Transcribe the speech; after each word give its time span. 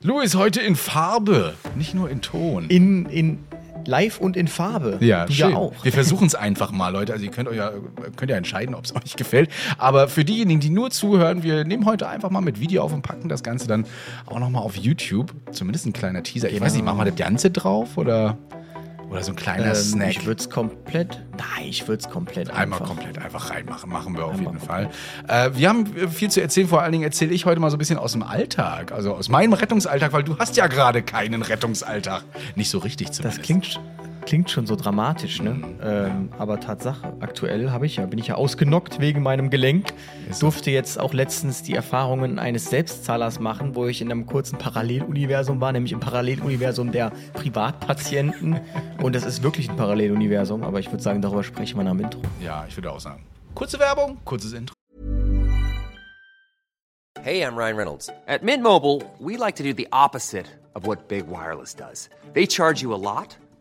Louis, 0.00 0.36
heute 0.36 0.60
in 0.60 0.76
Farbe, 0.76 1.54
nicht 1.74 1.92
nur 1.92 2.08
in 2.08 2.20
Ton. 2.20 2.66
In, 2.68 3.06
in 3.06 3.40
live 3.84 4.20
und 4.20 4.36
in 4.36 4.46
Farbe. 4.46 4.98
Ja, 5.00 5.26
du 5.26 5.32
schön. 5.32 5.50
ja 5.50 5.56
auch. 5.56 5.72
Wir 5.82 5.92
versuchen 5.92 6.28
es 6.28 6.36
einfach 6.36 6.70
mal, 6.70 6.90
Leute. 6.90 7.12
Also 7.12 7.24
ihr 7.24 7.32
könnt, 7.32 7.48
euch 7.48 7.56
ja, 7.56 7.72
könnt 8.14 8.30
ja 8.30 8.36
entscheiden, 8.36 8.76
ob 8.76 8.84
es 8.84 8.94
euch 8.96 9.16
gefällt. 9.16 9.50
Aber 9.76 10.06
für 10.06 10.24
diejenigen, 10.24 10.60
die 10.60 10.70
nur 10.70 10.92
zuhören, 10.92 11.42
wir 11.42 11.64
nehmen 11.64 11.84
heute 11.84 12.08
einfach 12.08 12.30
mal 12.30 12.42
mit 12.42 12.60
Video 12.60 12.84
auf 12.84 12.92
und 12.92 13.02
packen 13.02 13.28
das 13.28 13.42
Ganze 13.42 13.66
dann 13.66 13.86
auch 14.26 14.38
nochmal 14.38 14.62
auf 14.62 14.76
YouTube. 14.76 15.34
Zumindest 15.50 15.86
ein 15.86 15.92
kleiner 15.92 16.22
Teaser. 16.22 16.48
Ich 16.48 16.60
weiß 16.60 16.74
nicht, 16.74 16.84
machen 16.84 16.98
wir 16.98 17.06
das 17.06 17.16
Ganze 17.16 17.50
drauf 17.50 17.96
oder, 17.96 18.38
oder 19.10 19.22
so 19.22 19.32
ein 19.32 19.36
kleiner 19.36 19.68
Ähm, 19.68 19.74
Snack? 19.74 20.10
Ich 20.10 20.26
würde 20.26 20.40
es 20.40 20.50
komplett. 20.50 21.20
Nein, 21.36 21.66
ich 21.68 21.86
würde 21.88 22.02
es 22.04 22.10
komplett 22.10 22.50
Einmal 22.50 22.80
einfach. 22.80 22.94
komplett 22.94 23.18
einfach 23.18 23.50
reinmachen, 23.50 23.90
machen 23.90 24.16
wir 24.16 24.24
auf 24.26 24.34
Einmal 24.34 24.54
jeden 24.54 24.64
Fall. 24.64 24.90
Äh, 25.28 25.50
wir 25.54 25.68
haben 25.68 25.96
äh, 25.96 26.08
viel 26.08 26.30
zu 26.30 26.40
erzählen, 26.40 26.68
vor 26.68 26.82
allen 26.82 26.92
Dingen 26.92 27.04
erzähle 27.04 27.32
ich 27.32 27.46
heute 27.46 27.60
mal 27.60 27.70
so 27.70 27.76
ein 27.76 27.78
bisschen 27.78 27.98
aus 27.98 28.12
dem 28.12 28.22
Alltag, 28.22 28.92
also 28.92 29.14
aus 29.14 29.28
meinem 29.28 29.52
Rettungsalltag, 29.52 30.12
weil 30.12 30.24
du 30.24 30.38
hast 30.38 30.56
ja 30.56 30.66
gerade 30.66 31.02
keinen 31.02 31.42
Rettungsalltag. 31.42 32.22
Nicht 32.54 32.70
so 32.70 32.78
richtig 32.78 33.12
zumindest. 33.12 33.38
Das 33.38 33.46
klingt, 33.46 33.80
klingt 34.28 34.50
schon 34.50 34.66
so 34.66 34.76
dramatisch, 34.76 35.40
ne? 35.40 35.58
Ähm, 35.82 36.28
aber 36.38 36.60
Tatsache, 36.60 37.14
aktuell 37.20 37.70
habe 37.70 37.86
ich 37.86 37.96
ja, 37.96 38.04
bin 38.04 38.18
ich 38.18 38.26
ja 38.26 38.34
ausgenockt 38.34 39.00
wegen 39.00 39.22
meinem 39.22 39.48
Gelenk. 39.48 39.94
Ist. 40.28 40.42
Durfte 40.42 40.70
jetzt 40.70 41.00
auch 41.00 41.14
letztens 41.14 41.62
die 41.62 41.72
Erfahrungen 41.72 42.38
eines 42.38 42.68
Selbstzahlers 42.68 43.40
machen, 43.40 43.74
wo 43.74 43.86
ich 43.86 44.02
in 44.02 44.12
einem 44.12 44.26
kurzen 44.26 44.58
Paralleluniversum 44.58 45.62
war, 45.62 45.72
nämlich 45.72 45.92
im 45.92 46.00
Paralleluniversum 46.00 46.92
der 46.92 47.10
Privatpatienten. 47.32 48.60
Und 49.02 49.14
das 49.14 49.24
ist 49.24 49.42
wirklich 49.42 49.70
ein 49.70 49.76
Paralleluniversum, 49.76 50.62
aber 50.62 50.78
ich 50.78 50.92
würde 50.92 51.02
sagen, 51.02 51.22
darüber 51.22 51.42
sprechen 51.42 51.78
wir 51.78 51.84
nach 51.84 51.92
dem 51.92 52.00
Intro. 52.00 52.20
Ja, 52.44 52.66
ich 52.68 52.76
würde 52.76 52.92
auch 52.92 53.00
sagen. 53.00 53.22
Kurze 53.54 53.78
Werbung, 53.78 54.18
kurzes 54.26 54.52
Intro. 54.52 54.74
Hey, 57.22 57.40
I'm 57.40 57.56
Ryan 57.56 57.76
Reynolds. 57.76 58.10
At 58.26 58.42
Mint 58.42 58.62
Mobile, 58.62 59.00
we 59.18 59.38
like 59.38 59.56
to 59.56 59.62
do 59.62 59.72
the 59.72 59.88
opposite 59.90 60.50
of 60.74 60.86
what 60.86 61.08
Big 61.08 61.26
Wireless 61.26 61.74
does. 61.74 62.10
They 62.34 62.46
charge 62.46 62.82
you 62.82 62.92
a 62.92 63.00
lot, 63.00 63.38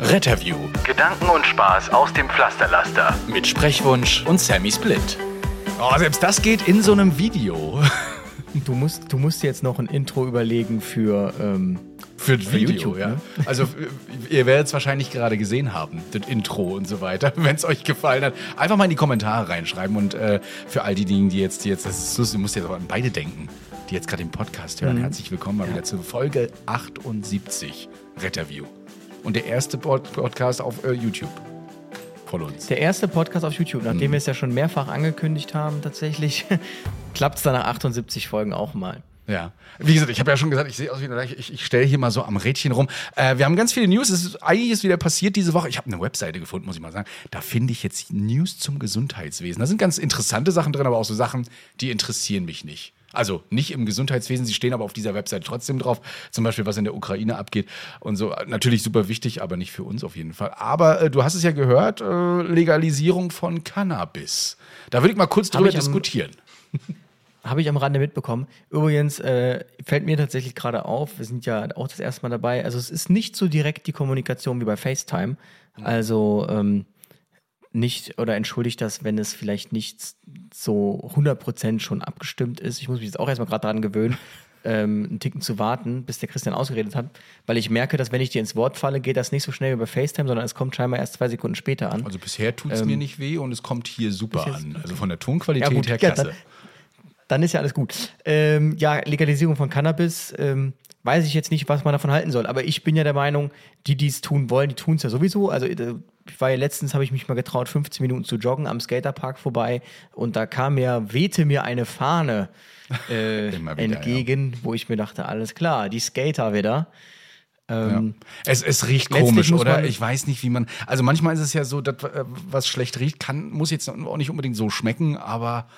Retterview 0.00 0.56
Gedanken 0.84 1.28
und 1.28 1.44
Spaß 1.46 1.90
aus 1.90 2.12
dem 2.12 2.28
Pflasterlaster. 2.28 3.14
mit 3.26 3.46
Sprechwunsch 3.46 4.24
und 4.26 4.40
Sammy 4.40 4.70
Split. 4.70 5.18
Oh, 5.80 5.96
selbst 5.98 6.22
das 6.22 6.40
geht 6.42 6.66
in 6.68 6.82
so 6.82 6.92
einem 6.92 7.18
Video. 7.18 7.80
Du 8.64 8.72
musst, 8.74 9.12
du 9.12 9.18
musst 9.18 9.42
jetzt 9.42 9.62
noch 9.62 9.78
ein 9.78 9.86
Intro 9.86 10.26
überlegen 10.26 10.80
für. 10.80 11.34
Ähm, 11.38 11.78
Für 12.16 12.38
das 12.38 12.50
Video, 12.50 12.70
YouTube, 12.70 12.98
ja. 12.98 13.08
ne? 13.08 13.20
Also 13.44 13.68
ihr 14.30 14.46
werdet 14.46 14.68
es 14.68 14.72
wahrscheinlich 14.72 15.10
gerade 15.10 15.36
gesehen 15.36 15.74
haben, 15.74 16.02
das 16.12 16.26
Intro 16.26 16.74
und 16.74 16.88
so 16.88 17.02
weiter, 17.02 17.32
wenn 17.36 17.54
es 17.54 17.64
euch 17.66 17.84
gefallen 17.84 18.24
hat. 18.24 18.32
Einfach 18.56 18.76
mal 18.76 18.84
in 18.84 18.90
die 18.90 18.96
Kommentare 18.96 19.50
reinschreiben 19.50 19.96
und 19.96 20.14
äh, 20.14 20.40
für 20.66 20.82
all 20.82 20.94
diejenigen, 20.94 21.28
die 21.28 21.40
jetzt, 21.40 21.66
die 21.66 21.68
jetzt, 21.68 21.84
das 21.84 21.98
ist 21.98 22.18
lustig, 22.18 22.38
du 22.38 22.42
musst 22.42 22.56
jetzt 22.56 22.64
aber 22.64 22.76
an 22.76 22.86
beide 22.88 23.10
denken, 23.10 23.48
die 23.90 23.94
jetzt 23.94 24.08
gerade 24.08 24.24
den 24.24 24.32
Podcast 24.32 24.80
hören. 24.80 24.96
Herzlich 24.96 25.30
willkommen 25.30 25.58
mal 25.58 25.68
wieder 25.68 25.84
zu 25.84 25.98
Folge 25.98 26.50
78 26.66 27.88
Retterview. 28.18 28.64
Und 29.28 29.36
der 29.36 29.44
erste 29.44 29.76
Pod 29.76 30.10
Podcast 30.14 30.62
auf 30.62 30.84
äh, 30.84 30.92
YouTube 30.92 31.28
von 32.24 32.40
uns. 32.40 32.68
Der 32.68 32.78
erste 32.78 33.06
Podcast 33.06 33.44
auf 33.44 33.52
YouTube, 33.52 33.84
nachdem 33.84 34.12
wir 34.12 34.16
es 34.16 34.24
ja 34.24 34.32
schon 34.32 34.54
mehrfach 34.54 34.88
angekündigt 34.88 35.54
haben, 35.54 35.82
tatsächlich, 35.82 36.46
klappt 37.14 37.36
es 37.36 37.42
dann 37.42 37.52
nach 37.52 37.66
78 37.66 38.26
Folgen 38.26 38.54
auch 38.54 38.72
mal. 38.72 39.02
Ja. 39.26 39.52
Wie 39.78 39.92
gesagt, 39.92 40.10
ich 40.10 40.18
habe 40.18 40.30
ja 40.30 40.38
schon 40.38 40.48
gesagt, 40.48 40.70
ich 40.70 40.78
sehe 40.78 40.90
aus 40.90 41.02
wie 41.02 41.04
eine 41.04 41.24
ich, 41.26 41.52
ich 41.52 41.66
stelle 41.66 41.84
hier 41.84 41.98
mal 41.98 42.10
so 42.10 42.22
am 42.24 42.38
Rädchen 42.38 42.72
rum. 42.72 42.88
Äh, 43.16 43.36
wir 43.36 43.44
haben 43.44 43.54
ganz 43.54 43.74
viele 43.74 43.86
News. 43.86 44.08
Es 44.08 44.24
ist 44.24 44.42
einiges 44.42 44.82
wieder 44.82 44.96
passiert 44.96 45.36
diese 45.36 45.52
Woche. 45.52 45.68
Ich 45.68 45.76
habe 45.76 45.92
eine 45.92 46.00
Webseite 46.00 46.40
gefunden, 46.40 46.64
muss 46.64 46.76
ich 46.76 46.80
mal 46.80 46.90
sagen. 46.92 47.06
Da 47.30 47.42
finde 47.42 47.72
ich 47.72 47.82
jetzt 47.82 48.10
News 48.10 48.58
zum 48.58 48.78
Gesundheitswesen. 48.78 49.60
Da 49.60 49.66
sind 49.66 49.76
ganz 49.76 49.98
interessante 49.98 50.52
Sachen 50.52 50.72
drin, 50.72 50.86
aber 50.86 50.96
auch 50.96 51.04
so 51.04 51.12
Sachen, 51.12 51.46
die 51.82 51.90
interessieren 51.90 52.46
mich 52.46 52.64
nicht. 52.64 52.94
Also 53.12 53.42
nicht 53.48 53.72
im 53.72 53.86
Gesundheitswesen, 53.86 54.44
sie 54.44 54.52
stehen 54.52 54.74
aber 54.74 54.84
auf 54.84 54.92
dieser 54.92 55.14
Webseite 55.14 55.44
trotzdem 55.44 55.78
drauf. 55.78 56.00
Zum 56.30 56.44
Beispiel, 56.44 56.66
was 56.66 56.76
in 56.76 56.84
der 56.84 56.94
Ukraine 56.94 57.38
abgeht 57.38 57.68
und 58.00 58.16
so. 58.16 58.34
Natürlich 58.46 58.82
super 58.82 59.08
wichtig, 59.08 59.42
aber 59.42 59.56
nicht 59.56 59.72
für 59.72 59.82
uns 59.82 60.04
auf 60.04 60.14
jeden 60.16 60.34
Fall. 60.34 60.52
Aber 60.56 61.00
äh, 61.00 61.10
du 61.10 61.24
hast 61.24 61.34
es 61.34 61.42
ja 61.42 61.52
gehört, 61.52 62.00
äh, 62.00 62.42
Legalisierung 62.42 63.30
von 63.30 63.64
Cannabis. 63.64 64.58
Da 64.90 65.02
würde 65.02 65.12
ich 65.12 65.16
mal 65.16 65.26
kurz 65.26 65.50
drüber 65.50 65.70
diskutieren. 65.70 66.32
Habe 67.44 67.62
ich 67.62 67.68
am 67.68 67.78
Rande 67.78 67.98
mitbekommen. 67.98 68.46
Übrigens 68.68 69.20
äh, 69.20 69.64
fällt 69.82 70.04
mir 70.04 70.18
tatsächlich 70.18 70.54
gerade 70.54 70.84
auf, 70.84 71.18
wir 71.18 71.24
sind 71.24 71.46
ja 71.46 71.68
auch 71.76 71.88
das 71.88 72.00
erste 72.00 72.22
Mal 72.22 72.28
dabei. 72.28 72.62
Also 72.64 72.76
es 72.76 72.90
ist 72.90 73.08
nicht 73.08 73.36
so 73.36 73.48
direkt 73.48 73.86
die 73.86 73.92
Kommunikation 73.92 74.60
wie 74.60 74.64
bei 74.64 74.76
FaceTime. 74.76 75.36
Also 75.82 76.46
ähm, 76.50 76.84
nicht, 77.72 78.18
oder 78.18 78.36
entschuldigt 78.36 78.80
das, 78.80 79.04
wenn 79.04 79.18
es 79.18 79.34
vielleicht 79.34 79.72
nicht 79.72 80.00
so 80.54 81.10
100% 81.14 81.80
schon 81.80 82.02
abgestimmt 82.02 82.60
ist. 82.60 82.80
Ich 82.80 82.88
muss 82.88 82.98
mich 82.98 83.06
jetzt 83.06 83.20
auch 83.20 83.28
erstmal 83.28 83.48
gerade 83.48 83.62
daran 83.62 83.82
gewöhnen, 83.82 84.16
ähm, 84.64 85.06
einen 85.08 85.20
Ticken 85.20 85.40
zu 85.40 85.58
warten, 85.58 86.02
bis 86.04 86.18
der 86.18 86.28
Christian 86.28 86.54
ausgeredet 86.54 86.94
hat, 86.96 87.06
weil 87.46 87.56
ich 87.56 87.70
merke, 87.70 87.96
dass 87.96 88.10
wenn 88.12 88.20
ich 88.20 88.30
dir 88.30 88.40
ins 88.40 88.56
Wort 88.56 88.76
falle, 88.76 89.00
geht 89.00 89.16
das 89.16 89.32
nicht 89.32 89.44
so 89.44 89.52
schnell 89.52 89.72
über 89.72 89.86
FaceTime, 89.86 90.28
sondern 90.28 90.44
es 90.44 90.54
kommt 90.54 90.74
scheinbar 90.74 90.98
erst 91.00 91.14
zwei 91.14 91.28
Sekunden 91.28 91.54
später 91.54 91.92
an. 91.92 92.04
Also 92.04 92.18
bisher 92.18 92.54
tut 92.56 92.72
es 92.72 92.84
mir 92.84 92.96
nicht 92.96 93.18
weh 93.18 93.38
und 93.38 93.52
es 93.52 93.62
kommt 93.62 93.86
hier 93.86 94.12
super 94.12 94.46
Ähm, 94.48 94.54
an. 94.54 94.80
Also 94.82 94.96
von 94.96 95.08
der 95.08 95.18
Tonqualität 95.18 95.70
Ja, 95.70 95.74
gut, 95.74 95.88
her 95.88 95.98
ja, 96.00 96.10
klasse. 96.10 96.32
Dann 97.28 97.42
ist 97.42 97.52
ja 97.52 97.60
alles 97.60 97.74
gut. 97.74 98.12
Ähm, 98.24 98.76
ja, 98.78 99.00
Legalisierung 99.04 99.56
von 99.56 99.68
Cannabis, 99.68 100.34
ähm, 100.38 100.72
weiß 101.02 101.26
ich 101.26 101.34
jetzt 101.34 101.50
nicht, 101.50 101.68
was 101.68 101.84
man 101.84 101.92
davon 101.92 102.10
halten 102.10 102.30
soll. 102.30 102.46
Aber 102.46 102.64
ich 102.64 102.82
bin 102.82 102.96
ja 102.96 103.04
der 103.04 103.12
Meinung, 103.12 103.50
die, 103.86 103.96
die 103.96 104.08
es 104.08 104.20
tun 104.20 104.50
wollen, 104.50 104.70
die 104.70 104.74
tun 104.74 104.96
es 104.96 105.02
ja 105.02 105.10
sowieso. 105.10 105.50
Also 105.50 105.66
äh, 105.66 105.94
ich 106.28 106.40
war 106.40 106.50
ja 106.50 106.56
letztens, 106.56 106.94
habe 106.94 107.04
ich 107.04 107.12
mich 107.12 107.28
mal 107.28 107.34
getraut, 107.34 107.68
15 107.68 108.02
Minuten 108.02 108.24
zu 108.24 108.36
joggen 108.36 108.66
am 108.66 108.80
Skaterpark 108.80 109.38
vorbei 109.38 109.82
und 110.12 110.36
da 110.36 110.46
kam 110.46 110.74
mir, 110.74 111.06
wehte 111.10 111.44
mir 111.44 111.64
eine 111.64 111.84
Fahne 111.84 112.48
äh, 113.08 113.52
wieder, 113.52 113.78
entgegen, 113.78 114.56
wo 114.62 114.74
ich 114.74 114.88
mir 114.88 114.96
dachte, 114.96 115.26
alles 115.26 115.54
klar, 115.54 115.88
die 115.88 116.00
Skater 116.00 116.52
wieder. 116.52 116.88
Ähm, 117.70 118.14
Es, 118.46 118.62
es 118.62 118.88
riecht 118.88 119.10
komisch, 119.10 119.52
oder? 119.52 119.84
Ich 119.84 120.00
weiß 120.00 120.26
nicht, 120.26 120.42
wie 120.42 120.48
man. 120.48 120.66
Also 120.86 121.02
manchmal 121.02 121.34
ist 121.34 121.40
es 121.40 121.52
ja 121.52 121.64
so, 121.64 121.82
dass, 121.82 122.02
äh, 122.02 122.24
was 122.26 122.66
schlecht 122.66 122.98
riecht, 122.98 123.20
kann, 123.20 123.50
muss 123.50 123.70
jetzt 123.70 123.88
auch 123.90 124.16
nicht 124.16 124.30
unbedingt 124.30 124.56
so 124.56 124.70
schmecken, 124.70 125.18
aber 125.18 125.68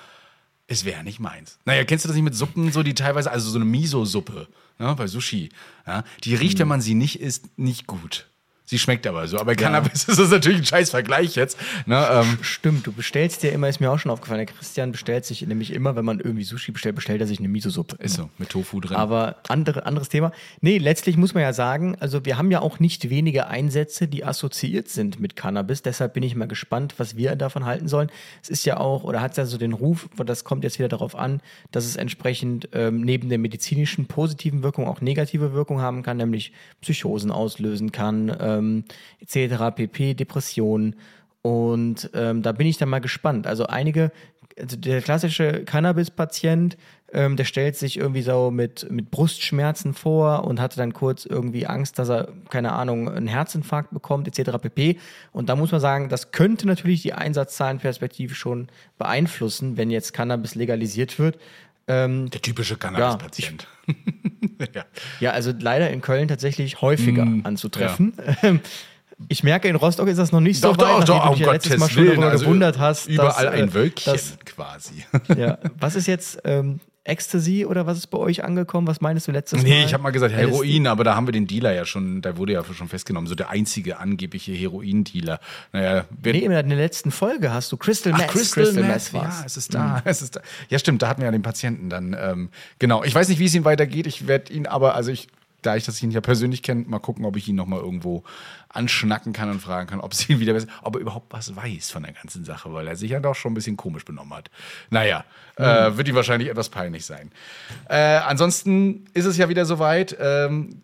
es 0.71 0.85
wäre 0.85 1.03
nicht 1.03 1.19
meins. 1.19 1.59
Naja, 1.65 1.83
kennst 1.83 2.05
du 2.05 2.07
das 2.07 2.15
nicht 2.15 2.23
mit 2.23 2.33
Suppen, 2.35 2.71
so 2.71 2.81
die 2.81 2.93
teilweise, 2.93 3.29
also 3.29 3.49
so 3.49 3.57
eine 3.57 3.65
Miso-Suppe, 3.65 4.47
ne, 4.79 4.95
bei 4.95 5.07
Sushi. 5.07 5.49
Ja, 5.85 6.03
die 6.23 6.35
riecht, 6.35 6.53
Hm. 6.53 6.59
wenn 6.61 6.67
man 6.69 6.81
sie 6.81 6.93
nicht 6.93 7.19
isst, 7.19 7.49
nicht 7.57 7.87
gut. 7.87 8.27
Sie 8.71 8.79
schmeckt 8.79 9.05
aber 9.05 9.27
so. 9.27 9.37
Aber 9.37 9.53
Cannabis 9.53 10.05
ist 10.07 10.17
das 10.17 10.29
natürlich 10.29 10.59
ein 10.59 10.65
scheiß 10.65 10.91
Vergleich 10.91 11.35
jetzt. 11.35 11.57
Ne, 11.87 12.07
ähm, 12.09 12.37
Stimmt, 12.41 12.87
du 12.87 12.93
bestellst 12.93 13.43
dir 13.43 13.51
immer, 13.51 13.67
ist 13.67 13.81
mir 13.81 13.91
auch 13.91 13.99
schon 13.99 14.11
aufgefallen, 14.11 14.37
der 14.37 14.55
Christian 14.55 14.93
bestellt 14.93 15.25
sich 15.25 15.45
nämlich 15.45 15.73
immer, 15.73 15.97
wenn 15.97 16.05
man 16.05 16.21
irgendwie 16.21 16.45
Sushi 16.45 16.71
bestellt, 16.71 16.95
bestellt 16.95 17.19
er 17.19 17.27
sich 17.27 17.39
eine 17.39 17.49
Miso-Suppe. 17.49 17.97
ist 17.99 18.15
so, 18.15 18.29
mit 18.37 18.47
Tofu 18.47 18.79
drin. 18.79 18.95
Aber 18.95 19.35
andere, 19.49 19.85
anderes 19.85 20.07
Thema. 20.07 20.31
Nee, 20.61 20.77
letztlich 20.77 21.17
muss 21.17 21.33
man 21.33 21.43
ja 21.43 21.51
sagen, 21.51 21.97
also 21.99 22.23
wir 22.23 22.37
haben 22.37 22.49
ja 22.49 22.61
auch 22.61 22.79
nicht 22.79 23.09
wenige 23.09 23.47
Einsätze, 23.47 24.07
die 24.07 24.23
assoziiert 24.23 24.87
sind 24.87 25.19
mit 25.19 25.35
Cannabis. 25.35 25.81
Deshalb 25.81 26.13
bin 26.13 26.23
ich 26.23 26.33
mal 26.37 26.47
gespannt, 26.47 26.93
was 26.95 27.17
wir 27.17 27.35
davon 27.35 27.65
halten 27.65 27.89
sollen. 27.89 28.09
Es 28.41 28.47
ist 28.47 28.63
ja 28.63 28.77
auch, 28.77 29.03
oder 29.03 29.19
hat 29.19 29.31
es 29.31 29.37
ja 29.37 29.45
so 29.45 29.57
den 29.57 29.73
Ruf, 29.73 30.07
das 30.15 30.45
kommt 30.45 30.63
jetzt 30.63 30.79
wieder 30.79 30.87
darauf 30.87 31.15
an, 31.15 31.41
dass 31.71 31.83
es 31.83 31.97
entsprechend 31.97 32.69
ähm, 32.71 33.01
neben 33.01 33.27
der 33.27 33.37
medizinischen 33.37 34.05
positiven 34.05 34.63
Wirkung 34.63 34.87
auch 34.87 35.01
negative 35.01 35.51
Wirkung 35.51 35.81
haben 35.81 36.03
kann, 36.03 36.15
nämlich 36.15 36.53
Psychosen 36.79 37.31
auslösen 37.31 37.91
kann, 37.91 38.33
ähm, 38.61 38.83
etc., 39.19 39.75
pp, 39.75 40.13
Depressionen. 40.13 40.95
Und 41.41 42.09
ähm, 42.13 42.41
da 42.41 42.51
bin 42.51 42.67
ich 42.67 42.77
dann 42.77 42.89
mal 42.89 43.01
gespannt. 43.01 43.47
Also 43.47 43.65
einige, 43.65 44.11
also 44.59 44.77
der 44.77 45.01
klassische 45.01 45.63
Cannabis-Patient, 45.65 46.77
ähm, 47.13 47.35
der 47.35 47.45
stellt 47.45 47.75
sich 47.75 47.97
irgendwie 47.97 48.21
so 48.21 48.51
mit, 48.51 48.89
mit 48.91 49.11
Brustschmerzen 49.11 49.93
vor 49.93 50.45
und 50.45 50.61
hatte 50.61 50.77
dann 50.77 50.93
kurz 50.93 51.25
irgendwie 51.25 51.65
Angst, 51.67 51.99
dass 51.99 52.09
er, 52.09 52.29
keine 52.49 52.73
Ahnung, 52.73 53.09
einen 53.09 53.27
Herzinfarkt 53.27 53.91
bekommt, 53.91 54.27
etc. 54.27 54.57
pp. 54.61 54.97
Und 55.31 55.49
da 55.49 55.55
muss 55.55 55.71
man 55.71 55.81
sagen, 55.81 56.09
das 56.09 56.31
könnte 56.31 56.67
natürlich 56.67 57.01
die 57.01 57.13
Einsatzzahlenperspektive 57.13 58.35
schon 58.35 58.67
beeinflussen, 58.97 59.77
wenn 59.77 59.89
jetzt 59.89 60.13
Cannabis 60.13 60.55
legalisiert 60.55 61.19
wird. 61.19 61.37
Ähm, 61.91 62.29
der 62.29 62.41
typische 62.41 62.77
Cannabis-Patient. 62.77 63.67
Ja, 64.75 64.85
ja, 65.19 65.31
also 65.31 65.51
leider 65.59 65.89
in 65.89 66.01
Köln 66.01 66.27
tatsächlich 66.27 66.81
häufiger 66.81 67.25
Mm, 67.25 67.41
anzutreffen. 67.45 68.13
Ähm, 68.43 68.59
Ich 69.27 69.43
merke, 69.43 69.67
in 69.67 69.75
Rostock 69.75 70.07
ist 70.07 70.17
das 70.17 70.31
noch 70.31 70.39
nicht 70.39 70.61
so 70.61 70.73
Doch, 70.73 70.77
weit, 70.99 71.07
doch, 71.09 71.19
doch, 71.25 71.29
um 71.31 71.37
ja 71.37 71.51
letztes 71.51 71.77
Mal 71.77 71.89
schon 71.89 72.05
darüber 72.07 72.29
Also 72.29 72.45
gewundert 72.45 72.77
hast. 72.79 73.07
überall 73.07 73.45
dass, 73.45 73.53
äh, 73.55 73.61
ein 73.63 73.73
Wölkchen 73.73 74.13
dass- 74.13 74.37
quasi. 74.45 75.03
ja, 75.37 75.57
was 75.79 75.95
ist 75.95 76.07
jetzt, 76.07 76.39
ähm, 76.45 76.79
Ecstasy 77.03 77.65
oder 77.65 77.87
was 77.87 77.97
ist 77.97 78.07
bei 78.07 78.17
euch 78.19 78.43
angekommen? 78.43 78.85
Was 78.87 79.01
meinst 79.01 79.27
du 79.27 79.31
letztes 79.31 79.61
Mal? 79.61 79.67
Nee, 79.67 79.85
ich 79.85 79.93
habe 79.93 80.03
mal 80.03 80.11
gesagt. 80.11 80.33
Heroin, 80.35 80.85
aber 80.85 81.03
da 81.03 81.15
haben 81.15 81.27
wir 81.27 81.31
den 81.31 81.47
Dealer 81.47 81.73
ja 81.73 81.85
schon, 81.85 82.21
da 82.21 82.37
wurde 82.37 82.53
ja 82.53 82.63
schon 82.63 82.87
festgenommen, 82.87 83.27
so 83.27 83.33
der 83.33 83.49
einzige 83.49 83.97
angebliche 83.97 84.51
Heroin-Dealer. 84.51 85.39
Naja, 85.73 86.05
Nee, 86.23 86.39
in 86.39 86.51
der 86.51 86.63
letzten 86.63 87.09
Folge 87.11 87.51
hast 87.51 87.71
du 87.71 87.77
Crystal 87.77 88.13
Meth. 88.13 88.25
Ach, 88.27 88.31
Crystal, 88.31 88.73
Meth, 88.73 89.13
Meth 89.13 89.13
ja, 89.13 89.43
es 89.45 89.57
ist 89.57 89.73
da, 89.73 90.01
es 90.05 90.21
ist 90.21 90.35
da. 90.35 90.41
Ja, 90.69 90.77
stimmt, 90.77 91.01
da 91.01 91.07
hatten 91.07 91.21
wir 91.21 91.25
ja 91.25 91.31
den 91.31 91.41
Patienten 91.41 91.89
dann. 91.89 92.15
Ähm, 92.19 92.49
genau, 92.77 93.03
ich 93.03 93.15
weiß 93.15 93.29
nicht, 93.29 93.39
wie 93.39 93.45
es 93.45 93.55
ihm 93.55 93.65
weitergeht. 93.65 94.05
Ich 94.05 94.27
werde 94.27 94.53
ihn 94.53 94.67
aber, 94.67 94.93
also 94.95 95.11
ich, 95.11 95.27
da 95.61 95.75
ich 95.75 95.85
das 95.85 96.01
ihn 96.01 96.11
ja 96.11 96.21
persönlich 96.21 96.63
kenne, 96.63 96.85
mal 96.87 96.99
gucken, 96.99 97.25
ob 97.25 97.37
ich 97.37 97.47
ihn 97.47 97.55
noch 97.55 97.65
mal 97.65 97.79
irgendwo 97.79 98.23
anschnacken 98.69 99.33
kann 99.33 99.49
und 99.49 99.59
fragen 99.59 99.89
kann, 99.89 99.99
ob 99.99 100.13
ihn 100.29 100.39
wieder 100.39 100.53
besser, 100.53 100.67
ob 100.81 100.95
er 100.95 101.01
überhaupt 101.01 101.31
was 101.31 101.55
weiß 101.55 101.91
von 101.91 102.03
der 102.03 102.13
ganzen 102.13 102.45
Sache, 102.45 102.73
weil 102.73 102.87
er 102.87 102.95
sich 102.95 103.11
ja 103.11 103.19
doch 103.19 103.35
schon 103.35 103.51
ein 103.51 103.55
bisschen 103.55 103.77
komisch 103.77 104.05
benommen 104.05 104.33
hat. 104.33 104.49
Naja, 104.89 105.25
äh, 105.55 105.97
wird 105.97 106.07
ihm 106.07 106.15
wahrscheinlich 106.15 106.49
etwas 106.49 106.69
peinlich 106.69 107.05
sein. 107.05 107.31
Äh, 107.89 107.97
ansonsten 107.97 109.05
ist 109.13 109.25
es 109.25 109.37
ja 109.37 109.49
wieder 109.49 109.65
soweit. 109.65 110.15
Ähm, 110.19 110.81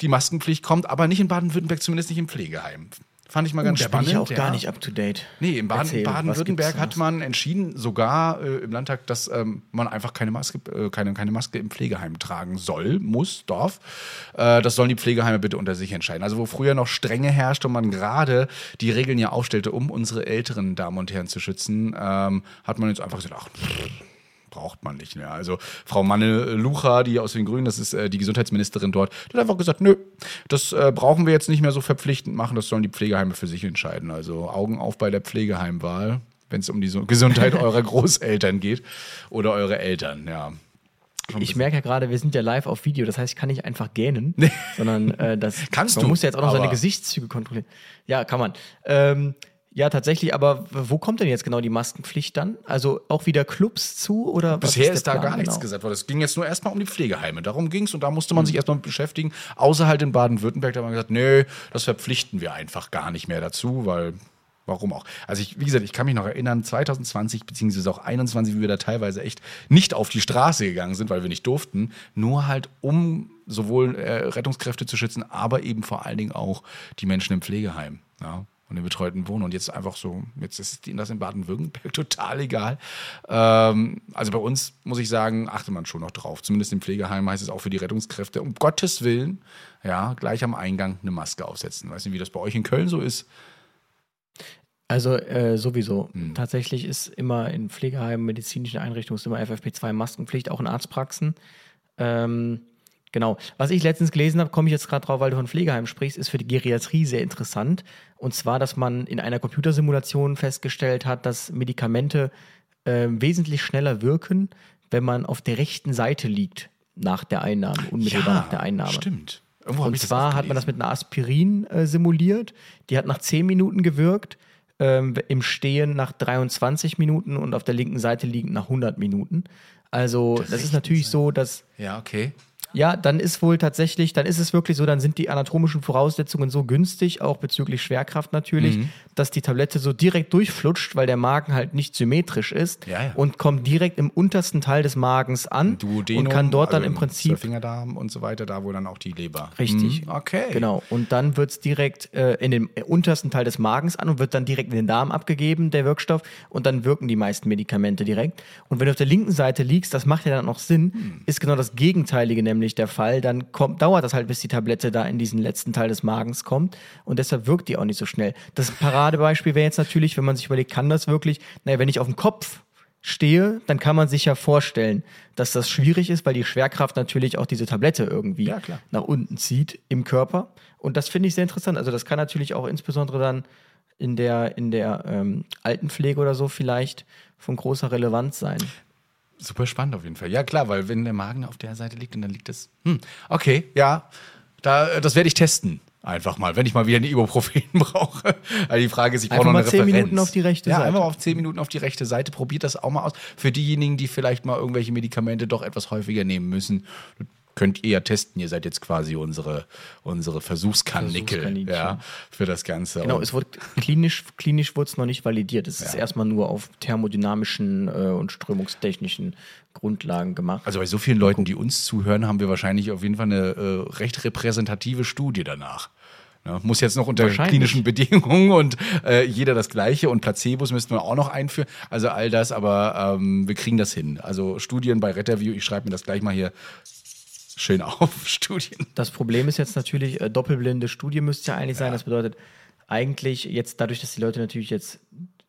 die 0.00 0.08
Maskenpflicht 0.08 0.62
kommt, 0.62 0.88
aber 0.88 1.08
nicht 1.08 1.20
in 1.20 1.28
Baden-Württemberg, 1.28 1.82
zumindest 1.82 2.10
nicht 2.10 2.18
im 2.18 2.28
Pflegeheim. 2.28 2.88
Fand 3.30 3.46
ich 3.46 3.52
mal 3.52 3.62
ganz 3.62 3.78
Uh, 3.78 3.84
spannend. 3.84 4.06
bin 4.06 4.16
ich 4.16 4.22
auch 4.22 4.28
gar 4.34 4.46
ja. 4.46 4.52
nicht 4.52 4.68
up 4.68 4.80
to 4.80 4.90
date. 4.90 5.26
Nee, 5.38 5.58
in 5.58 5.68
Baden- 5.68 6.02
Baden-Württemberg 6.02 6.78
hat 6.78 6.96
man 6.96 7.20
entschieden, 7.20 7.76
sogar 7.76 8.40
äh, 8.40 8.56
im 8.64 8.70
Landtag, 8.72 9.06
dass 9.06 9.28
ähm, 9.30 9.60
man 9.70 9.86
einfach 9.86 10.14
keine 10.14 10.30
Maske, 10.30 10.58
äh, 10.74 10.88
keine, 10.88 11.12
keine 11.12 11.30
Maske 11.30 11.58
im 11.58 11.68
Pflegeheim 11.70 12.18
tragen 12.18 12.56
soll, 12.56 12.98
muss, 13.00 13.44
darf. 13.46 13.80
Äh, 14.32 14.62
das 14.62 14.76
sollen 14.76 14.88
die 14.88 14.94
Pflegeheime 14.96 15.38
bitte 15.38 15.58
unter 15.58 15.74
sich 15.74 15.92
entscheiden. 15.92 16.22
Also 16.22 16.38
wo 16.38 16.46
früher 16.46 16.74
noch 16.74 16.86
Strenge 16.86 17.30
herrschte 17.30 17.66
und 17.66 17.74
man 17.74 17.90
gerade 17.90 18.48
die 18.80 18.90
Regeln 18.90 19.18
ja 19.18 19.28
aufstellte, 19.28 19.72
um 19.72 19.90
unsere 19.90 20.24
älteren 20.26 20.74
Damen 20.74 20.96
und 20.96 21.12
Herren 21.12 21.26
zu 21.26 21.38
schützen, 21.38 21.94
ähm, 22.00 22.42
hat 22.64 22.78
man 22.78 22.88
jetzt 22.88 23.02
einfach 23.02 23.18
gesagt, 23.18 23.34
ach, 23.36 23.48
pff, 23.50 23.90
braucht 24.58 24.82
man 24.82 24.96
nicht 24.96 25.14
mehr. 25.14 25.30
Also 25.30 25.58
Frau 25.84 26.02
Manne 26.02 26.54
Lucha, 26.54 27.04
die 27.04 27.20
aus 27.20 27.32
den 27.32 27.44
Grünen, 27.44 27.64
das 27.64 27.78
ist 27.78 27.94
äh, 27.94 28.10
die 28.10 28.18
Gesundheitsministerin 28.18 28.90
dort, 28.90 29.12
die 29.28 29.34
hat 29.34 29.40
einfach 29.40 29.56
gesagt, 29.56 29.80
nö, 29.80 29.96
das 30.48 30.72
äh, 30.72 30.92
brauchen 30.92 31.26
wir 31.26 31.32
jetzt 31.32 31.48
nicht 31.48 31.62
mehr 31.62 31.70
so 31.70 31.80
verpflichtend 31.80 32.34
machen, 32.34 32.56
das 32.56 32.68
sollen 32.68 32.82
die 32.82 32.88
Pflegeheime 32.88 33.34
für 33.34 33.46
sich 33.46 33.62
entscheiden. 33.62 34.10
Also 34.10 34.50
Augen 34.50 34.80
auf 34.80 34.98
bei 34.98 35.10
der 35.10 35.20
Pflegeheimwahl, 35.20 36.20
wenn 36.50 36.60
es 36.60 36.68
um 36.68 36.80
die 36.80 36.88
so 36.88 37.06
Gesundheit 37.06 37.54
eurer 37.62 37.82
Großeltern 37.82 38.58
geht 38.58 38.82
oder 39.30 39.52
eure 39.52 39.78
Eltern, 39.78 40.26
ja. 40.26 40.52
Ich 41.38 41.56
merke 41.56 41.76
ja 41.76 41.80
gerade, 41.82 42.08
wir 42.08 42.18
sind 42.18 42.34
ja 42.34 42.40
live 42.40 42.66
auf 42.66 42.86
Video, 42.86 43.04
das 43.04 43.18
heißt, 43.18 43.34
ich 43.34 43.36
kann 43.36 43.48
nicht 43.48 43.64
einfach 43.64 43.92
gähnen, 43.92 44.34
sondern 44.78 45.10
äh, 45.10 45.36
das 45.36 45.56
Kannst 45.70 45.96
man 45.96 46.04
du, 46.04 46.08
muss 46.08 46.22
ja 46.22 46.28
jetzt 46.28 46.36
auch 46.36 46.42
noch 46.42 46.52
seine 46.52 46.70
Gesichtszüge 46.70 47.28
kontrollieren. 47.28 47.66
Ja, 48.06 48.24
kann 48.24 48.40
man. 48.40 48.54
Ähm, 48.86 49.34
ja, 49.78 49.90
tatsächlich, 49.90 50.34
aber 50.34 50.64
wo 50.72 50.98
kommt 50.98 51.20
denn 51.20 51.28
jetzt 51.28 51.44
genau 51.44 51.60
die 51.60 51.68
Maskenpflicht 51.68 52.36
dann? 52.36 52.58
Also 52.64 53.00
auch 53.06 53.26
wieder 53.26 53.44
Clubs 53.44 53.94
zu 53.94 54.28
oder 54.28 54.60
was 54.60 54.72
Bisher 54.72 54.86
der 54.86 54.94
ist, 54.94 55.06
da 55.06 55.18
gar 55.18 55.36
nichts 55.36 55.54
genau? 55.54 55.60
gesagt 55.60 55.84
worden. 55.84 55.92
Es 55.92 56.08
ging 56.08 56.20
jetzt 56.20 56.36
nur 56.36 56.44
erstmal 56.44 56.72
um 56.72 56.80
die 56.80 56.86
Pflegeheime. 56.86 57.42
Darum 57.42 57.70
ging 57.70 57.84
es 57.84 57.94
und 57.94 58.02
da 58.02 58.10
musste 58.10 58.34
man 58.34 58.44
sich 58.44 58.56
erstmal 58.56 58.78
mit 58.78 58.82
beschäftigen. 58.82 59.32
Außer 59.54 59.86
halt 59.86 60.02
in 60.02 60.10
Baden-Württemberg, 60.10 60.74
da 60.74 60.80
haben 60.80 60.88
wir 60.88 60.90
gesagt, 60.90 61.12
nö, 61.12 61.44
das 61.72 61.84
verpflichten 61.84 62.40
wir 62.40 62.54
einfach 62.54 62.90
gar 62.90 63.12
nicht 63.12 63.28
mehr 63.28 63.40
dazu, 63.40 63.86
weil 63.86 64.14
warum 64.66 64.92
auch? 64.92 65.04
Also 65.28 65.42
ich, 65.42 65.60
wie 65.60 65.64
gesagt, 65.66 65.84
ich 65.84 65.92
kann 65.92 66.06
mich 66.06 66.16
noch 66.16 66.26
erinnern, 66.26 66.64
2020 66.64 67.46
beziehungsweise 67.46 67.88
auch 67.88 67.98
21, 67.98 68.56
wie 68.56 68.60
wir 68.62 68.68
da 68.68 68.78
teilweise 68.78 69.22
echt 69.22 69.40
nicht 69.68 69.94
auf 69.94 70.08
die 70.08 70.20
Straße 70.20 70.64
gegangen 70.64 70.96
sind, 70.96 71.08
weil 71.08 71.22
wir 71.22 71.28
nicht 71.28 71.46
durften, 71.46 71.92
nur 72.16 72.48
halt 72.48 72.68
um 72.80 73.30
sowohl 73.46 73.94
äh, 73.94 74.26
Rettungskräfte 74.26 74.86
zu 74.86 74.96
schützen, 74.96 75.22
aber 75.22 75.62
eben 75.62 75.84
vor 75.84 76.04
allen 76.04 76.18
Dingen 76.18 76.32
auch 76.32 76.64
die 76.98 77.06
Menschen 77.06 77.32
im 77.32 77.42
Pflegeheim. 77.42 78.00
Ja 78.20 78.44
und 78.68 78.76
den 78.76 78.84
betreuten 78.84 79.28
Wohnen. 79.28 79.44
Und 79.44 79.54
jetzt 79.54 79.72
einfach 79.72 79.96
so, 79.96 80.22
jetzt 80.40 80.58
ist 80.58 80.86
ihnen 80.86 80.98
das 80.98 81.10
in 81.10 81.18
Baden-Württemberg 81.18 81.92
total 81.92 82.40
egal. 82.40 82.78
Ähm, 83.28 84.00
also 84.14 84.30
bei 84.30 84.38
uns 84.38 84.74
muss 84.84 84.98
ich 84.98 85.08
sagen, 85.08 85.48
achtet 85.48 85.72
man 85.72 85.86
schon 85.86 86.00
noch 86.00 86.10
drauf. 86.10 86.42
Zumindest 86.42 86.72
im 86.72 86.80
Pflegeheim 86.80 87.28
heißt 87.28 87.42
es 87.42 87.50
auch 87.50 87.60
für 87.60 87.70
die 87.70 87.76
Rettungskräfte, 87.76 88.42
um 88.42 88.54
Gottes 88.54 89.02
Willen, 89.02 89.42
ja, 89.82 90.14
gleich 90.14 90.44
am 90.44 90.54
Eingang 90.54 90.98
eine 91.02 91.10
Maske 91.10 91.46
aufsetzen. 91.46 91.90
Weiß 91.90 92.04
nicht, 92.04 92.14
wie 92.14 92.18
das 92.18 92.30
bei 92.30 92.40
euch 92.40 92.54
in 92.54 92.62
Köln 92.62 92.88
so 92.88 93.00
ist. 93.00 93.26
Also 94.88 95.16
äh, 95.16 95.58
sowieso. 95.58 96.08
Hm. 96.12 96.34
Tatsächlich 96.34 96.86
ist 96.86 97.08
immer 97.08 97.50
in 97.50 97.68
Pflegeheimen, 97.68 98.24
medizinischen 98.24 98.80
Einrichtungen 98.80 99.16
ist 99.16 99.26
immer 99.26 99.38
FFP2 99.38 99.92
Maskenpflicht, 99.92 100.50
auch 100.50 100.60
in 100.60 100.66
Arztpraxen. 100.66 101.34
Ähm, 101.98 102.62
genau. 103.12 103.36
Was 103.56 103.70
ich 103.70 103.82
letztens 103.82 104.10
gelesen 104.10 104.40
habe, 104.40 104.50
komme 104.50 104.68
ich 104.68 104.72
jetzt 104.72 104.88
gerade 104.88 105.06
drauf, 105.06 105.20
weil 105.20 105.30
du 105.30 105.36
von 105.36 105.46
Pflegeheimen 105.46 105.86
sprichst, 105.86 106.18
ist 106.18 106.28
für 106.28 106.38
die 106.38 106.46
Geriatrie 106.46 107.04
sehr 107.04 107.22
interessant. 107.22 107.84
Und 108.16 108.34
zwar, 108.34 108.58
dass 108.58 108.76
man 108.76 109.06
in 109.06 109.20
einer 109.20 109.38
Computersimulation 109.38 110.36
festgestellt 110.36 111.06
hat, 111.06 111.26
dass 111.26 111.50
Medikamente 111.52 112.30
äh, 112.84 113.06
wesentlich 113.08 113.62
schneller 113.62 114.02
wirken, 114.02 114.50
wenn 114.90 115.04
man 115.04 115.26
auf 115.26 115.42
der 115.42 115.58
rechten 115.58 115.92
Seite 115.92 116.28
liegt 116.28 116.70
nach 116.94 117.24
der 117.24 117.42
Einnahme, 117.42 117.82
unmittelbar 117.90 118.34
nach 118.34 118.48
der 118.48 118.60
Einnahme. 118.60 118.92
Stimmt. 118.92 119.42
Irgendwo 119.64 119.84
Und 119.84 119.92
das 119.92 120.08
zwar 120.08 120.34
hat 120.34 120.46
man 120.46 120.54
das 120.54 120.66
mit 120.66 120.76
einer 120.76 120.90
Aspirin 120.90 121.66
äh, 121.66 121.86
simuliert. 121.86 122.54
Die 122.90 122.96
hat 122.96 123.06
nach 123.06 123.18
10 123.18 123.44
Minuten 123.44 123.82
gewirkt, 123.82 124.38
ähm, 124.78 125.14
im 125.28 125.42
Stehen 125.42 125.94
nach 125.94 126.12
23 126.12 126.98
Minuten 126.98 127.36
und 127.36 127.54
auf 127.54 127.64
der 127.64 127.74
linken 127.74 127.98
Seite 127.98 128.26
liegend 128.26 128.52
nach 128.52 128.64
100 128.64 128.98
Minuten. 128.98 129.44
Also 129.90 130.42
das 130.50 130.62
ist 130.62 130.72
rechten 130.72 130.72
natürlich 130.72 131.08
so, 131.08 131.30
dass 131.30 131.64
Ja, 131.76 131.98
okay. 131.98 132.32
Ja, 132.72 132.96
dann 132.96 133.18
ist 133.20 133.40
wohl 133.42 133.58
tatsächlich, 133.58 134.12
dann 134.12 134.26
ist 134.26 134.38
es 134.38 134.52
wirklich 134.52 134.76
so, 134.76 134.84
dann 134.86 135.00
sind 135.00 135.18
die 135.18 135.30
anatomischen 135.30 135.82
Voraussetzungen 135.82 136.50
so 136.50 136.64
günstig, 136.64 137.20
auch 137.22 137.38
bezüglich 137.38 137.82
Schwerkraft 137.82 138.32
natürlich, 138.32 138.76
Mhm. 138.78 138.88
dass 139.14 139.30
die 139.30 139.40
Tablette 139.42 139.78
so 139.78 139.92
direkt 139.92 140.32
durchflutscht, 140.34 140.94
weil 140.94 141.06
der 141.06 141.16
Magen 141.16 141.54
halt 141.54 141.74
nicht 141.74 141.94
symmetrisch 141.96 142.52
ist 142.52 142.86
Ja, 142.86 143.02
ja. 143.04 143.12
und 143.14 143.38
kommt 143.38 143.66
direkt 143.66 143.98
im 143.98 144.10
untersten 144.10 144.60
Teil 144.60 144.82
des 144.82 144.96
Magens 144.96 145.46
an 145.46 145.78
Duodenum, 145.78 146.26
und 146.26 146.32
kann 146.32 146.50
dort 146.50 146.72
dann 146.72 146.82
also 146.82 146.88
im 146.92 146.94
Prinzip 146.94 147.30
Zwölffingerdarm 147.32 147.96
und 147.96 148.10
so 148.12 148.20
weiter, 148.22 148.44
da 148.46 148.62
wo 148.64 148.70
dann 148.72 148.86
auch 148.86 148.98
die 148.98 149.12
Leber. 149.12 149.50
Richtig. 149.58 150.02
Hm, 150.02 150.08
okay. 150.10 150.44
Genau. 150.52 150.82
Und 150.90 151.10
dann 151.12 151.36
wird 151.36 151.50
es 151.50 151.60
direkt 151.60 152.12
äh, 152.14 152.34
in 152.34 152.50
dem 152.50 152.68
äh, 152.74 152.82
untersten 152.82 153.30
Teil 153.30 153.44
des 153.44 153.58
Magens 153.58 153.96
an 153.96 154.08
und 154.08 154.18
wird 154.18 154.34
dann 154.34 154.44
direkt 154.44 154.70
in 154.70 154.76
den 154.76 154.86
Darm 154.86 155.10
abgegeben, 155.10 155.70
der 155.70 155.84
Wirkstoff. 155.84 156.22
Und 156.50 156.66
dann 156.66 156.84
wirken 156.84 157.08
die 157.08 157.16
meisten 157.16 157.48
Medikamente 157.48 158.04
direkt. 158.04 158.42
Und 158.68 158.78
wenn 158.80 158.86
du 158.86 158.90
auf 158.90 158.96
der 158.96 159.06
linken 159.06 159.32
Seite 159.32 159.62
liegst, 159.62 159.94
das 159.94 160.04
macht 160.06 160.26
ja 160.26 160.36
dann 160.36 160.46
noch 160.46 160.58
Sinn, 160.58 160.92
Hm. 160.92 161.20
ist 161.26 161.40
genau 161.40 161.56
das 161.56 161.74
Gegenteilige 161.74 162.42
nämlich 162.42 162.57
der 162.74 162.88
Fall. 162.88 163.20
Dann 163.20 163.52
kommt, 163.52 163.82
dauert 163.82 164.04
das 164.04 164.14
halt, 164.14 164.26
bis 164.26 164.40
die 164.40 164.48
Tablette 164.48 164.90
da 164.90 165.04
in 165.04 165.18
diesen 165.18 165.38
letzten 165.38 165.72
Teil 165.72 165.88
des 165.88 166.02
Magens 166.02 166.44
kommt. 166.44 166.76
Und 167.04 167.18
deshalb 167.18 167.46
wirkt 167.46 167.68
die 167.68 167.76
auch 167.76 167.84
nicht 167.84 167.98
so 167.98 168.06
schnell. 168.06 168.34
Das 168.54 168.70
Paradebeispiel 168.70 169.54
wäre 169.54 169.64
jetzt 169.64 169.78
natürlich, 169.78 170.16
wenn 170.16 170.24
man 170.24 170.36
sich 170.36 170.46
überlegt, 170.46 170.70
kann 170.70 170.88
das 170.88 171.06
wirklich? 171.08 171.40
Naja, 171.64 171.78
wenn 171.78 171.88
ich 171.88 172.00
auf 172.00 172.06
dem 172.06 172.16
Kopf 172.16 172.60
stehe, 173.00 173.60
dann 173.66 173.78
kann 173.78 173.96
man 173.96 174.08
sich 174.08 174.24
ja 174.24 174.34
vorstellen, 174.34 175.04
dass 175.36 175.52
das 175.52 175.70
schwierig 175.70 176.10
ist, 176.10 176.26
weil 176.26 176.34
die 176.34 176.44
Schwerkraft 176.44 176.96
natürlich 176.96 177.38
auch 177.38 177.46
diese 177.46 177.64
Tablette 177.66 178.04
irgendwie 178.04 178.46
Ja, 178.46 178.60
klar. 178.60 178.80
nach 178.90 179.02
unten 179.02 179.36
zieht 179.36 179.78
im 179.88 180.04
Körper. 180.04 180.52
Und 180.78 180.96
das 180.96 181.08
finde 181.08 181.28
ich 181.28 181.34
sehr 181.34 181.42
interessant. 181.44 181.78
Also 181.78 181.90
das 181.90 182.04
kann 182.04 182.16
natürlich 182.18 182.54
auch 182.54 182.66
insbesondere 182.66 183.18
dann 183.18 183.44
in 183.98 184.16
der, 184.16 184.56
in 184.58 184.70
der 184.70 185.04
ähm, 185.06 185.44
Altenpflege 185.62 186.20
oder 186.20 186.34
so 186.34 186.48
vielleicht 186.48 187.04
von 187.36 187.56
großer 187.56 187.90
Relevanz 187.92 188.38
sein. 188.38 188.58
Super 189.38 189.66
spannend 189.66 189.94
auf 189.94 190.04
jeden 190.04 190.16
Fall. 190.16 190.30
Ja, 190.30 190.42
klar, 190.42 190.68
weil 190.68 190.88
wenn 190.88 191.04
der 191.04 191.12
Magen 191.12 191.44
auf 191.44 191.56
der 191.56 191.74
Seite 191.76 191.96
liegt 191.96 192.16
und 192.16 192.22
dann 192.22 192.30
liegt 192.30 192.48
es. 192.48 192.70
Hm, 192.84 192.98
okay, 193.28 193.64
ja. 193.74 194.08
Da, 194.62 194.88
äh, 194.88 195.00
das 195.00 195.14
werde 195.14 195.28
ich 195.28 195.34
testen. 195.34 195.80
Einfach 196.02 196.38
mal, 196.38 196.56
wenn 196.56 196.64
ich 196.64 196.74
mal 196.74 196.86
wieder 196.86 196.98
eine 196.98 197.08
Ibuprofen 197.08 197.62
brauche. 197.72 198.36
Also 198.68 198.80
die 198.80 198.88
Frage 198.88 199.16
ist, 199.16 199.24
ich 199.24 199.30
brauche 199.30 199.44
noch 199.44 199.52
mal 199.52 199.60
eine 199.60 199.68
zehn 199.68 199.80
Referenz. 199.80 200.04
Minuten 200.06 200.18
auf 200.18 200.30
die 200.30 200.40
rechte 200.40 200.70
ja, 200.70 200.76
Seite. 200.76 200.88
einfach 200.88 201.00
mal 201.00 201.06
auf 201.06 201.18
zehn 201.18 201.36
Minuten 201.36 201.58
auf 201.58 201.68
die 201.68 201.78
rechte 201.78 202.06
Seite. 202.06 202.30
Probiert 202.30 202.64
das 202.64 202.76
auch 202.76 202.90
mal 202.90 203.02
aus. 203.02 203.12
Für 203.36 203.52
diejenigen, 203.52 203.96
die 203.96 204.08
vielleicht 204.08 204.46
mal 204.46 204.56
irgendwelche 204.56 204.92
Medikamente 204.92 205.46
doch 205.46 205.62
etwas 205.62 205.90
häufiger 205.90 206.24
nehmen 206.24 206.48
müssen, 206.48 206.86
könnt 207.58 207.82
ihr 207.84 207.90
ja 207.90 208.00
testen. 208.00 208.40
Ihr 208.40 208.48
seid 208.48 208.64
jetzt 208.64 208.80
quasi 208.80 209.16
unsere, 209.16 209.66
unsere 210.04 210.40
Versuchskarnickel 210.40 211.40
Versuchskaninchen. 211.40 211.74
ja, 211.74 211.98
für 212.30 212.46
das 212.46 212.62
Ganze. 212.62 213.00
Genau, 213.02 213.16
Und- 213.16 213.22
es 213.22 213.32
wurde 213.32 213.46
klinisch, 213.80 214.22
klinisch 214.36 214.76
wurde 214.76 214.88
es 214.90 214.96
noch 214.96 215.06
nicht 215.06 215.24
validiert. 215.24 215.66
Es 215.66 215.80
ist 215.80 215.94
Ja. 215.94 216.00
erstmal 216.00 216.26
nur 216.26 216.48
auf 216.48 216.70
thermodynamischen 216.80 217.88
äh, 217.88 217.90
und 218.10 218.30
strömungstechnischen 218.32 219.34
Grundlagen 219.74 220.34
gemacht. 220.34 220.62
Also 220.66 220.78
bei 220.78 220.86
so 220.86 220.98
vielen 220.98 221.18
Leuten, 221.18 221.44
die 221.44 221.54
uns 221.54 221.84
zuhören, 221.84 222.26
haben 222.26 222.40
wir 222.40 222.48
wahrscheinlich 222.48 222.90
auf 222.90 223.02
jeden 223.02 223.16
Fall 223.16 223.26
eine 223.26 223.48
äh, 223.56 223.92
recht 223.96 224.24
repräsentative 224.24 225.04
Studie 225.04 225.44
danach. 225.44 225.90
Ja, 226.44 226.60
muss 226.62 226.80
jetzt 226.80 226.96
noch 226.96 227.08
unter 227.08 227.28
klinischen 227.28 227.82
Bedingungen 227.82 228.52
und 228.52 228.76
äh, 229.04 229.24
jeder 229.26 229.54
das 229.54 229.68
Gleiche 229.68 230.08
und 230.08 230.20
Placebos 230.20 230.72
müssten 230.72 230.94
wir 230.94 231.02
auch 231.02 231.16
noch 231.16 231.28
einführen. 231.28 231.68
Also 231.90 232.08
all 232.08 232.30
das, 232.30 232.52
aber 232.52 233.16
ähm, 233.18 233.46
wir 233.48 233.54
kriegen 233.54 233.76
das 233.76 233.92
hin. 233.92 234.18
Also 234.20 234.58
Studien 234.60 235.00
bei 235.00 235.10
Retterview, 235.10 235.52
ich 235.52 235.64
schreibe 235.64 235.86
mir 235.86 235.90
das 235.90 236.04
gleich 236.04 236.22
mal 236.22 236.32
hier 236.32 236.52
schön 237.58 237.82
auf. 237.82 238.26
Studien. 238.26 238.86
Das 238.94 239.10
Problem 239.10 239.48
ist 239.48 239.58
jetzt 239.58 239.76
natürlich, 239.76 240.20
äh, 240.20 240.30
doppelblinde 240.30 240.88
Studie 240.88 241.20
müsste 241.20 241.52
ja 241.52 241.58
eigentlich 241.58 241.76
sein. 241.76 241.92
Das 241.92 242.04
bedeutet, 242.04 242.36
eigentlich 242.86 243.44
jetzt 243.44 243.80
dadurch, 243.80 244.00
dass 244.00 244.14
die 244.14 244.20
Leute 244.20 244.40
natürlich 244.40 244.70
jetzt, 244.70 245.00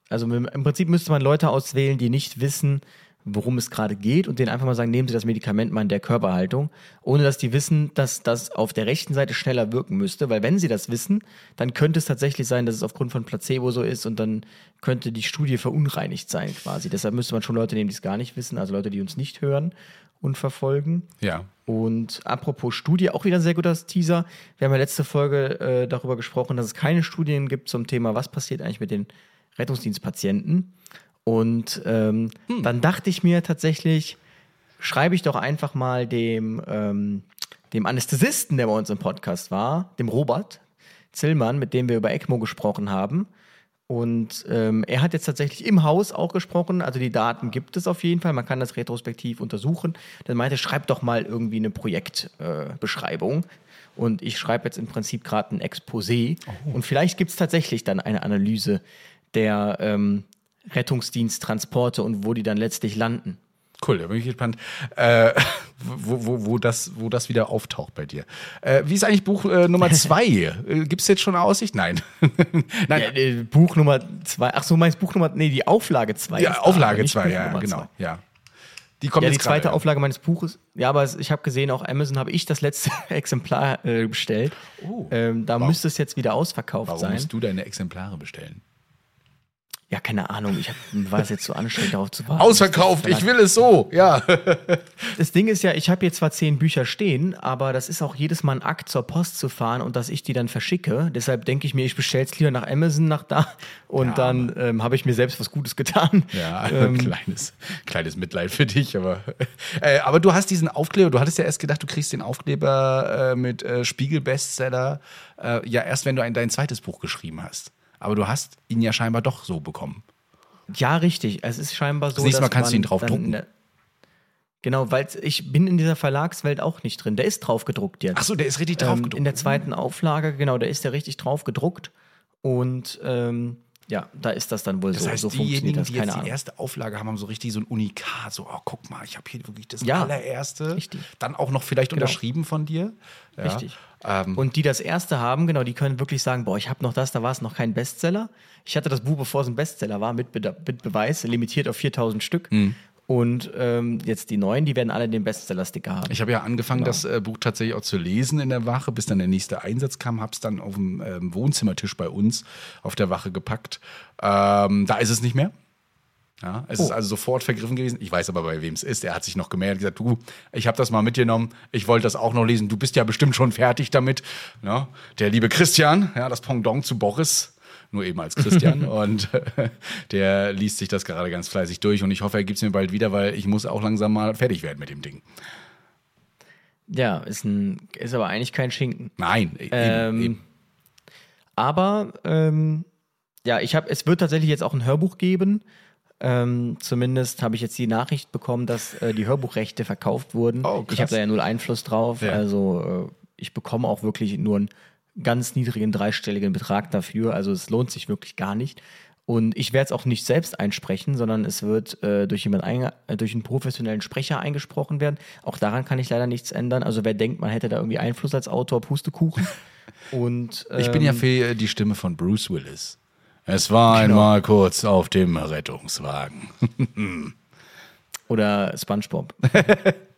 also 0.10 0.26
im 0.26 0.46
im 0.46 0.64
Prinzip 0.64 0.90
müsste 0.90 1.12
man 1.12 1.22
Leute 1.22 1.50
auswählen, 1.50 1.98
die 1.98 2.10
nicht 2.10 2.42
wissen, 2.42 2.82
worum 3.26 3.58
es 3.58 3.70
gerade 3.70 3.96
geht 3.96 4.28
und 4.28 4.40
denen 4.40 4.50
einfach 4.50 4.66
mal 4.66 4.76
sagen, 4.76 4.92
nehmen 4.92 5.08
Sie 5.08 5.14
das 5.14 5.26
Medikament 5.26 5.72
mal 5.72 5.82
in 5.82 5.90
der 5.90 6.00
Körperhaltung, 6.00 6.70
ohne 7.02 7.24
dass 7.24 7.38
die 7.38 7.54
wissen, 7.54 7.92
dass 7.94 8.24
das 8.24 8.52
auf 8.52 8.74
der 8.74 8.86
rechten 8.86 9.14
Seite 9.14 9.34
schneller 9.34 9.72
wirken 9.72 9.98
müsste, 9.98 10.30
weil 10.30 10.42
wenn 10.42 10.58
sie 10.58 10.68
das 10.68 10.90
wissen, 10.90 11.24
dann 11.56 11.74
könnte 11.74 12.00
es 12.00 12.06
tatsächlich 12.06 12.48
sein, 12.48 12.66
dass 12.66 12.76
es 12.76 12.84
aufgrund 12.84 13.12
von 13.12 13.26
Placebo 13.26 13.72
so 13.72 13.84
ist 13.84 14.06
und 14.06 14.20
dann 14.20 14.46
könnte 14.82 15.12
die 15.12 15.24
Studie 15.24 15.58
verunreinigt 15.58 16.30
sein 16.30 16.54
quasi. 16.56 16.90
Deshalb 16.90 17.14
müsste 17.14 17.36
man 17.36 17.42
schon 17.42 17.56
Leute 17.56 17.76
nehmen, 17.76 17.90
die 17.90 17.96
es 17.96 18.02
gar 18.02 18.18
nicht 18.18 18.38
wissen, 18.38 18.58
also 18.58 18.74
Leute, 18.74 18.90
die 18.90 19.02
uns 19.02 19.18
nicht 19.18 19.42
hören 19.42 19.74
und 20.22 20.38
verfolgen. 20.38 21.04
Ja. 21.20 21.46
Und 21.70 22.22
apropos 22.26 22.74
Studie, 22.74 23.12
auch 23.12 23.26
wieder 23.26 23.36
ein 23.36 23.44
sehr 23.44 23.54
guter 23.54 23.76
Teaser. 23.76 24.26
Wir 24.58 24.66
haben 24.66 24.72
ja 24.72 24.80
letzte 24.80 25.04
Folge 25.04 25.60
äh, 25.60 25.88
darüber 25.88 26.18
gesprochen, 26.18 26.58
dass 26.58 26.66
es 26.66 26.74
keine 26.74 27.04
Studien 27.04 27.48
gibt 27.48 27.70
zum 27.70 27.86
Thema, 27.86 28.16
was 28.16 28.28
passiert 28.28 28.64
eigentlich 28.64 28.80
mit 28.80 28.90
den 28.90 29.06
Rettungsdienstpatienten. 29.60 30.74
Und 31.26 31.80
ähm, 31.86 32.32
dann 32.64 32.82
dachte 32.82 33.12
ich 33.12 33.22
mir 33.22 33.44
tatsächlich, 33.44 34.18
schreibe 34.80 35.14
ich 35.14 35.22
doch 35.22 35.36
einfach 35.36 35.76
mal 35.76 36.08
dem, 36.08 36.60
ähm, 36.66 37.22
dem 37.74 37.86
Anästhesisten, 37.86 38.58
der 38.58 38.66
bei 38.66 38.74
uns 38.74 38.90
im 38.90 38.98
Podcast 38.98 39.52
war, 39.52 39.94
dem 40.00 40.10
Robert 40.10 40.62
Zillmann, 41.12 41.60
mit 41.60 41.76
dem 41.76 41.88
wir 41.88 41.98
über 41.98 42.10
ECMO 42.10 42.40
gesprochen 42.40 42.90
haben. 42.90 43.28
Und 43.92 44.46
ähm, 44.48 44.84
er 44.84 45.02
hat 45.02 45.14
jetzt 45.14 45.26
tatsächlich 45.26 45.66
im 45.66 45.82
Haus 45.82 46.12
auch 46.12 46.32
gesprochen. 46.32 46.84
Also 46.84 47.00
die 47.00 47.10
Daten 47.10 47.50
gibt 47.50 47.76
es 47.76 47.88
auf 47.88 48.04
jeden 48.04 48.22
Fall. 48.22 48.34
Man 48.34 48.46
kann 48.46 48.60
das 48.60 48.78
retrospektiv 48.78 49.42
untersuchen. 49.42 49.98
Dann 50.26 50.38
meinte, 50.38 50.58
schreib 50.58 50.86
doch 50.86 51.02
mal 51.02 51.24
irgendwie 51.24 51.56
eine 51.56 51.72
Projektbeschreibung. 51.72 53.46
Äh, 53.46 53.48
und 53.96 54.22
ich 54.22 54.38
schreibe 54.38 54.66
jetzt 54.66 54.78
im 54.78 54.86
Prinzip 54.86 55.24
gerade 55.24 55.56
ein 55.56 55.62
Exposé. 55.62 56.38
Und 56.72 56.86
vielleicht 56.86 57.18
gibt 57.18 57.32
es 57.32 57.36
tatsächlich 57.36 57.84
dann 57.84 58.00
eine 58.00 58.22
Analyse 58.22 58.82
der 59.34 59.78
ähm, 59.80 60.24
Rettungsdiensttransporte 60.70 62.04
und 62.04 62.24
wo 62.24 62.36
die 62.36 62.44
dann 62.44 62.58
letztlich 62.58 62.96
landen. 62.96 63.40
Cool, 63.88 63.98
da 63.98 64.08
bin 64.08 64.18
ich 64.18 64.26
gespannt, 64.26 64.58
äh, 64.96 65.32
wo, 65.80 66.26
wo, 66.26 66.46
wo, 66.46 66.58
das, 66.58 66.92
wo 66.96 67.08
das 67.10 67.30
wieder 67.30 67.50
auftaucht 67.50 67.94
bei 67.94 68.06
dir. 68.06 68.26
Äh, 68.62 68.84
wie 68.86 68.94
ist 68.96 69.04
eigentlich 69.04 69.24
Buch 69.24 69.46
äh, 69.46 69.68
Nummer 69.68 69.90
zwei? 69.92 70.26
äh, 70.68 70.84
Gibt 70.86 71.02
es 71.02 71.08
jetzt 71.08 71.22
schon 71.22 71.36
eine 71.36 71.44
Aussicht? 71.44 71.76
Nein. 71.76 72.02
Nein. 72.88 73.02
Ja, 73.02 73.12
äh, 73.12 73.44
Buch 73.44 73.76
Nummer 73.78 74.00
zwei. 74.26 74.54
Ach 74.54 74.64
so, 74.64 74.76
meinst 74.76 75.00
Buch 75.00 75.16
Nummer, 75.16 75.30
nee, 75.34 75.50
die 75.50 75.66
Auflage 75.66 76.16
zwei. 76.16 76.42
Ja, 76.42 76.60
Auflage 76.60 76.96
aber 76.96 77.02
nicht 77.04 77.12
2, 77.14 77.24
Buch 77.24 77.30
ja, 77.32 77.46
Nummer 77.46 77.60
genau. 77.62 77.78
zwei. 77.78 77.88
Ja. 77.98 78.20
Die 79.02 79.08
kommt 79.08 79.24
Ja, 79.24 79.30
die 79.30 79.38
zweite 79.38 79.64
gerade. 79.64 79.76
Auflage 79.76 80.02
meines 80.02 80.20
Buches. 80.20 80.60
Ja, 80.76 80.90
aber 80.90 81.08
ich 81.18 81.32
habe 81.32 81.42
gesehen, 81.42 81.72
auch 81.72 81.86
Amazon 81.86 82.18
habe 82.18 82.32
ich 82.32 82.46
das 82.46 82.60
letzte 82.60 82.92
Exemplar 83.10 83.84
äh, 83.86 84.08
bestellt. 84.08 84.52
Oh. 84.86 85.08
ähm, 85.12 85.46
da 85.46 85.54
Warum- 85.54 85.68
müsste 85.70 85.88
es 85.88 85.98
jetzt 85.98 86.18
wieder 86.18 86.34
ausverkauft 86.34 86.90
Warum 86.90 87.00
sein. 87.00 87.14
musst 87.14 87.32
du 87.32 87.40
deine 87.40 87.66
Exemplare 87.66 88.18
bestellen? 88.18 88.62
Ja, 89.92 90.00
keine 90.00 90.30
Ahnung. 90.30 90.56
Ich 90.60 90.70
hab, 90.70 90.76
war 90.92 91.20
es 91.20 91.30
jetzt 91.30 91.44
so 91.44 91.54
anstrengend, 91.54 91.96
darauf 91.96 92.12
zu 92.12 92.28
warten. 92.28 92.44
Ausverkauft, 92.44 93.08
ich 93.08 93.26
will 93.26 93.38
es 93.38 93.56
so, 93.56 93.90
ja. 93.92 94.22
Das 95.18 95.32
Ding 95.32 95.48
ist 95.48 95.64
ja, 95.64 95.74
ich 95.74 95.90
habe 95.90 96.02
hier 96.02 96.14
zwar 96.14 96.30
zehn 96.30 96.60
Bücher 96.60 96.86
stehen, 96.86 97.34
aber 97.34 97.74
das 97.74 97.90
ist 97.90 98.04
auch 98.04 98.16
jedes 98.16 98.44
Mal 98.44 98.58
ein 98.58 98.62
Akt 98.62 98.90
zur 98.90 99.04
Post 99.04 99.40
zu 99.40 99.50
fahren 99.50 99.82
und 99.82 99.96
dass 99.96 100.10
ich 100.10 100.22
die 100.22 100.34
dann 100.34 100.48
verschicke. 100.48 101.10
Deshalb 101.14 101.46
denke 101.46 101.66
ich 101.66 101.74
mir, 101.74 101.86
ich 101.86 101.96
bestelle 101.96 102.26
es 102.26 102.38
lieber 102.38 102.52
nach 102.52 102.68
Amazon 102.68 103.08
nach 103.08 103.24
da 103.24 103.48
und 103.88 104.10
Ja, 104.10 104.14
dann 104.14 104.54
ähm, 104.58 104.84
habe 104.84 104.96
ich 104.96 105.06
mir 105.06 105.14
selbst 105.14 105.40
was 105.40 105.50
Gutes 105.50 105.76
getan. 105.76 106.24
Ja, 106.34 106.70
Ähm, 106.80 106.98
kleines, 106.98 107.54
kleines 107.88 108.16
Mitleid 108.16 108.52
für 108.52 108.66
dich, 108.68 108.96
aber. 108.96 109.22
Äh, 109.82 110.00
aber 110.00 110.20
du 110.20 110.34
hast 110.34 110.52
diesen 110.52 110.68
Aufkleber, 110.68 111.10
du 111.10 111.20
hattest 111.20 111.40
ja 111.40 111.46
erst 111.46 111.60
gedacht, 111.60 111.82
du 111.82 111.88
kriegst 111.88 112.14
den 112.14 112.22
Aufkleber 112.22 113.32
äh, 113.32 113.36
mit 113.36 113.64
äh, 113.64 113.84
Spiegel-Bestseller, 113.84 115.02
äh, 115.42 115.68
ja, 115.68 115.82
erst 115.82 116.06
wenn 116.06 116.16
du 116.16 116.22
ein, 116.22 116.34
dein 116.34 116.52
zweites 116.52 116.80
Buch 116.80 117.00
geschrieben 117.00 117.42
hast. 117.44 117.72
Aber 118.00 118.16
du 118.16 118.28
hast 118.28 118.58
ihn 118.68 118.82
ja 118.82 118.94
scheinbar 118.94 119.22
doch 119.22 119.44
so 119.44 119.60
bekommen. 119.60 120.04
Ja, 120.76 120.98
richtig. 120.98 121.44
Es 121.44 121.58
ist 121.58 121.74
scheinbar 121.76 122.12
so. 122.12 122.18
Das 122.18 122.24
nächste 122.26 122.42
Mal 122.42 122.50
kannst 122.50 122.72
du 122.72 122.76
ihn 122.76 122.82
drauf 122.84 123.04
drucken. 123.06 123.32
der- 123.32 123.48
Genau, 124.62 124.92
weil 124.92 125.08
ich 125.22 125.54
bin 125.54 125.68
in 125.68 125.78
dieser 125.78 125.96
Verlagswelt 125.96 126.60
auch 126.60 126.84
nicht 126.84 126.98
drin. 126.98 127.16
Der 127.16 127.24
ist 127.26 127.40
drauf 127.40 127.64
gedruckt 127.64 128.04
jetzt. 128.04 128.18
Ach 128.18 128.24
so, 128.24 128.36
der 128.36 128.46
ist 128.46 128.60
richtig 128.60 128.78
drauf 128.78 128.98
ähm, 128.98 129.04
gedruckt. 129.04 129.18
In 129.18 129.24
der 129.24 129.36
zweiten 129.36 129.74
Auflage, 129.74 130.36
genau, 130.36 130.58
da 130.58 130.66
ist 130.68 130.84
der 130.84 130.92
richtig 130.92 131.16
drauf 131.16 131.46
gedruckt. 131.46 131.92
Und 132.42 133.00
ähm, 133.04 133.58
ja, 133.90 134.08
da 134.14 134.30
ist 134.30 134.52
das 134.52 134.64
dann 134.64 134.82
wohl 134.84 134.94
Das 134.94 135.04
so. 135.04 135.10
heißt, 135.10 135.22
so 135.22 135.30
funktioniert 135.30 135.62
diejenigen, 135.64 135.80
das, 135.80 135.88
die 135.88 135.94
keine 135.94 136.06
jetzt 136.06 136.14
die 136.16 136.20
Ahnung. 136.20 136.30
erste 136.32 136.60
Auflage 136.60 137.00
haben, 137.00 137.08
haben 137.08 137.18
so 137.18 137.26
richtig 137.26 137.52
so 137.54 137.60
ein 137.60 137.64
Unikat. 137.66 138.32
So, 138.34 138.48
oh, 138.52 138.60
guck 138.64 138.90
mal, 138.90 139.04
ich 139.04 139.18
habe 139.18 139.30
hier 139.30 139.42
wirklich 139.48 139.68
das 139.68 139.82
Ja, 139.84 140.04
allererste. 140.04 140.76
richtig. 140.76 141.02
Dann 141.20 141.36
auch 141.36 141.52
noch 141.52 141.64
vielleicht 141.64 141.92
Genau. 141.92 142.02
unterschrieben 142.04 142.46
von 142.46 142.66
dir. 142.66 142.94
Ja. 143.38 143.44
Richtig. 143.44 143.78
Ähm, 144.04 144.38
Und 144.38 144.56
die 144.56 144.62
das 144.62 144.80
erste 144.80 145.20
haben, 145.20 145.46
genau, 145.48 145.64
die 145.64 145.74
können 145.74 146.00
wirklich 146.00 146.24
sagen, 146.24 146.46
boah, 146.46 146.58
ich 146.58 146.70
habe 146.70 146.84
noch 146.84 146.94
das, 146.94 147.12
da 147.12 147.22
war 147.22 147.32
es 147.32 147.42
noch 147.42 147.56
kein 147.56 147.74
Bestseller. 147.74 148.30
Ich 148.64 148.78
hatte 148.78 148.88
das 148.90 149.02
Buch, 149.02 149.18
bevor 149.18 149.42
es 149.42 149.48
ein 149.48 149.56
Bestseller 149.56 150.00
war, 150.00 150.14
mit, 150.14 150.32
Be 150.32 150.56
mit 150.66 150.84
Beweis, 150.84 151.24
limitiert 151.24 151.68
auf 151.68 151.76
4000 151.76 152.24
Stück. 152.24 152.50
Mhm. 152.52 152.76
Und 153.10 153.50
ähm, 153.58 153.98
jetzt 154.06 154.30
die 154.30 154.38
neuen, 154.38 154.66
die 154.66 154.76
werden 154.76 154.92
alle 154.92 155.10
den 155.10 155.24
Bestseller-Sticker 155.24 155.96
haben. 155.96 156.12
Ich 156.12 156.22
habe 156.22 156.32
ja 156.32 156.42
angefangen, 156.42 156.82
Genau. 156.82 156.90
das 156.92 157.06
äh, 157.06 157.20
Buch 157.20 157.38
tatsächlich 157.40 157.74
auch 157.76 157.82
zu 157.82 157.98
lesen 157.98 158.40
in 158.40 158.50
der 158.50 158.68
Wache, 158.68 158.92
bis 158.92 159.08
dann 159.08 159.18
der 159.18 159.28
nächste 159.28 159.64
Einsatz 159.64 159.98
kam, 159.98 160.22
habe 160.22 160.32
es 160.34 160.42
dann 160.42 160.60
auf 160.60 160.76
dem 160.76 161.02
ähm, 161.02 161.34
Wohnzimmertisch 161.34 161.98
bei 161.98 162.08
uns 162.08 162.44
auf 162.84 162.94
der 162.96 163.10
Wache 163.10 163.32
gepackt. 163.32 163.80
Ähm, 164.22 164.86
da 164.86 164.98
ist 164.98 165.10
es 165.10 165.24
nicht 165.24 165.34
mehr. 165.34 165.50
Ja, 166.44 166.66
es 166.68 166.80
Oh. 166.80 166.84
ist 166.84 166.92
also 166.92 167.10
sofort 167.10 167.44
vergriffen 167.44 167.76
gewesen. 167.76 167.98
Ich 168.00 168.12
weiß 168.12 168.30
aber, 168.30 168.44
bei 168.44 168.62
wem 168.62 168.76
es 168.76 168.84
ist. 168.84 169.04
Er 169.04 169.16
hat 169.16 169.24
sich 169.24 169.36
noch 169.36 169.50
gemeldet 169.50 169.78
und 169.78 169.80
gesagt, 169.80 170.00
du, 170.00 170.20
ich 170.54 170.68
habe 170.68 170.78
das 170.78 170.92
mal 170.92 171.02
mitgenommen. 171.02 171.50
Ich 171.72 171.88
wollte 171.88 172.04
das 172.04 172.16
auch 172.16 172.34
noch 172.36 172.46
lesen. 172.46 172.70
Du 172.70 172.78
bist 172.78 172.96
ja 172.96 173.04
bestimmt 173.06 173.36
schon 173.36 173.52
fertig 173.52 173.90
damit. 173.90 174.22
Ja, 174.62 174.88
der 175.18 175.32
liebe 175.32 175.50
Christian, 175.50 176.12
ja, 176.16 176.30
das 176.30 176.42
Pendant 176.42 176.86
zu 176.86 177.00
Boris, 177.00 177.56
nur 177.92 178.04
eben 178.06 178.20
als 178.20 178.36
Christian. 178.36 178.84
und 178.86 179.34
äh, 179.34 179.70
der 180.12 180.54
liest 180.54 180.78
sich 180.78 180.88
das 180.88 181.06
gerade 181.06 181.30
ganz 181.30 181.48
fleißig 181.48 181.80
durch. 181.80 182.04
Und 182.04 182.12
ich 182.12 182.22
hoffe, 182.22 182.38
er 182.38 182.44
gibt 182.44 182.58
es 182.58 182.64
mir 182.64 182.72
bald 182.72 182.92
wieder, 182.92 183.12
weil 183.12 183.36
ich 183.36 183.48
muss 183.48 183.66
auch 183.66 183.82
langsam 183.82 184.14
mal 184.14 184.36
fertig 184.36 184.64
werden 184.64 184.80
mit 184.80 184.90
dem 184.90 185.02
Ding. 185.02 185.22
Ja, 186.88 187.20
ist, 187.20 187.46
ein, 187.46 187.78
ist 187.98 188.14
aber 188.14 188.28
eigentlich 188.28 188.52
kein 188.52 188.72
Schinken. 188.72 189.12
Nein, 189.18 189.56
eben, 189.60 189.70
Ähm, 189.72 190.22
eben. 190.22 190.44
Aber 191.56 192.14
ähm, 192.24 192.86
ja, 193.46 193.60
ich 193.60 193.76
habe, 193.76 193.90
es 193.90 194.08
wird 194.08 194.22
tatsächlich 194.22 194.50
jetzt 194.50 194.64
auch 194.64 194.74
ein 194.74 194.86
Hörbuch 194.86 195.18
geben. 195.18 195.62
Ähm, 196.22 196.78
zumindest 196.80 197.42
habe 197.42 197.56
ich 197.56 197.62
jetzt 197.62 197.78
die 197.78 197.88
Nachricht 197.88 198.32
bekommen, 198.32 198.66
dass 198.66 198.94
äh, 198.96 199.14
die 199.14 199.26
Hörbuchrechte 199.26 199.86
verkauft 199.86 200.36
wurden. 200.36 200.66
Oh, 200.66 200.86
ich 200.92 201.00
habe 201.00 201.12
da 201.12 201.18
ja 201.18 201.26
null 201.26 201.40
Einfluss 201.40 201.84
drauf. 201.84 202.22
Ja. 202.22 202.32
Also 202.32 203.10
äh, 203.10 203.32
ich 203.38 203.54
bekomme 203.54 203.88
auch 203.88 204.04
wirklich 204.04 204.38
nur 204.38 204.58
einen 204.58 204.70
ganz 205.24 205.56
niedrigen 205.56 205.92
dreistelligen 205.92 206.54
Betrag 206.54 206.92
dafür. 206.92 207.34
Also 207.34 207.52
es 207.52 207.70
lohnt 207.70 207.92
sich 207.92 208.08
wirklich 208.10 208.36
gar 208.36 208.56
nicht. 208.56 208.82
Und 209.26 209.56
ich 209.56 209.74
werde 209.74 209.86
es 209.86 209.92
auch 209.92 210.06
nicht 210.06 210.26
selbst 210.26 210.60
einsprechen, 210.60 211.16
sondern 211.16 211.46
es 211.46 211.62
wird 211.62 212.02
äh, 212.02 212.28
durch 212.28 212.44
jemand 212.46 212.64
einge 212.64 212.94
äh, 213.06 213.16
durch 213.16 213.34
einen 213.34 213.44
professionellen 213.44 214.02
Sprecher 214.02 214.40
eingesprochen 214.40 215.00
werden. 215.00 215.18
Auch 215.44 215.60
daran 215.60 215.86
kann 215.86 216.00
ich 216.00 216.10
leider 216.10 216.26
nichts 216.26 216.52
ändern. 216.52 216.82
Also 216.82 217.06
wer 217.06 217.14
denkt, 217.14 217.40
man 217.40 217.52
hätte 217.52 217.70
da 217.70 217.76
irgendwie 217.78 218.00
Einfluss 218.00 218.34
als 218.34 218.48
Autor, 218.48 218.82
Pustekuchen. 218.82 219.48
Und 220.12 220.66
Ich 220.80 220.90
bin 220.92 221.04
ja 221.04 221.12
ähm, 221.12 221.18
für 221.18 221.28
äh, 221.50 221.56
die 221.56 221.68
Stimme 221.68 221.94
von 221.94 222.16
Bruce 222.18 222.50
Willis. 222.50 222.98
Es 223.46 223.70
war 223.70 224.02
Genau. 224.02 224.14
einmal 224.16 224.42
kurz 224.42 224.84
auf 224.84 225.10
dem 225.10 225.38
Rettungswagen. 225.38 226.50
Oder 228.28 228.76
SpongeBob. 228.78 229.34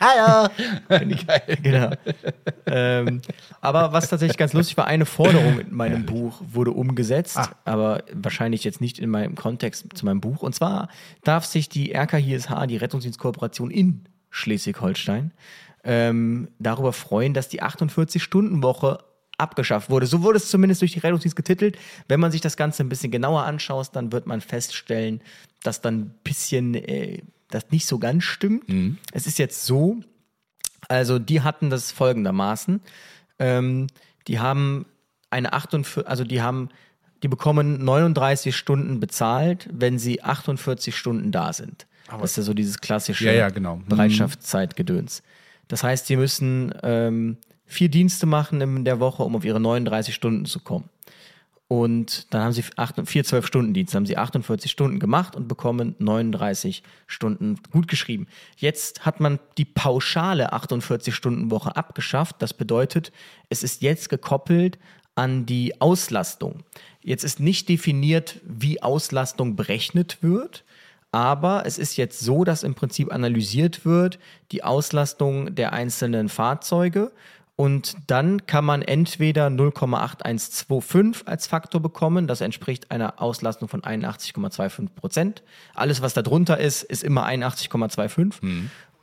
Hallo! 0.00 0.48
genau. 1.62 1.90
ähm, 2.66 3.20
aber 3.60 3.92
was 3.92 4.08
tatsächlich 4.08 4.36
ganz 4.36 4.52
lustig 4.52 4.76
war, 4.76 4.86
eine 4.86 5.06
Forderung 5.06 5.60
in 5.60 5.74
meinem 5.74 6.04
Buch 6.06 6.40
wurde 6.46 6.72
umgesetzt, 6.72 7.36
Ah. 7.38 7.54
aber 7.64 8.02
wahrscheinlich 8.12 8.64
jetzt 8.64 8.80
nicht 8.80 8.98
in 8.98 9.10
meinem 9.10 9.34
Kontext 9.34 9.86
zu 9.94 10.04
meinem 10.04 10.20
Buch. 10.20 10.42
Und 10.42 10.54
zwar 10.54 10.88
darf 11.24 11.44
sich 11.44 11.68
die 11.68 11.92
RKISH, 11.94 12.48
die 12.68 12.76
Rettungsdienstkooperation 12.76 13.70
in 13.70 14.04
Schleswig-Holstein, 14.30 15.32
ähm, 15.84 16.48
darüber 16.58 16.92
freuen, 16.92 17.34
dass 17.34 17.48
die 17.48 17.62
48-Stunden-Woche 17.62 18.98
abgeschafft 19.38 19.90
wurde. 19.90 20.06
So 20.06 20.22
wurde 20.22 20.36
es 20.38 20.48
zumindest 20.48 20.82
durch 20.82 20.92
die 20.92 21.00
Rettungsdienst 21.00 21.36
getitelt. 21.36 21.76
Wenn 22.08 22.20
man 22.20 22.30
sich 22.30 22.40
das 22.40 22.56
Ganze 22.56 22.82
ein 22.84 22.88
bisschen 22.88 23.10
genauer 23.10 23.44
anschaut, 23.44 23.88
dann 23.92 24.12
wird 24.12 24.26
man 24.26 24.40
feststellen, 24.40 25.20
dass 25.62 25.80
dann 25.80 25.94
ein 26.00 26.14
bisschen 26.22 26.74
äh, 26.74 27.22
das 27.54 27.70
nicht 27.70 27.86
so 27.86 27.98
ganz 27.98 28.24
stimmt. 28.24 28.64
Es 29.12 29.26
ist 29.26 29.38
jetzt 29.38 29.64
so, 29.64 30.00
also 30.88 31.18
die 31.18 31.42
hatten 31.42 31.70
das 31.70 31.92
folgendermaßen. 31.92 32.80
Ähm, 33.38 33.86
die 34.28 34.38
haben 34.38 34.86
eine 35.30 35.52
48, 35.52 36.06
also 36.06 36.24
die 36.24 36.42
haben, 36.42 36.68
die 37.22 37.28
bekommen 37.28 37.84
39 37.84 38.54
Stunden 38.56 39.00
bezahlt, 39.00 39.68
wenn 39.72 39.98
sie 39.98 40.22
48 40.22 40.96
Stunden 40.96 41.32
da 41.32 41.52
sind. 41.52 41.86
das 42.20 42.32
ist 42.32 42.36
ja 42.38 42.42
so 42.42 42.54
dieses 42.54 42.80
klassische 42.80 43.24
Ja, 43.26 43.32
ja, 43.32 43.48
genau. 43.48 43.76
Mhm. 43.76 43.86
Bereitschaftszeitgedöns. 43.86 45.22
Das 45.68 45.82
heißt, 45.82 46.08
die 46.08 46.16
müssen 46.16 46.74
ähm, 46.82 47.38
vier 47.64 47.88
Dienste 47.88 48.26
machen 48.26 48.60
in 48.60 48.84
der 48.84 49.00
Woche, 49.00 49.22
um 49.22 49.34
auf 49.36 49.44
ihre 49.44 49.60
39 49.60 50.14
Stunden 50.14 50.44
zu 50.44 50.60
kommen. 50.60 50.88
Und 51.72 52.26
dann 52.34 52.42
haben 52.42 52.52
sie 52.52 52.64
acht, 52.76 52.96
vier 53.06 53.24
12-Stunden-Dienste, 53.24 53.96
haben 53.96 54.04
sie 54.04 54.18
48 54.18 54.70
Stunden 54.70 54.98
gemacht 54.98 55.34
und 55.34 55.48
bekommen 55.48 55.94
39 56.00 56.82
Stunden 57.06 57.58
gut 57.70 57.88
geschrieben. 57.88 58.26
Jetzt 58.58 59.06
hat 59.06 59.20
man 59.20 59.38
die 59.56 59.64
pauschale 59.64 60.52
48-Stunden-Woche 60.52 61.74
abgeschafft. 61.74 62.36
Das 62.40 62.52
bedeutet, 62.52 63.10
es 63.48 63.62
ist 63.62 63.80
jetzt 63.80 64.10
gekoppelt 64.10 64.78
an 65.14 65.46
die 65.46 65.80
Auslastung. 65.80 66.62
Jetzt 67.00 67.24
ist 67.24 67.40
nicht 67.40 67.70
definiert, 67.70 68.42
wie 68.44 68.82
Auslastung 68.82 69.56
berechnet 69.56 70.18
wird, 70.20 70.64
Aber 71.14 71.64
es 71.66 71.76
ist 71.76 71.98
jetzt 71.98 72.20
so, 72.20 72.42
dass 72.42 72.62
im 72.62 72.74
Prinzip 72.74 73.12
analysiert 73.12 73.84
wird 73.84 74.18
die 74.50 74.64
Auslastung 74.64 75.54
der 75.54 75.74
einzelnen 75.74 76.30
Fahrzeuge 76.30 77.12
und 77.56 77.94
dann 78.06 78.46
kann 78.46 78.64
man 78.64 78.82
entweder 78.82 79.48
0,8125 79.48 81.26
als 81.26 81.46
Faktor 81.46 81.80
bekommen. 81.80 82.26
Das 82.26 82.40
entspricht 82.40 82.90
einer 82.90 83.20
Auslastung 83.20 83.68
von 83.68 83.82
81,25 83.82 84.88
Prozent. 84.94 85.42
Alles, 85.74 86.02
was 86.02 86.14
da 86.14 86.22
drunter 86.22 86.58
ist, 86.58 86.82
ist 86.82 87.04
immer 87.04 87.26
81,25. 87.26 88.34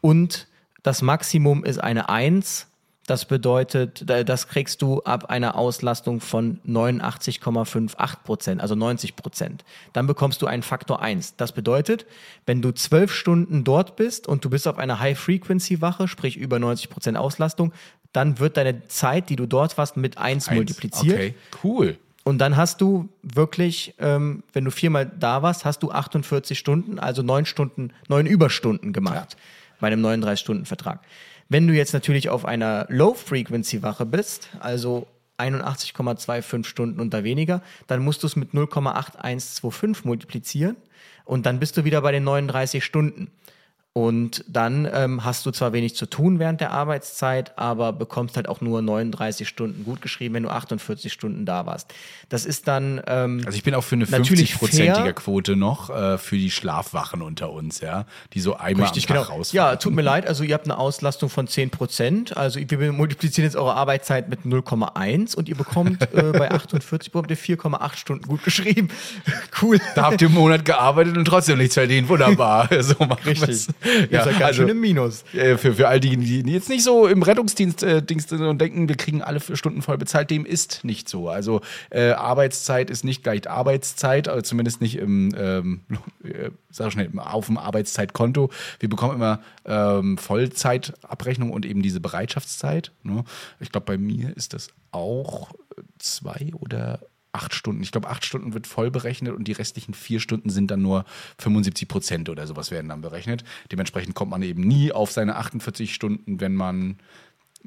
Und 0.01 0.47
das 0.83 1.01
Maximum 1.01 1.63
ist 1.63 1.77
eine 1.79 2.09
1. 2.09 2.65
Das 3.05 3.25
bedeutet, 3.25 4.03
da- 4.07 4.23
das 4.23 4.47
kriegst 4.47 4.83
du 4.83 5.01
ab 5.01 5.25
einer 5.31 5.55
Auslastung 5.55 6.21
von 6.21 6.59
89,58 6.63 8.23
Prozent, 8.23 8.61
also 8.61 8.75
90 8.75 9.15
Prozent. 9.15 9.65
Dann 9.93 10.05
bekommst 10.05 10.43
du 10.43 10.45
einen 10.45 10.61
Faktor 10.61 11.01
1. 11.01 11.35
Das 11.35 11.51
bedeutet, 11.51 12.05
wenn 12.45 12.61
du 12.61 12.71
zwölf 12.71 13.11
Stunden 13.11 13.63
dort 13.63 13.95
bist 13.95 14.27
und 14.27 14.45
du 14.45 14.51
bist 14.51 14.67
auf 14.67 14.77
einer 14.77 14.99
High-Frequency-Wache, 14.99 16.07
sprich 16.07 16.37
über 16.37 16.59
90 16.59 16.91
Prozent 16.91 17.17
Auslastung, 17.17 17.73
dann 18.11 18.39
wird 18.39 18.57
deine 18.57 18.87
Zeit, 18.87 19.29
die 19.29 19.35
du 19.35 19.45
dort 19.45 19.77
warst, 19.77 19.97
mit 19.97 20.17
1 20.17 20.51
multipliziert. 20.51 21.15
Okay, 21.15 21.35
cool. 21.63 21.97
Und 22.23 22.39
dann 22.39 22.57
hast 22.57 22.81
du 22.81 23.09
wirklich, 23.23 23.95
ähm, 23.97 24.43
wenn 24.53 24.65
du 24.65 24.71
viermal 24.71 25.05
da 25.05 25.41
warst, 25.41 25.65
hast 25.65 25.81
du 25.81 25.91
48 25.91 26.57
Stunden, 26.57 26.99
also 26.99 27.23
neun 27.23 27.45
Stunden, 27.45 27.91
neun 28.07 28.25
Überstunden 28.25 28.93
gemacht 28.93 29.37
bei 29.79 29.87
einem 29.87 30.05
39-Stunden-Vertrag. 30.05 30.99
Wenn 31.47 31.65
du 31.65 31.73
jetzt 31.73 31.93
natürlich 31.93 32.29
auf 32.29 32.45
einer 32.45 32.85
Low-Frequency-Wache 32.89 34.05
bist, 34.05 34.49
also 34.59 35.07
81,25 35.39 36.65
Stunden 36.65 36.99
und 36.99 37.13
da 37.13 37.23
weniger, 37.23 37.61
dann 37.87 38.03
musst 38.03 38.21
du 38.23 38.27
es 38.27 38.35
mit 38.35 38.51
0,8125 38.51 40.01
multiplizieren 40.03 40.75
und 41.25 41.45
dann 41.45 41.59
bist 41.59 41.77
du 41.77 41.85
wieder 41.85 42.01
bei 42.01 42.11
den 42.11 42.23
39 42.25 42.83
Stunden. 42.83 43.31
Und 43.99 44.45
dann 44.47 44.87
ähm, 44.93 45.25
hast 45.25 45.45
du 45.45 45.51
zwar 45.51 45.73
wenig 45.73 45.93
zu 45.93 46.05
tun 46.05 46.39
während 46.39 46.61
der 46.61 46.71
Arbeitszeit, 46.71 47.57
aber 47.57 47.91
bekommst 47.91 48.37
halt 48.37 48.47
auch 48.47 48.61
nur 48.61 48.81
39 48.81 49.45
Stunden 49.45 49.83
gut 49.83 50.01
geschrieben, 50.01 50.35
wenn 50.35 50.43
du 50.43 50.49
48 50.49 51.11
Stunden 51.11 51.45
da 51.45 51.65
warst. 51.65 51.93
Das 52.29 52.45
ist 52.45 52.69
dann 52.69 53.01
ähm, 53.07 53.41
Also 53.45 53.57
ich 53.57 53.63
bin 53.63 53.75
auch 53.75 53.83
für 53.83 53.95
eine 53.95 54.05
Natürlich 54.05 54.53
50-prozentige 54.53 55.03
fair. 55.03 55.13
Quote 55.13 55.57
noch 55.57 55.89
äh, 55.89 56.17
für 56.17 56.37
die 56.37 56.49
Schlafwachen 56.49 57.21
unter 57.21 57.51
uns, 57.51 57.81
ja, 57.81 58.05
die 58.31 58.39
so 58.39 58.55
einmal 58.55 58.85
Richtig, 58.85 59.09
am 59.09 59.15
genau. 59.15 59.25
Tag 59.25 59.35
rausfahren. 59.35 59.71
Ja, 59.71 59.75
tut 59.75 59.93
mir 59.93 60.01
leid. 60.01 60.25
Also 60.27 60.45
ihr 60.45 60.53
habt 60.53 60.63
eine 60.63 60.77
Auslastung 60.77 61.29
von 61.29 61.49
10 61.49 61.69
Prozent. 61.69 62.37
Also 62.37 62.61
wir 62.65 62.93
multiplizieren 62.93 63.49
jetzt 63.49 63.57
eure 63.57 63.73
Arbeitszeit 63.73 64.29
mit 64.29 64.45
0,1 64.45 65.35
und 65.35 65.49
ihr 65.49 65.55
bekommt 65.55 66.01
äh, 66.13 66.31
bei 66.31 66.51
48 66.51 67.11
bekommt 67.11 67.31
ihr 67.31 67.37
4,8 67.37 67.97
Stunden 67.97 68.25
gut 68.25 68.45
geschrieben. 68.45 68.87
cool. 69.61 69.77
Da 69.95 70.03
habt 70.03 70.21
ihr 70.21 70.29
einen 70.29 70.37
Monat 70.37 70.63
gearbeitet 70.63 71.17
und 71.17 71.25
trotzdem 71.25 71.57
nichts 71.57 71.73
verdient. 71.73 72.07
Wunderbar. 72.07 72.69
So 72.79 72.95
machen 73.05 73.19
wir's. 73.25 73.67
Ihr 74.09 74.23
seid 74.23 74.39
ganz 74.39 74.55
schön 74.55 74.69
im 74.69 74.79
Minus. 74.79 75.23
äh, 75.33 75.57
für, 75.57 75.73
für 75.73 75.87
all 75.87 75.99
diejenigen, 75.99 76.45
die 76.45 76.53
jetzt 76.53 76.69
nicht 76.69 76.83
so 76.83 77.07
im 77.07 77.23
Rettungsdienst 77.23 77.83
äh, 77.83 78.01
sind 78.07 78.41
und 78.41 78.59
denken, 78.59 78.89
wir 78.89 78.95
kriegen 78.97 79.21
alle 79.21 79.39
vier 79.39 79.55
Stunden 79.55 79.81
voll 79.81 79.97
bezahlt, 79.97 80.29
dem 80.29 80.45
ist 80.45 80.83
nicht 80.83 81.09
so. 81.09 81.29
Also 81.29 81.61
äh, 81.89 82.11
Arbeitszeit 82.11 82.89
ist 82.89 83.03
nicht 83.03 83.23
gleich 83.23 83.49
Arbeitszeit, 83.49 84.27
also 84.27 84.41
zumindest 84.41 84.81
nicht 84.81 84.97
im, 84.97 85.33
ähm, 85.37 85.81
äh, 86.23 86.49
sag 86.69 86.91
schnell, 86.91 87.09
auf 87.17 87.47
dem 87.47 87.57
Arbeitszeitkonto. 87.57 88.49
Wir 88.79 88.89
bekommen 88.89 89.15
immer 89.15 89.39
ähm, 89.65 90.17
Vollzeitabrechnung 90.17 91.51
und 91.51 91.65
eben 91.65 91.81
diese 91.81 91.99
Bereitschaftszeit. 91.99 92.91
Ne? 93.03 93.23
Ich 93.59 93.71
glaube, 93.71 93.85
bei 93.85 93.97
mir 93.97 94.35
ist 94.35 94.53
das 94.53 94.69
auch 94.91 95.49
zwei 95.99 96.51
oder 96.59 96.99
acht 97.31 97.53
Stunden. 97.53 97.81
Ich 97.83 97.91
glaube, 97.91 98.09
acht 98.09 98.25
Stunden 98.25 98.53
wird 98.53 98.67
voll 98.67 98.91
berechnet 98.91 99.33
und 99.33 99.47
die 99.47 99.51
restlichen 99.51 99.93
vier 99.93 100.19
Stunden 100.19 100.49
sind 100.49 100.71
dann 100.71 100.81
nur 100.81 101.05
75 101.37 101.87
Prozent 101.87 102.29
oder 102.29 102.47
sowas 102.47 102.71
werden 102.71 102.89
dann 102.89 103.01
berechnet. 103.01 103.43
Dementsprechend 103.71 104.15
kommt 104.15 104.31
man 104.31 104.41
eben 104.41 104.61
nie 104.61 104.91
auf 104.91 105.11
seine 105.11 105.35
48 105.35 105.93
Stunden, 105.93 106.39
wenn 106.39 106.55
man 106.55 106.97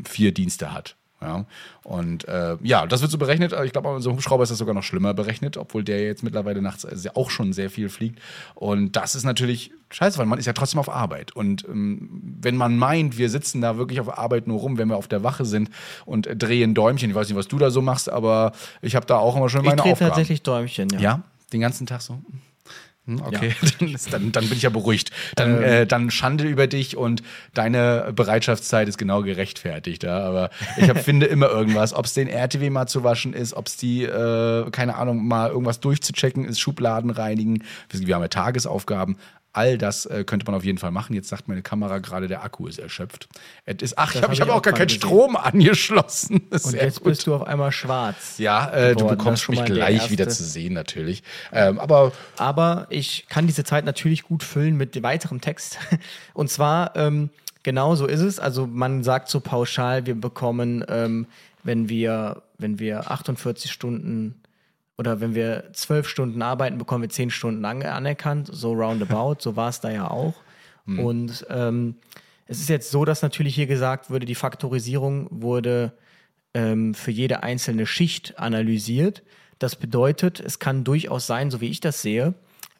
vier 0.04 0.32
Dienste 0.32 0.72
hat. 0.72 0.96
Ja, 1.22 1.44
und 1.84 2.26
äh, 2.26 2.56
ja, 2.62 2.86
das 2.86 3.00
wird 3.00 3.10
so 3.10 3.18
berechnet. 3.18 3.52
Ich 3.64 3.72
glaube, 3.72 3.88
bei 3.88 3.94
unserem 3.94 4.16
Hubschrauber 4.16 4.42
ist 4.42 4.50
das 4.50 4.58
sogar 4.58 4.74
noch 4.74 4.82
schlimmer 4.82 5.14
berechnet, 5.14 5.56
obwohl 5.56 5.84
der 5.84 6.02
jetzt 6.02 6.22
mittlerweile 6.22 6.60
nachts 6.60 6.84
äh, 6.84 7.08
auch 7.14 7.30
schon 7.30 7.52
sehr 7.52 7.70
viel 7.70 7.88
fliegt. 7.88 8.20
Und 8.54 8.96
das 8.96 9.14
ist 9.14 9.24
natürlich 9.24 9.70
scheiße, 9.90 10.18
weil 10.18 10.26
man 10.26 10.38
ist 10.38 10.46
ja 10.46 10.52
trotzdem 10.52 10.80
auf 10.80 10.88
Arbeit. 10.88 11.32
Und 11.32 11.64
ähm, 11.68 12.08
wenn 12.40 12.56
man 12.56 12.76
meint, 12.76 13.18
wir 13.18 13.30
sitzen 13.30 13.60
da 13.60 13.76
wirklich 13.76 14.00
auf 14.00 14.18
Arbeit 14.18 14.46
nur 14.46 14.58
rum, 14.58 14.78
wenn 14.78 14.88
wir 14.88 14.96
auf 14.96 15.08
der 15.08 15.22
Wache 15.22 15.44
sind 15.44 15.70
und 16.04 16.26
äh, 16.26 16.34
drehen 16.34 16.74
Däumchen, 16.74 17.10
ich 17.10 17.14
weiß 17.14 17.28
nicht, 17.28 17.36
was 17.36 17.48
du 17.48 17.58
da 17.58 17.70
so 17.70 17.82
machst, 17.82 18.10
aber 18.10 18.52
ich 18.80 18.96
habe 18.96 19.06
da 19.06 19.18
auch 19.18 19.36
immer 19.36 19.48
schon 19.48 19.60
Ich 19.60 19.66
meine 19.66 19.80
drehe 19.80 19.92
Aufgaben. 19.92 20.10
tatsächlich 20.10 20.42
Däumchen, 20.42 20.88
ja. 20.90 21.00
Ja, 21.00 21.22
den 21.52 21.60
ganzen 21.60 21.86
Tag 21.86 22.02
so. 22.02 22.18
Hm, 23.06 23.20
Okay, 23.24 23.54
dann, 23.78 23.88
ist, 23.88 24.12
dann, 24.12 24.32
dann 24.32 24.48
bin 24.48 24.56
ich 24.56 24.62
ja 24.62 24.70
beruhigt. 24.70 25.10
Dann, 25.34 25.62
äh, 25.62 25.86
dann 25.86 26.10
Schande 26.10 26.44
über 26.44 26.66
dich 26.68 26.96
und 26.96 27.22
deine 27.52 28.12
Bereitschaftszeit 28.14 28.86
ist 28.88 28.96
genau 28.96 29.22
gerechtfertigt. 29.22 30.04
Ja? 30.04 30.20
Aber 30.20 30.50
ich 30.76 30.88
hab, 30.88 30.98
finde 31.02 31.26
immer 31.26 31.48
irgendwas, 31.48 31.94
ob 31.94 32.04
es 32.04 32.14
den 32.14 32.28
RTW 32.28 32.70
mal 32.70 32.86
zu 32.86 33.02
waschen 33.02 33.32
ist, 33.32 33.54
ob 33.54 33.66
es 33.66 33.76
die, 33.76 34.04
äh, 34.04 34.70
keine 34.70 34.96
Ahnung, 34.96 35.26
mal 35.26 35.50
irgendwas 35.50 35.80
durchzuchecken 35.80 36.44
ist, 36.44 36.60
Schubladen 36.60 37.10
reinigen. 37.10 37.64
Wir 37.90 38.14
haben 38.14 38.22
ja 38.22 38.28
Tagesaufgaben. 38.28 39.16
All 39.54 39.76
das 39.76 40.06
äh, 40.06 40.24
könnte 40.24 40.46
man 40.46 40.54
auf 40.54 40.64
jeden 40.64 40.78
Fall 40.78 40.90
machen. 40.90 41.14
Jetzt 41.14 41.28
sagt 41.28 41.46
meine 41.46 41.60
Kamera 41.62 41.98
gerade, 41.98 42.26
der 42.26 42.42
Akku 42.42 42.66
ist 42.66 42.78
erschöpft. 42.78 43.28
Es 43.66 43.82
ist, 43.82 43.98
ach, 43.98 44.14
ich 44.14 44.20
Das 44.20 44.22
habe 44.22 44.26
hab 44.28 44.32
ich 44.32 44.38
ich 44.38 44.40
hab 44.40 44.48
auch 44.48 44.56
auch 44.56 44.62
gar 44.62 44.72
keinen 44.72 44.86
gesehen. 44.86 45.00
Strom 45.00 45.36
angeschlossen. 45.36 46.42
Und 46.50 46.72
jetzt 46.72 47.00
gut. 47.00 47.08
bist 47.08 47.26
du 47.26 47.34
auf 47.34 47.46
einmal 47.46 47.70
schwarz. 47.72 48.38
Ja, 48.38 48.70
äh, 48.70 48.96
du 48.96 49.06
bekommst 49.06 49.48
mich 49.50 49.64
gleich 49.64 50.10
wieder 50.10 50.28
zu 50.28 50.42
sehen, 50.42 50.72
natürlich. 50.72 51.22
Ähm, 51.52 51.78
aber 51.78 52.12
Aber 52.38 52.86
ich 52.88 53.26
kann 53.28 53.46
diese 53.46 53.64
Zeit 53.64 53.84
natürlich 53.84 54.22
gut 54.22 54.42
füllen 54.42 54.76
mit 54.76 55.02
weiterem 55.02 55.40
Text. 55.40 55.78
Und 56.34 56.48
zwar, 56.50 56.96
ähm, 56.96 57.28
genau 57.62 57.94
so 57.94 58.06
ist 58.06 58.20
es. 58.20 58.38
Also 58.38 58.66
man 58.66 59.02
sagt 59.02 59.28
so 59.28 59.40
pauschal, 59.40 60.06
wir 60.06 60.14
bekommen, 60.14 60.84
ähm, 60.88 61.26
wenn 61.62 61.88
wir, 61.88 62.42
wenn 62.58 62.78
wir 62.78 63.10
48 63.10 63.70
Stunden 63.70 64.41
oder 64.98 65.20
wenn 65.20 65.34
wir 65.34 65.70
12 65.72 66.08
Stunden 66.08 66.42
arbeiten, 66.42 66.78
bekommen 66.78 67.02
wir 67.02 67.08
10 67.08 67.30
Stunden 67.30 67.64
an 67.64 67.82
anerkannt, 67.82 68.48
so 68.52 68.72
roundabout, 68.72 69.36
so 69.40 69.56
war 69.56 69.68
es 69.68 69.80
da 69.80 69.90
ja 69.90 70.10
auch. 70.10 70.34
Und 71.04 71.46
ähm, 71.48 71.96
es 72.46 72.60
ist 72.60 72.68
jetzt 72.68 72.90
so, 72.90 73.04
dass 73.04 73.22
natürlich 73.22 73.54
hier 73.54 73.66
gesagt 73.66 74.10
wurde, 74.10 74.26
die 74.26 74.34
Faktorisierung 74.34 75.28
wurde 75.30 75.92
ähm, 76.54 76.94
für 76.94 77.10
jede 77.10 77.42
einzelne 77.42 77.86
Schicht 77.86 78.38
analysiert. 78.38 79.22
Das 79.58 79.76
bedeutet, 79.76 80.40
es 80.40 80.58
kann 80.58 80.84
durchaus 80.84 81.26
sein, 81.26 81.50
so 81.50 81.60
wie 81.60 81.68
ich 81.68 81.80
das 81.80 82.02
sehe, 82.02 82.34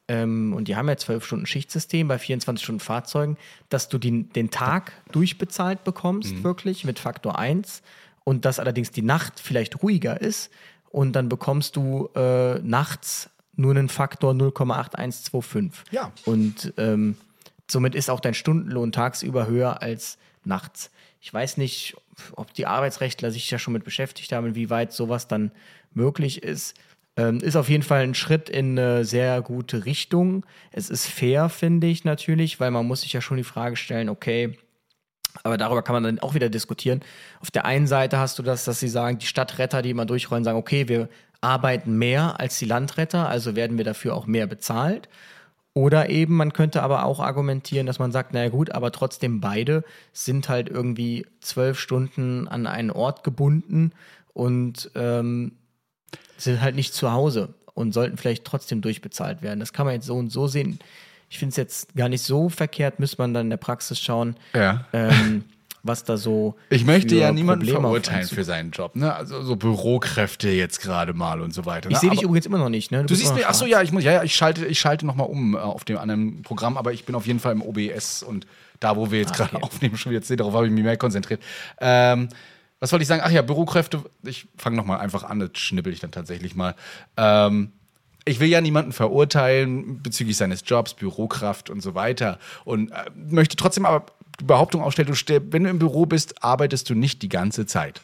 ähm, 0.09 0.53
und 0.53 0.69
die 0.69 0.77
haben 0.77 0.89
ja 0.89 0.97
12 0.97 1.25
Stunden 1.25 1.47
Schichtsystem 1.47 2.09
bei 2.09 2.19
24 2.19 2.63
Stunden 2.63 2.81
Fahrzeugen, 2.81 3.37
dass 3.69 3.89
du 3.89 3.99
die, 3.99 4.25
den 4.25 4.51
Tag 4.51 4.93
durchbezahlt 5.13 5.85
bekommst, 5.85 6.43
wirklich 6.43 6.85
mit 6.85 6.99
Faktor 6.99 7.39
1 7.39 7.83
und 8.25 8.45
dass 8.45 8.59
allerdings 8.59 8.91
die 8.91 9.03
Nacht 9.03 9.41
vielleicht 9.41 9.83
ruhiger 9.83 10.21
ist 10.21 10.51
und 10.93 11.15
dann 11.15 11.29
bekommst 11.29 11.77
du 11.77 12.11
äh, 12.15 12.59
nachts 12.61 13.31
nur 13.57 13.73
einen 13.73 13.89
Faktor 13.89 14.33
0,8125. 14.33 15.73
Ja. 15.91 16.13
Und 16.25 16.73
ähm, 16.77 17.17
somit 17.71 17.95
ist 17.95 18.11
auch 18.11 18.21
dein 18.21 18.35
Stundenlohn 18.35 18.93
tagsüber 18.93 19.47
höher 19.47 19.83
als 19.83 20.19
nachts. 20.45 20.91
Ich 21.21 21.33
weiß 21.33 21.57
nicht, 21.57 21.97
ob 22.37 22.53
die 22.55 22.67
Arbeitsrechtler 22.67 23.31
sich 23.31 23.51
ja 23.51 23.59
schon 23.59 23.73
mit 23.73 23.85
beschäftigt 23.85 24.33
haben, 24.33 24.49
inwieweit 24.49 24.93
sowas 24.93 25.29
dann 25.29 25.51
möglich 25.93 26.43
ist. 26.43 26.75
Ähm, 27.17 27.39
ist 27.39 27.57
auf 27.57 27.69
jeden 27.69 27.83
Fall 27.83 28.03
ein 28.03 28.15
Schritt 28.15 28.49
in 28.49 28.79
eine 28.79 29.05
sehr 29.05 29.43
gute 29.43 29.85
Richtung. 29.85 30.47
Es 30.73 30.89
ist 30.89 31.07
fair, 31.07 31.49
finde 31.49 31.87
ich 31.87 32.05
natürlich, 32.05 32.59
weil 32.59 32.71
man 32.71 32.87
muss 32.87 33.03
sich 33.03 33.13
ja 33.13 33.21
schon 33.21 33.37
die 33.37 33.45
Frage 33.45 33.77
stellen, 33.77 34.09
okay, 34.09 34.59
aber 35.43 35.57
darüber 35.57 35.83
kann 35.83 35.95
man 35.95 36.05
dann 36.05 36.19
auch 36.19 36.35
wieder 36.35 36.49
diskutieren. 36.49 37.01
Auf 37.41 37.51
der 37.51 37.65
einen 37.65 37.87
Seite 37.87 38.19
hast 38.19 38.39
du 38.39 38.43
das, 38.43 38.65
dass 38.65 38.81
sie 38.81 38.89
sagen, 38.89 39.19
die 39.19 39.27
Stadtretter, 39.27 39.83
die 39.83 39.91
immer 39.91 40.07
durchrollen, 40.07 40.45
sagen, 40.45 40.59
okay, 40.59 40.89
wir 40.89 41.09
arbeiten 41.41 41.97
mehr 41.99 42.39
als 42.39 42.59
die 42.59 42.67
Landretter, 42.67 43.29
also 43.29 43.57
werden 43.57 43.77
wir 43.79 43.85
dafür 43.85 44.15
auch 44.15 44.27
mehr 44.27 44.47
bezahlt. 44.47 45.09
Oder 45.75 46.11
eben, 46.11 46.37
man 46.37 46.53
könnte 46.53 46.83
aber 46.83 47.05
auch 47.07 47.19
argumentieren, 47.19 47.87
dass 47.87 47.99
man 47.99 48.13
sagt, 48.13 48.35
naja 48.35 48.51
gut, 48.51 48.71
aber 48.73 48.93
trotzdem 48.93 49.41
beide 49.41 49.85
sind 50.13 50.49
halt 50.51 50.69
irgendwie 50.69 51.27
zwölf 51.41 51.81
Stunden 51.81 52.47
an 52.47 52.67
einen 52.67 52.91
Ort 52.91 53.25
gebunden 53.25 53.93
und 54.35 54.91
ähm, 54.95 55.53
sind 56.37 56.61
halt 56.61 56.75
nicht 56.75 56.93
zu 56.93 57.11
Hause 57.13 57.55
und 57.73 57.93
sollten 57.93 58.19
vielleicht 58.19 58.45
trotzdem 58.45 58.83
durchbezahlt 58.83 59.41
werden. 59.41 59.61
Das 59.61 59.73
kann 59.73 59.87
man 59.87 59.95
jetzt 59.95 60.07
so 60.07 60.17
und 60.17 60.31
so 60.31 60.47
sehen. 60.47 60.79
Ich 61.33 61.39
finde 61.39 61.53
es 61.53 61.57
jetzt 61.57 61.95
gar 61.97 62.11
nicht 62.11 62.21
so 62.23 62.51
verkehrt, 62.51 63.01
müsste 63.01 63.17
man 63.23 63.33
dann 63.33 63.47
in 63.47 63.51
der 63.51 63.57
Praxis 63.57 63.99
schauen, 63.99 64.37
Ja. 64.55 64.85
ähm, 64.93 65.45
was 65.83 66.05
da 66.05 66.19
so. 66.19 66.57
Ich 66.69 66.85
möchte 66.85 67.15
ja 67.17 67.33
niemanden 67.33 67.65
Probleme 67.65 67.81
verurteilen 67.89 68.29
für 68.29 68.45
seinen 68.45 68.71
Job, 68.71 68.95
ne? 68.97 69.15
Also 69.15 69.41
so 69.43 69.57
Bürokräfte 69.57 70.51
jetzt 70.51 70.83
gerade 70.83 71.15
mal 71.15 71.41
und 71.41 71.55
so 71.55 71.65
weiter. 71.65 71.89
Ne? 71.89 71.95
Ich 71.95 72.01
sehe 72.01 72.11
dich 72.11 72.19
Aber- 72.19 72.27
übrigens 72.29 72.45
immer 72.45 72.59
noch 72.59 72.69
nicht, 72.69 72.91
ne? 72.93 72.99
Du 73.01 73.07
bist 73.09 73.23
siehst 73.23 73.33
mich, 73.33 73.45
noch 73.45 73.49
ach 73.49 73.55
so, 73.55 73.61
schwarz. 73.61 73.71
ja, 73.71 73.83
ich 73.83 73.93
muss, 73.93 74.05
ja, 74.05 74.13
ja, 74.13 74.23
ich 74.25 74.37
schalte, 74.37 74.67
ich 74.67 74.79
schalte 74.79 75.07
nochmal 75.07 75.27
um 75.27 75.55
äh, 75.55 75.59
auf 75.59 75.85
dem 75.85 75.97
anderen 75.97 76.43
Programm, 76.43 76.77
aber 76.77 76.93
ich 76.93 77.07
bin 77.07 77.15
auf 77.15 77.27
jeden 77.27 77.41
Fall 77.41 77.53
im 77.53 77.63
OBS 77.63 78.23
und 78.23 78.47
da, 78.81 78.95
wo 78.99 79.11
wir 79.11 79.19
jetzt 79.21 79.33
Ah, 79.41 79.47
gerade 79.47 79.63
aufnehmen, 79.63 79.97
schon 79.97 80.13
wieder, 80.13 80.21
darauf 80.37 80.53
habe 80.53 80.67
ich 80.67 80.73
mich 80.73 80.85
mehr 80.85 80.99
konzentriert. 80.99 81.43
Ähm, 81.81 82.29
was 82.79 82.93
wollte 82.93 83.05
ich 83.05 83.09
sagen? 83.09 83.23
Ach 83.25 83.31
ja, 83.31 83.41
Bürokräfte, 83.41 84.03
ich 84.23 84.49
fange 84.59 84.77
nochmal 84.77 85.01
einfach 85.01 85.23
an, 85.25 85.39
das 85.41 85.51
schnippel 85.55 85.95
ich 85.95 86.01
dann 86.01 86.11
tatsächlich 86.11 86.55
mal. 86.55 86.75
Ähm, 87.17 87.73
ich 88.25 88.41
will 88.41 88.49
ja 88.49 88.61
niemanden 88.61 88.93
verurteilen 88.93 90.03
bezüglich 90.03 90.37
seines 90.37 90.63
Jobs, 90.65 90.95
Bürokraft 90.95 91.71
und 91.71 91.83
so 91.83 91.95
weiter. 91.95 92.39
Und 92.65 92.91
äh, 92.91 93.11
möchte 93.15 93.57
trotzdem 93.57 93.87
aber 93.87 94.07
die 94.41 94.45
Behauptung 94.45 94.83
aufstellen, 94.83 95.13
du 95.13 95.43
wenn 95.53 95.65
du 95.65 95.71
im 95.71 95.79
Büro 95.79 96.07
bist, 96.07 96.43
arbeitest 96.43 96.89
du 96.91 96.95
nicht 96.95 97.23
die 97.23 97.29
ganze 97.29 97.67
Zeit. 97.67 98.01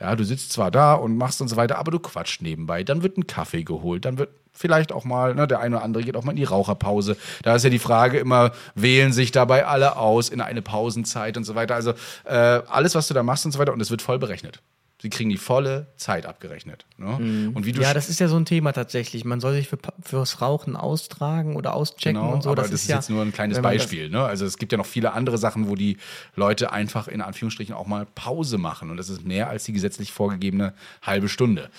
Ja, 0.00 0.14
du 0.14 0.24
sitzt 0.24 0.52
zwar 0.52 0.70
da 0.70 0.92
und 0.94 1.16
machst 1.16 1.40
und 1.40 1.48
so 1.48 1.56
weiter, 1.56 1.78
aber 1.78 1.90
du 1.90 1.98
quatscht 1.98 2.42
nebenbei. 2.42 2.84
Dann 2.84 3.02
wird 3.02 3.16
ein 3.16 3.26
Kaffee 3.26 3.64
geholt, 3.64 4.04
dann 4.04 4.18
wird 4.18 4.28
vielleicht 4.52 4.92
auch 4.92 5.04
mal, 5.04 5.34
ne, 5.34 5.46
der 5.46 5.60
eine 5.60 5.76
oder 5.76 5.84
andere 5.84 6.04
geht 6.04 6.16
auch 6.16 6.24
mal 6.24 6.32
in 6.32 6.36
die 6.36 6.44
Raucherpause. 6.44 7.16
Da 7.42 7.54
ist 7.56 7.62
ja 7.62 7.70
die 7.70 7.78
Frage 7.78 8.18
immer, 8.18 8.52
wählen 8.74 9.12
sich 9.12 9.32
dabei 9.32 9.66
alle 9.66 9.96
aus 9.96 10.28
in 10.28 10.42
eine 10.42 10.60
Pausenzeit 10.60 11.38
und 11.38 11.44
so 11.44 11.54
weiter. 11.54 11.74
Also 11.74 11.92
äh, 12.24 12.34
alles, 12.34 12.94
was 12.94 13.08
du 13.08 13.14
da 13.14 13.22
machst 13.22 13.46
und 13.46 13.52
so 13.52 13.58
weiter, 13.58 13.72
und 13.72 13.80
es 13.80 13.90
wird 13.90 14.02
voll 14.02 14.18
berechnet. 14.18 14.60
Sie 15.06 15.10
kriegen 15.10 15.30
die 15.30 15.36
volle 15.36 15.86
Zeit 15.96 16.26
abgerechnet. 16.26 16.84
Ne? 16.98 17.52
Und 17.54 17.64
wie 17.64 17.70
du 17.70 17.78
Mhm. 17.78 17.82
Ja, 17.84 17.94
das 17.94 18.08
ist 18.08 18.18
ja 18.18 18.26
so 18.26 18.34
ein 18.36 18.44
Thema 18.44 18.72
tatsächlich. 18.72 19.24
Man 19.24 19.38
soll 19.38 19.54
sich 19.54 19.68
für, 19.68 19.78
fürs 20.02 20.42
Rauchen 20.42 20.74
austragen 20.74 21.54
oder 21.54 21.74
auschecken 21.74 22.14
Genau, 22.20 22.34
und 22.34 22.42
so. 22.42 22.50
aber 22.50 22.62
das, 22.62 22.72
das, 22.72 22.82
ist 22.82 22.88
ja, 22.88 22.96
jetzt 22.96 23.08
nur 23.08 23.22
ein 23.22 23.32
kleines 23.32 23.62
Beispiel. 23.62 24.10
Ne? 24.10 24.24
Also 24.24 24.44
es 24.44 24.58
gibt 24.58 24.72
ja 24.72 24.78
noch 24.78 24.86
viele 24.86 25.12
andere 25.12 25.38
Sachen, 25.38 25.68
wo 25.68 25.76
die 25.76 25.98
Leute 26.34 26.72
einfach 26.72 27.06
in 27.06 27.20
Anführungsstrichen 27.20 27.72
auch 27.72 27.86
mal 27.86 28.04
Pause 28.16 28.58
machen. 28.58 28.90
Und 28.90 28.96
das 28.96 29.08
ist 29.08 29.24
mehr 29.24 29.48
als 29.48 29.62
die 29.62 29.72
gesetzlich 29.72 30.10
vorgegebene 30.10 30.74
halbe 31.02 31.28
Stunde. 31.28 31.70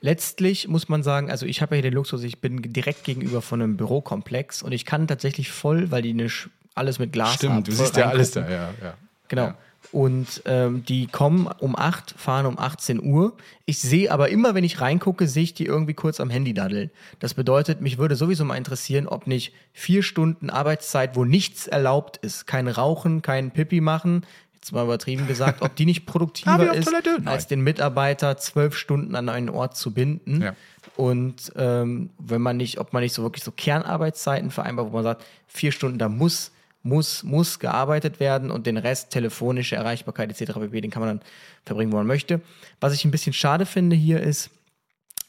Letztlich 0.00 0.68
muss 0.68 0.88
man 0.88 1.02
sagen, 1.02 1.28
also 1.28 1.46
ich 1.46 1.60
habe 1.60 1.74
ja 1.74 1.82
hier 1.82 1.90
den 1.90 1.94
Luxus, 1.94 2.22
ich 2.22 2.40
bin 2.40 2.62
direkt 2.62 3.02
gegenüber 3.02 3.42
von 3.42 3.60
einem 3.60 3.76
Bürokomplex 3.76 4.62
und 4.62 4.70
ich 4.70 4.84
kann 4.84 5.08
tatsächlich 5.08 5.50
voll, 5.50 5.90
weil 5.90 6.02
die 6.02 6.10
eine 6.10 6.28
alles 6.76 7.00
mit 7.00 7.12
Glas 7.12 7.30
haben. 7.30 7.36
Stimmt, 7.38 7.66
du 7.66 7.72
voll 7.72 7.86
siehst 7.86 7.96
ja 7.96 8.08
alles 8.08 8.30
da. 8.30 8.48
Ja, 8.48 8.70
ja. 8.80 8.94
Genau. 9.26 9.46
Ja. 9.46 9.58
Und 9.92 10.42
ähm, 10.44 10.84
die 10.84 11.06
kommen 11.06 11.48
um 11.58 11.74
8, 11.76 12.14
fahren 12.16 12.46
um 12.46 12.58
18 12.58 13.02
Uhr. 13.02 13.36
Ich 13.64 13.80
sehe 13.80 14.12
aber 14.12 14.28
immer, 14.28 14.54
wenn 14.54 14.62
ich 14.62 14.80
reingucke, 14.80 15.26
sehe 15.26 15.42
ich 15.42 15.54
die 15.54 15.66
irgendwie 15.66 15.94
kurz 15.94 16.20
am 16.20 16.30
Handy 16.30 16.54
daddeln. 16.54 16.90
Das 17.18 17.34
bedeutet, 17.34 17.80
mich 17.80 17.98
würde 17.98 18.14
sowieso 18.14 18.44
mal 18.44 18.56
interessieren, 18.56 19.08
ob 19.08 19.26
nicht 19.26 19.52
vier 19.72 20.02
Stunden 20.02 20.48
Arbeitszeit, 20.48 21.16
wo 21.16 21.24
nichts 21.24 21.66
erlaubt 21.66 22.18
ist, 22.18 22.46
kein 22.46 22.68
Rauchen, 22.68 23.22
kein 23.22 23.50
Pipi 23.50 23.80
machen, 23.80 24.24
jetzt 24.60 24.72
mal 24.72 24.84
übertrieben 24.84 25.26
gesagt, 25.26 25.62
ob 25.62 25.74
die 25.74 25.86
nicht 25.86 26.06
produktiver 26.06 26.74
ist, 26.74 26.92
als 27.24 27.46
den 27.46 27.62
Mitarbeiter 27.62 28.36
zwölf 28.36 28.76
Stunden 28.76 29.14
an 29.14 29.28
einen 29.28 29.48
Ort 29.48 29.76
zu 29.76 29.92
binden. 29.92 30.42
Ja. 30.42 30.54
Und 30.96 31.52
ähm, 31.56 32.10
wenn 32.18 32.42
man 32.42 32.58
nicht, 32.58 32.78
ob 32.78 32.92
man 32.92 33.02
nicht 33.02 33.14
so 33.14 33.22
wirklich 33.22 33.42
so 33.42 33.52
Kernarbeitszeiten 33.52 34.50
vereinbart, 34.50 34.88
wo 34.88 34.96
man 34.96 35.04
sagt, 35.04 35.24
vier 35.46 35.72
Stunden, 35.72 35.98
da 35.98 36.08
muss, 36.08 36.52
muss, 36.82 37.22
muss 37.22 37.58
gearbeitet 37.58 38.20
werden 38.20 38.50
und 38.50 38.66
den 38.66 38.76
Rest 38.76 39.10
telefonische 39.10 39.76
Erreichbarkeit 39.76 40.30
etc. 40.30 40.58
pp, 40.58 40.80
den 40.80 40.90
kann 40.90 41.02
man 41.02 41.18
dann 41.18 41.26
verbringen, 41.64 41.92
wo 41.92 41.96
man 41.96 42.06
möchte. 42.06 42.40
Was 42.80 42.94
ich 42.94 43.04
ein 43.04 43.10
bisschen 43.10 43.32
schade 43.32 43.66
finde 43.66 43.96
hier 43.96 44.20
ist, 44.20 44.50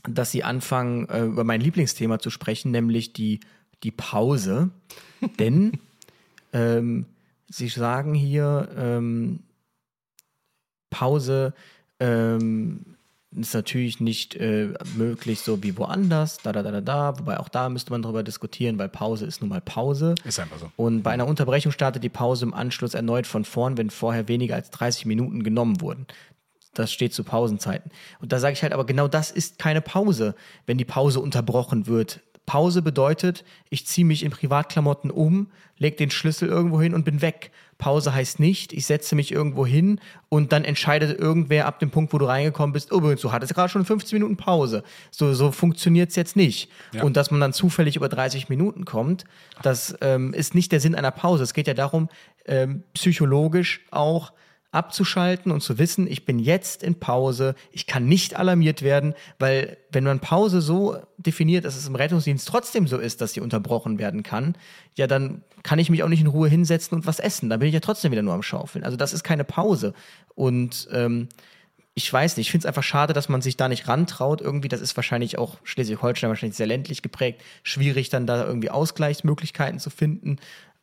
dass 0.04 0.32
sie 0.32 0.44
anfangen, 0.44 1.08
äh, 1.10 1.26
über 1.26 1.44
mein 1.44 1.62
Lieblingsthema 1.62 2.20
zu 2.20 2.30
sprechen, 2.30 2.72
nämlich 2.72 3.14
die, 3.14 3.42
die 3.84 3.92
Pause. 3.92 4.70
Denn 5.40 5.74
ähm, 6.54 7.06
sie 7.50 7.68
sagen 7.68 8.14
hier, 8.14 8.70
ähm, 8.78 9.40
Pause 10.90 11.54
ähm, 12.00 12.98
ist 13.36 13.54
natürlich 13.54 14.00
nicht 14.02 14.36
äh, 14.36 14.74
möglich 14.96 15.40
so 15.40 15.64
wie 15.64 15.78
woanders, 15.78 16.38
da, 16.44 16.52
da, 16.52 16.64
da, 16.64 16.72
da, 16.72 16.82
da. 16.82 17.20
Wobei 17.20 17.40
auch 17.40 17.48
da 17.48 17.70
müsste 17.70 17.92
man 17.92 18.02
drüber 18.02 18.24
diskutieren, 18.24 18.78
weil 18.78 18.90
Pause 18.90 19.26
ist 19.26 19.42
nun 19.42 19.50
mal 19.50 19.62
Pause. 19.62 20.16
Ist 20.26 20.40
einfach 20.40 20.60
so. 20.60 20.72
Und 20.76 21.04
bei 21.04 21.12
einer 21.12 21.28
Unterbrechung 21.28 21.72
startet 21.72 22.04
die 22.04 22.10
Pause 22.10 22.46
im 22.46 22.54
Anschluss 22.54 22.94
erneut 22.94 23.28
von 23.28 23.46
vorn, 23.46 23.78
wenn 23.78 23.90
vorher 23.90 24.28
weniger 24.28 24.56
als 24.56 24.70
30 24.72 25.06
Minuten 25.06 25.44
genommen 25.44 25.80
wurden. 25.80 26.08
Das 26.74 26.92
steht 26.92 27.14
zu 27.14 27.24
Pausenzeiten. 27.24 27.92
Und 28.20 28.32
da 28.32 28.40
sage 28.40 28.54
ich 28.54 28.64
halt, 28.64 28.74
aber 28.74 28.86
genau 28.86 29.08
das 29.08 29.32
ist 29.32 29.60
keine 29.60 29.82
Pause, 29.82 30.36
wenn 30.66 30.78
die 30.78 30.86
Pause 30.86 31.20
unterbrochen 31.20 31.88
wird. 31.88 32.22
Pause 32.46 32.82
bedeutet, 32.82 33.44
ich 33.70 33.86
ziehe 33.88 34.06
mich 34.06 34.24
in 34.24 34.32
Privatklamotten 34.32 35.12
um, 35.12 35.52
lege 35.78 35.96
den 35.96 36.12
Schlüssel 36.12 36.50
irgendwo 36.50 36.82
hin 36.82 36.94
und 36.94 37.06
bin 37.06 37.22
weg. 37.22 37.52
Pause 37.78 38.14
heißt 38.14 38.40
nicht, 38.40 38.74
ich 38.74 38.86
setze 38.86 39.16
mich 39.16 39.32
irgendwo 39.32 39.66
hin 39.66 40.00
und 40.30 40.52
dann 40.52 40.64
entscheidet 40.64 41.20
irgendwer 41.20 41.66
ab 41.66 41.80
dem 41.80 41.90
Punkt, 41.90 42.14
wo 42.14 42.20
du 42.20 42.26
reingekommen 42.26 42.74
bist, 42.74 42.92
oh, 42.92 42.98
übrigens, 42.98 43.22
du 43.22 43.32
hattest 43.32 43.56
gerade 43.56 43.70
schon 43.70 43.86
15 43.86 44.18
Minuten 44.18 44.38
Pause. 44.38 44.84
So, 45.10 45.34
so 45.34 45.52
funktioniert 45.52 46.10
es 46.10 46.16
jetzt 46.16 46.36
nicht. 46.36 46.70
Ja. 46.94 47.04
Und 47.04 47.18
dass 47.18 47.32
man 47.32 47.42
dann 47.42 47.54
zufällig 47.54 47.96
über 47.96 48.10
30 48.10 48.50
Minuten 48.50 48.86
kommt, 48.86 49.24
das 49.64 49.96
ähm, 50.02 50.34
ist 50.34 50.54
nicht 50.54 50.72
der 50.72 50.80
Sinn 50.80 50.94
einer 50.94 51.12
Pause. 51.12 51.44
Es 51.44 51.54
geht 51.54 51.68
ja 51.68 51.74
darum, 51.74 52.10
ähm, 52.46 52.84
psychologisch 52.94 53.82
auch 53.90 54.34
abzuschalten 54.72 55.52
und 55.52 55.62
zu 55.62 55.78
wissen, 55.78 56.08
ich 56.08 56.26
bin 56.26 56.40
jetzt 56.40 56.82
in 56.82 56.96
Pause, 56.96 57.56
ich 57.72 57.88
kann 57.88 58.06
nicht 58.06 58.38
alarmiert 58.38 58.82
werden, 58.82 59.14
weil 59.38 59.78
wenn 59.92 60.06
man 60.06 60.20
Pause 60.20 60.62
so 60.62 60.98
definiert, 61.18 61.66
dass 61.66 61.76
es 61.76 61.88
im 61.88 61.96
Rettungsdienst 61.96 62.48
trotzdem 62.48 62.88
so 62.88 62.98
ist, 62.98 63.20
dass 63.20 63.34
sie 63.34 63.42
unterbrochen 63.42 64.00
werden 64.00 64.24
kann, 64.24 64.56
ja, 64.96 65.08
dann 65.08 65.44
kann 65.64 65.80
ich 65.80 65.90
mich 65.90 66.04
auch 66.04 66.08
nicht 66.08 66.22
in 66.22 66.28
Ruhe 66.28 66.48
hinsetzen 66.48 66.98
und 66.98 67.06
was 67.06 67.20
essen. 67.20 67.50
Da 67.50 67.58
bin 67.58 67.68
ich 67.68 67.74
ja 67.74 67.82
trotzdem 67.82 68.12
wieder 68.12 68.22
nur 68.22 68.34
am 68.34 68.44
Schaufeln. 68.44 68.86
Also 68.86 68.98
das 68.98 69.14
ist 69.14 69.24
keine 69.24 69.44
Pause. 69.44 69.94
Und 70.36 70.88
ähm, 70.92 71.28
ich 71.94 72.12
weiß 72.12 72.38
nicht, 72.38 72.48
ich 72.48 72.52
finde 72.52 72.66
es 72.66 72.68
einfach 72.68 72.84
schade, 72.84 73.12
dass 73.12 73.28
man 73.28 73.42
sich 73.42 73.58
da 73.58 73.68
nicht 73.68 73.90
rantraut. 73.90 74.40
Irgendwie, 74.40 74.70
das 74.70 74.80
ist 74.80 74.96
wahrscheinlich 74.96 75.38
auch 75.38 75.58
Schleswig-Holstein 75.64 76.30
wahrscheinlich 76.30 76.56
sehr 76.56 76.68
ländlich 76.68 77.02
geprägt. 77.02 77.42
Schwierig, 77.64 78.10
dann 78.10 78.26
da 78.26 78.46
irgendwie 78.46 78.70
Ausgleichsmöglichkeiten 78.70 79.80
zu 79.80 79.90
finden. 79.90 80.38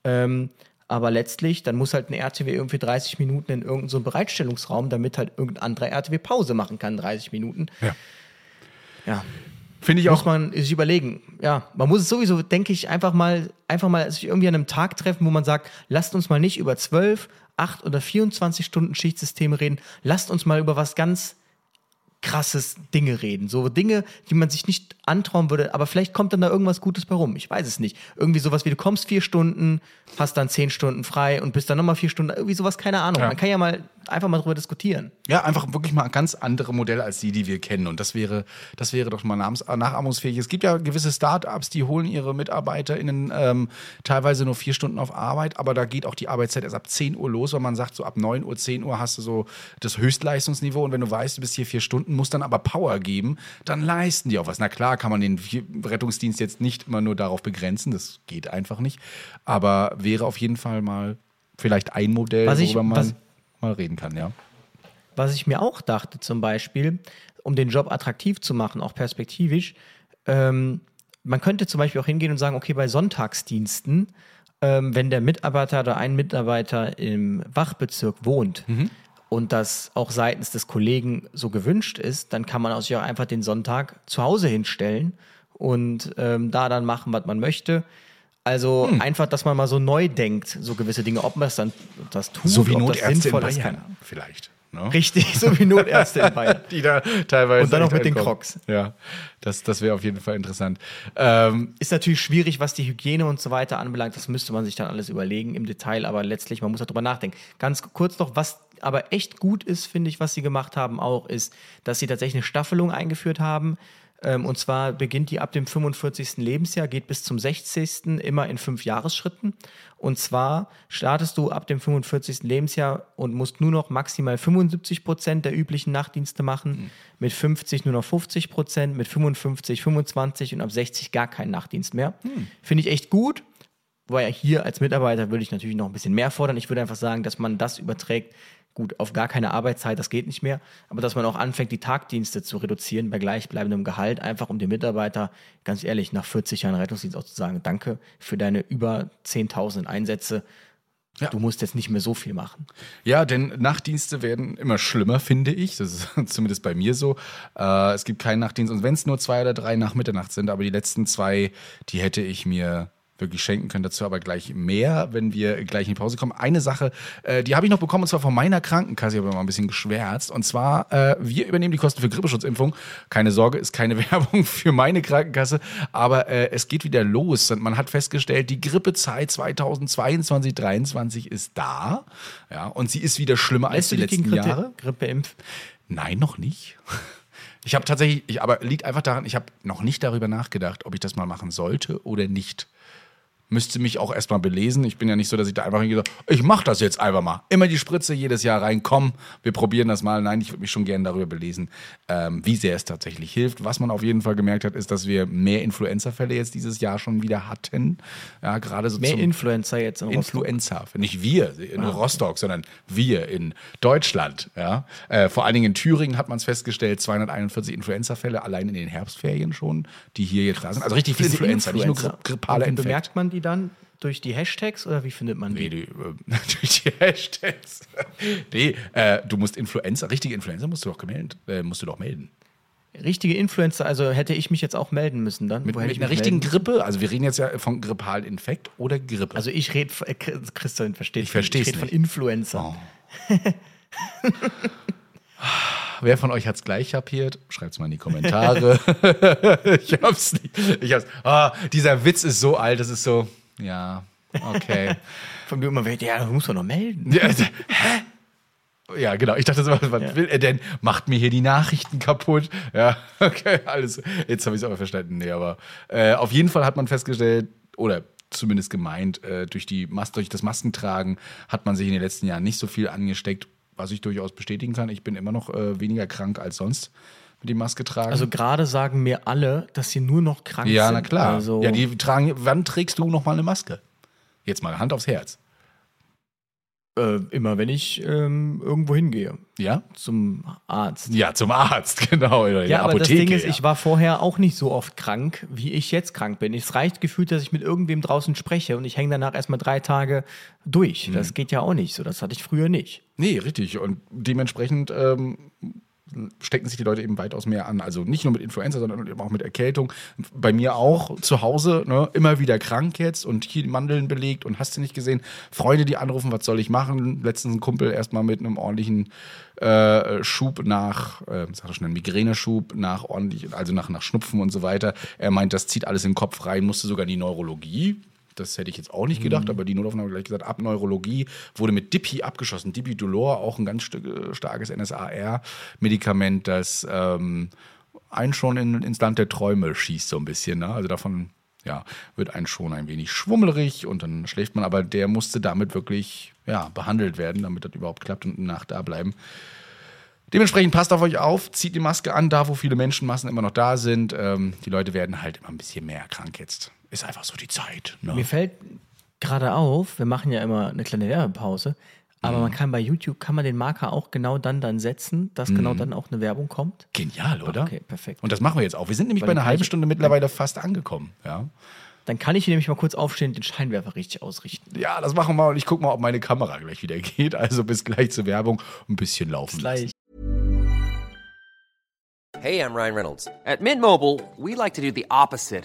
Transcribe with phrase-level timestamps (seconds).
[0.05, 0.51] Ähm,
[0.89, 5.19] aber letztlich, dann muss halt ein RTW irgendwie 30 Minuten in irgendeinen so Bereitstellungsraum, damit
[5.19, 7.67] halt irgendein anderer RTW Pause machen kann, 30 Minuten.
[7.81, 7.95] Ja.
[9.07, 9.25] Ja,
[9.81, 10.25] Finde ich muss auch.
[10.27, 11.23] man sich überlegen.
[11.41, 14.67] Ja, man muss es sowieso, denke ich, einfach mal, einfach mal sich irgendwie an einem
[14.67, 18.95] Tag treffen, wo man sagt, lasst uns mal nicht über 12, 8 oder 24 Stunden
[18.95, 21.37] Schichtsysteme reden, lasst uns mal über was ganz
[22.23, 23.49] krasses Dinge reden.
[23.49, 27.07] So Dinge, die man sich nicht antrauen würde, aber vielleicht kommt dann da irgendwas Gutes
[27.07, 27.37] bei rum.
[27.37, 27.97] Ich weiß es nicht.
[28.17, 29.81] Irgendwie sowas wie du kommst vier Stunden,
[30.19, 33.23] hast dann zehn Stunden frei und bist dann nochmal vier Stunden, irgendwie sowas, keine Ahnung.
[33.23, 33.29] Ja.
[33.29, 35.13] Man kann ja mal einfach mal drüber diskutieren.
[35.29, 37.87] Ja, einfach wirklich mal ganz andere Modelle als die, die wir kennen.
[37.87, 38.45] Und das wäre,
[38.77, 40.39] das wäre doch mal nachahmungsfähig.
[40.39, 43.69] Es gibt ja gewisse Start-ups, die holen ihre MitarbeiterInnen ähm,
[44.05, 47.17] teilweise nur vier Stunden auf Arbeit, aber da geht auch die Arbeitszeit erst ab 10
[47.17, 49.47] Uhr los, weil man sagt, so ab 9 Uhr, 10 Uhr hast du so
[49.81, 52.99] das Höchstleistungsniveau und wenn du weißt, du bist hier vier Stunden, musst dann aber Power
[52.99, 54.59] geben, dann leisten die auch was.
[54.59, 55.41] Na klar, kann man den
[55.85, 58.99] Rettungsdienst jetzt nicht immer nur darauf begrenzen, das geht einfach nicht,
[59.45, 61.17] aber wäre auf jeden Fall mal
[61.59, 63.15] vielleicht ein Modell, Was ich- worüber man was-
[63.61, 64.31] mal reden kann, ja.
[65.17, 66.99] Was ich mir auch dachte, zum Beispiel,
[67.43, 69.75] um den Job attraktiv zu machen, auch perspektivisch,
[70.27, 70.81] ähm,
[71.25, 74.09] man könnte zum Beispiel auch hingehen und sagen, okay, bei Sonntagsdiensten,
[74.61, 78.65] ähm, wenn der Mitarbeiter oder ein Mitarbeiter im Wachbezirk wohnt
[79.29, 83.03] und das auch seitens des Kollegen so gewünscht ist, dann kann man auch sich auch
[83.03, 85.13] einfach den Sonntag zu Hause hinstellen
[85.55, 87.85] und ähm, da dann machen, was man möchte.
[88.45, 91.73] Also einfach, dass man mal so neu denkt, so gewisse Dinge, ob man das dann
[92.11, 93.97] das tut, So wie ob Notärzte in sinnvoll ist, Bayern Ahnung.
[94.01, 94.51] vielleicht.
[94.73, 94.93] Ne?
[94.93, 96.61] Richtig, so wie Notärzte in Bayern.
[96.71, 97.65] Die da teilweise.
[97.65, 98.15] Und dann noch echt mit den.
[98.15, 98.59] Crocs.
[98.67, 98.95] Ja,
[99.41, 100.79] das, das wäre auf jeden Fall interessant.
[101.17, 104.17] Ähm, Ist natürlich schwierig, was die Hygiene und so weiter anbelangt.
[104.17, 107.37] Das müsste man sich dann alles überlegen im Detail, aber letztlich, man muss darüber nachdenken.
[107.59, 111.27] Ganz kurz noch, was aber echt gut ist, finde ich, was sie gemacht haben auch,
[111.27, 113.79] ist, dass sie tatsächlich eine Staffelung eingeführt haben.
[114.21, 116.39] Ähm, und zwar beginnt die ab dem 45.
[116.39, 118.21] Lebensjahr, geht bis zum 60.
[118.21, 119.55] immer in fünf Jahresschritten.
[119.97, 122.43] Und zwar startest du ab dem 45.
[122.43, 126.91] Lebensjahr und musst nur noch maximal 75 Prozent der üblichen Nachtdienste machen, mhm.
[127.21, 131.95] mit 50 nur noch 50 Prozent, mit 55 25 und ab 60 gar keinen Nachtdienst
[131.95, 132.15] mehr.
[132.25, 132.49] Mhm.
[132.63, 133.45] Finde ich echt gut.
[134.11, 136.57] Weil hier als Mitarbeiter würde ich natürlich noch ein bisschen mehr fordern.
[136.57, 138.35] Ich würde einfach sagen, dass man das überträgt
[138.79, 140.61] Gut, auf gar keine Arbeitszeit, das geht nicht mehr.
[140.89, 144.69] Aber dass man auch anfängt, die Tagdienste zu reduzieren bei gleichbleibendem Gehalt, einfach um den
[144.69, 145.33] Mitarbeiter,
[145.65, 150.45] ganz ehrlich, nach 40 Jahren Rettungsdienst auch zu sagen, danke für deine über 10.000 Einsätze.
[151.19, 151.29] Ja.
[151.31, 152.69] Du musst jetzt nicht mehr so viel machen.
[153.03, 155.77] Ja, denn Nachtdienste werden immer schlimmer, finde ich.
[155.77, 157.17] Das ist zumindest bei mir so.
[157.59, 158.73] Äh, es gibt keinen Nachtdienst.
[158.73, 161.51] Und wenn es nur zwei oder drei nach Mitternacht sind, aber die letzten zwei,
[161.89, 163.83] die hätte ich mir wirklich schenken können.
[163.83, 166.33] Dazu aber gleich mehr, wenn wir gleich in die Pause kommen.
[166.33, 169.17] Eine Sache, äh, die habe ich noch bekommen, und zwar von meiner Krankenkasse.
[169.17, 170.31] Ich habe mal ein bisschen geschwärzt.
[170.31, 172.75] Und zwar, äh, wir übernehmen die Kosten für Grippeschutzimpfung.
[173.11, 175.61] Keine Sorge, ist keine Werbung für meine Krankenkasse.
[175.93, 177.51] Aber äh, es geht wieder los.
[177.51, 182.05] Und man hat festgestellt, die Grippezeit 2022, 2023 ist da.
[182.51, 184.73] Ja, und sie ist wieder schlimmer Lässt als die letzten Grippe, Jahre.
[184.77, 185.35] Grippeimpf?
[185.89, 186.79] Nein, noch nicht.
[187.65, 190.95] Ich habe tatsächlich, ich, aber liegt einfach daran, ich habe noch nicht darüber nachgedacht, ob
[190.95, 192.67] ich das mal machen sollte oder nicht
[193.49, 194.85] müsste mich auch erstmal belesen.
[194.85, 197.23] Ich bin ja nicht so, dass ich da einfach gesagt ich mache das jetzt einfach
[197.23, 197.43] mal.
[197.49, 200.21] Immer die Spritze jedes Jahr rein, komm, wir probieren das mal.
[200.21, 201.71] Nein, ich würde mich schon gerne darüber belesen,
[202.09, 203.65] ähm, wie sehr es tatsächlich hilft.
[203.65, 206.99] Was man auf jeden Fall gemerkt hat, ist, dass wir mehr Influenza-Fälle jetzt dieses Jahr
[206.99, 207.99] schon wieder hatten.
[208.43, 212.41] Ja, gerade so mehr Influenza jetzt in Influenza, nicht wir in ah, Rostock, okay.
[212.41, 214.51] sondern wir in Deutschland.
[214.57, 218.75] Ja, äh, vor allen Dingen in Thüringen hat man es festgestellt, 241 Influenza-Fälle allein in
[218.75, 220.83] den Herbstferien schon, die hier jetzt da sind.
[220.83, 222.83] Also richtig viel Influenza, Influenza, nicht nur grippale Infekte.
[222.83, 223.71] Bemerkt man die die dann?
[224.01, 225.63] Durch die Hashtags oder wie findet man die?
[225.63, 226.15] Nee, die, äh,
[226.61, 227.81] durch die Hashtags.
[228.53, 231.99] nee, äh, du musst Influencer, richtige Influencer musst du doch gemeldet, äh, musst du doch
[231.99, 232.31] melden.
[233.03, 235.65] Richtige Influencer, also hätte ich mich jetzt auch melden müssen dann.
[235.65, 239.37] Mit, mit einer richtigen Grippe, also wir reden jetzt ja von grippalen Infekt oder Grippe.
[239.37, 242.77] Also ich rede, äh, Christian versteht Ich verstehe Ich rede von Influencer.
[243.29, 243.35] Oh.
[246.01, 247.39] Wer von euch hat es gleich kapiert?
[247.49, 248.79] Schreibt es mal in die Kommentare.
[249.83, 250.59] ich hab's nicht.
[250.83, 251.07] Ich hab's.
[251.25, 254.05] Ah, dieser Witz ist so alt, das ist so, ja,
[254.55, 254.97] okay.
[255.47, 257.13] Von mir immer, ja, du musst doch noch melden.
[257.13, 258.03] Ja, also, hä?
[258.97, 259.37] Ja, genau.
[259.37, 260.17] Ich dachte so, was ja.
[260.17, 260.61] will er denn?
[260.81, 262.49] Macht mir hier die Nachrichten kaputt.
[262.73, 264.01] Ja, okay, alles.
[264.27, 265.19] Jetzt habe ich es aber verstanden.
[265.19, 265.59] Nee, aber
[265.89, 270.29] äh, auf jeden Fall hat man festgestellt, oder zumindest gemeint, äh, durch, die Mas durch
[270.29, 273.47] das Maskentragen hat man sich in den letzten Jahren nicht so viel angesteckt
[273.79, 274.89] was ich durchaus bestätigen kann.
[274.89, 276.91] Ich bin immer noch äh, weniger krank als sonst
[277.41, 278.11] mit die Maske tragen.
[278.11, 280.95] Also gerade sagen mir alle, dass sie nur noch krank ja, sind.
[280.95, 281.35] Ja, na klar.
[281.35, 282.33] Also ja, die tragen.
[282.37, 283.81] Wann trägst du noch mal eine Maske?
[284.45, 285.39] Jetzt mal Hand aufs Herz.
[286.99, 289.39] Äh, immer wenn ich ähm, irgendwo hingehe.
[289.59, 289.83] Ja?
[289.95, 291.15] Zum Arzt.
[291.15, 292.47] Ja, zum Arzt, genau.
[292.47, 293.51] ja, ja aber Apotheke, das Ding ist, ja.
[293.51, 296.55] ich war vorher auch nicht so oft krank, wie ich jetzt krank bin.
[296.55, 299.81] Es reicht gefühlt, dass ich mit irgendwem draußen spreche und ich hänge danach erstmal drei
[299.81, 300.25] Tage
[300.65, 301.09] durch.
[301.09, 301.13] Mhm.
[301.13, 302.03] Das geht ja auch nicht so.
[302.03, 303.03] Das hatte ich früher nicht.
[303.17, 303.79] Nee, richtig.
[303.79, 305.51] Und dementsprechend ähm,
[306.41, 307.81] stecken sich die Leute eben weitaus mehr an.
[307.81, 309.93] Also nicht nur mit Influenza, sondern eben auch mit Erkältung.
[310.35, 314.59] Bei mir auch zu Hause, ne, immer wieder krank jetzt und hier Mandeln belegt und
[314.59, 315.21] hast du nicht gesehen.
[315.51, 317.23] Freunde, die anrufen, was soll ich machen?
[317.23, 319.11] Letztens ein Kumpel erstmal mit einem ordentlichen
[319.57, 324.51] äh, Schub nach, äh, sag ich schnell, Migräneschub nach ordentlich, also nach, nach Schnupfen und
[324.51, 324.95] so weiter.
[325.19, 328.01] Er meint, das zieht alles in den Kopf rein, musste sogar in die Neurologie.
[328.41, 329.51] Das hätte ich jetzt auch nicht gedacht, mhm.
[329.51, 332.73] aber die Notaufnahme gleich gesagt, ab Neurologie wurde mit Dipi abgeschossen.
[332.73, 337.51] Dipidolor, auch ein ganz äh, starkes NSAR-Medikament, das ähm,
[338.11, 340.61] einen schon in, ins Land der Träume schießt, so ein bisschen.
[340.61, 340.69] Ne?
[340.69, 341.31] Also davon
[341.65, 341.85] ja,
[342.17, 346.33] wird einen schon ein wenig schwummelig und dann schläft man, aber der musste damit wirklich
[346.47, 349.15] ja, behandelt werden, damit das überhaupt klappt und eine Nacht da bleiben.
[350.33, 353.51] Dementsprechend passt auf euch auf, zieht die Maske an, da wo viele Menschenmassen immer noch
[353.51, 354.15] da sind.
[354.17, 356.71] Ähm, die Leute werden halt immer ein bisschen mehr krank jetzt.
[356.91, 357.99] Ist einfach so die Zeit.
[358.03, 358.15] Ne?
[358.15, 358.53] Mir fällt
[359.21, 361.77] gerade auf, wir machen ja immer eine kleine Werbepause,
[362.23, 362.43] aber mhm.
[362.45, 365.75] man kann bei YouTube, kann man den Marker auch genau dann dann setzen, dass genau
[365.75, 365.79] mhm.
[365.79, 366.89] genau dann auch eine Werbung kommt.
[366.93, 367.63] Genial, oder?
[367.63, 368.23] Okay, perfekt.
[368.23, 368.89] Und das machen wir jetzt auch.
[368.89, 371.13] Wir sind nämlich Weil bei einer halben Stunde mittlerweile fast angekommen.
[371.25, 371.49] Ja.
[372.07, 374.79] Dann kann ich hier nämlich mal kurz aufstehen und den Scheinwerfer richtig ausrichten.
[374.79, 377.35] Ja, das machen wir mal und ich gucke mal, ob meine Kamera gleich wieder geht.
[377.35, 378.63] Also bis gleich zur Werbung.
[378.89, 379.91] Ein bisschen laufen bis gleich.
[382.41, 383.29] Hey, I'm Ryan Reynolds.
[383.45, 385.65] At Mint Mobile, we like to do the opposite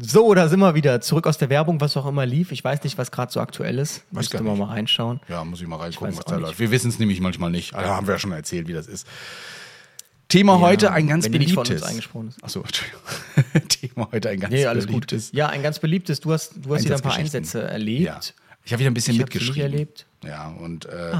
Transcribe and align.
So, 0.00 0.34
da 0.34 0.48
sind 0.48 0.60
wir 0.60 0.74
wieder. 0.74 1.00
Zurück 1.00 1.26
aus 1.26 1.38
der 1.38 1.48
Werbung, 1.48 1.80
was 1.80 1.96
auch 1.96 2.06
immer 2.06 2.26
lief. 2.26 2.52
Ich 2.52 2.62
weiß 2.62 2.82
nicht, 2.84 2.98
was 2.98 3.10
gerade 3.10 3.32
so 3.32 3.40
aktuell 3.40 3.78
ist. 3.78 4.02
Weiß 4.10 4.30
Müsste 4.30 4.42
man 4.42 4.58
mal 4.58 4.66
reinschauen. 4.66 5.20
Ja, 5.28 5.44
muss 5.44 5.60
ich 5.60 5.66
mal 5.66 5.76
reingucken, 5.76 6.08
weiß 6.08 6.18
was 6.18 6.24
da 6.24 6.36
läuft. 6.36 6.58
Wir 6.58 6.70
wissen 6.70 6.88
es 6.88 6.98
nämlich 6.98 7.20
manchmal 7.20 7.50
nicht. 7.50 7.74
Also 7.74 7.90
haben 7.90 8.06
wir 8.06 8.14
ja 8.14 8.18
schon 8.18 8.32
erzählt, 8.32 8.68
wie 8.68 8.72
das 8.72 8.86
ist. 8.86 9.06
Thema 10.28 10.60
heute 10.60 10.90
ein 10.92 11.06
ganz 11.06 11.28
beliebtes. 11.30 11.82
Achso, 12.42 12.60
Entschuldigung. 12.62 13.00
Thema 13.68 14.08
heute 14.12 14.28
ein 14.30 14.40
ganz 14.40 14.52
Nee, 14.52 14.66
alles 14.66 14.84
gut. 14.86 15.06
beliebtes. 15.06 15.30
Ja, 15.32 15.48
ein 15.48 15.62
ganz 15.62 15.78
beliebtes. 15.78 16.20
Du 16.20 16.32
hast, 16.32 16.54
du 16.56 16.74
hast 16.74 16.84
wieder 16.84 16.96
ein 16.96 17.02
paar. 17.02 17.14
Einsätze 17.14 17.62
erlebt. 17.62 18.04
Ja. 18.04 18.20
Ich 18.64 18.72
habe 18.72 18.80
wieder 18.80 18.90
ein 18.90 18.94
bisschen 18.94 19.14
Ich 19.14 19.20
mitgeschrieben. 19.20 19.62
erlebt. 19.72 20.06
Ja, 20.24 20.48
und 20.48 20.86
äh, 20.86 21.12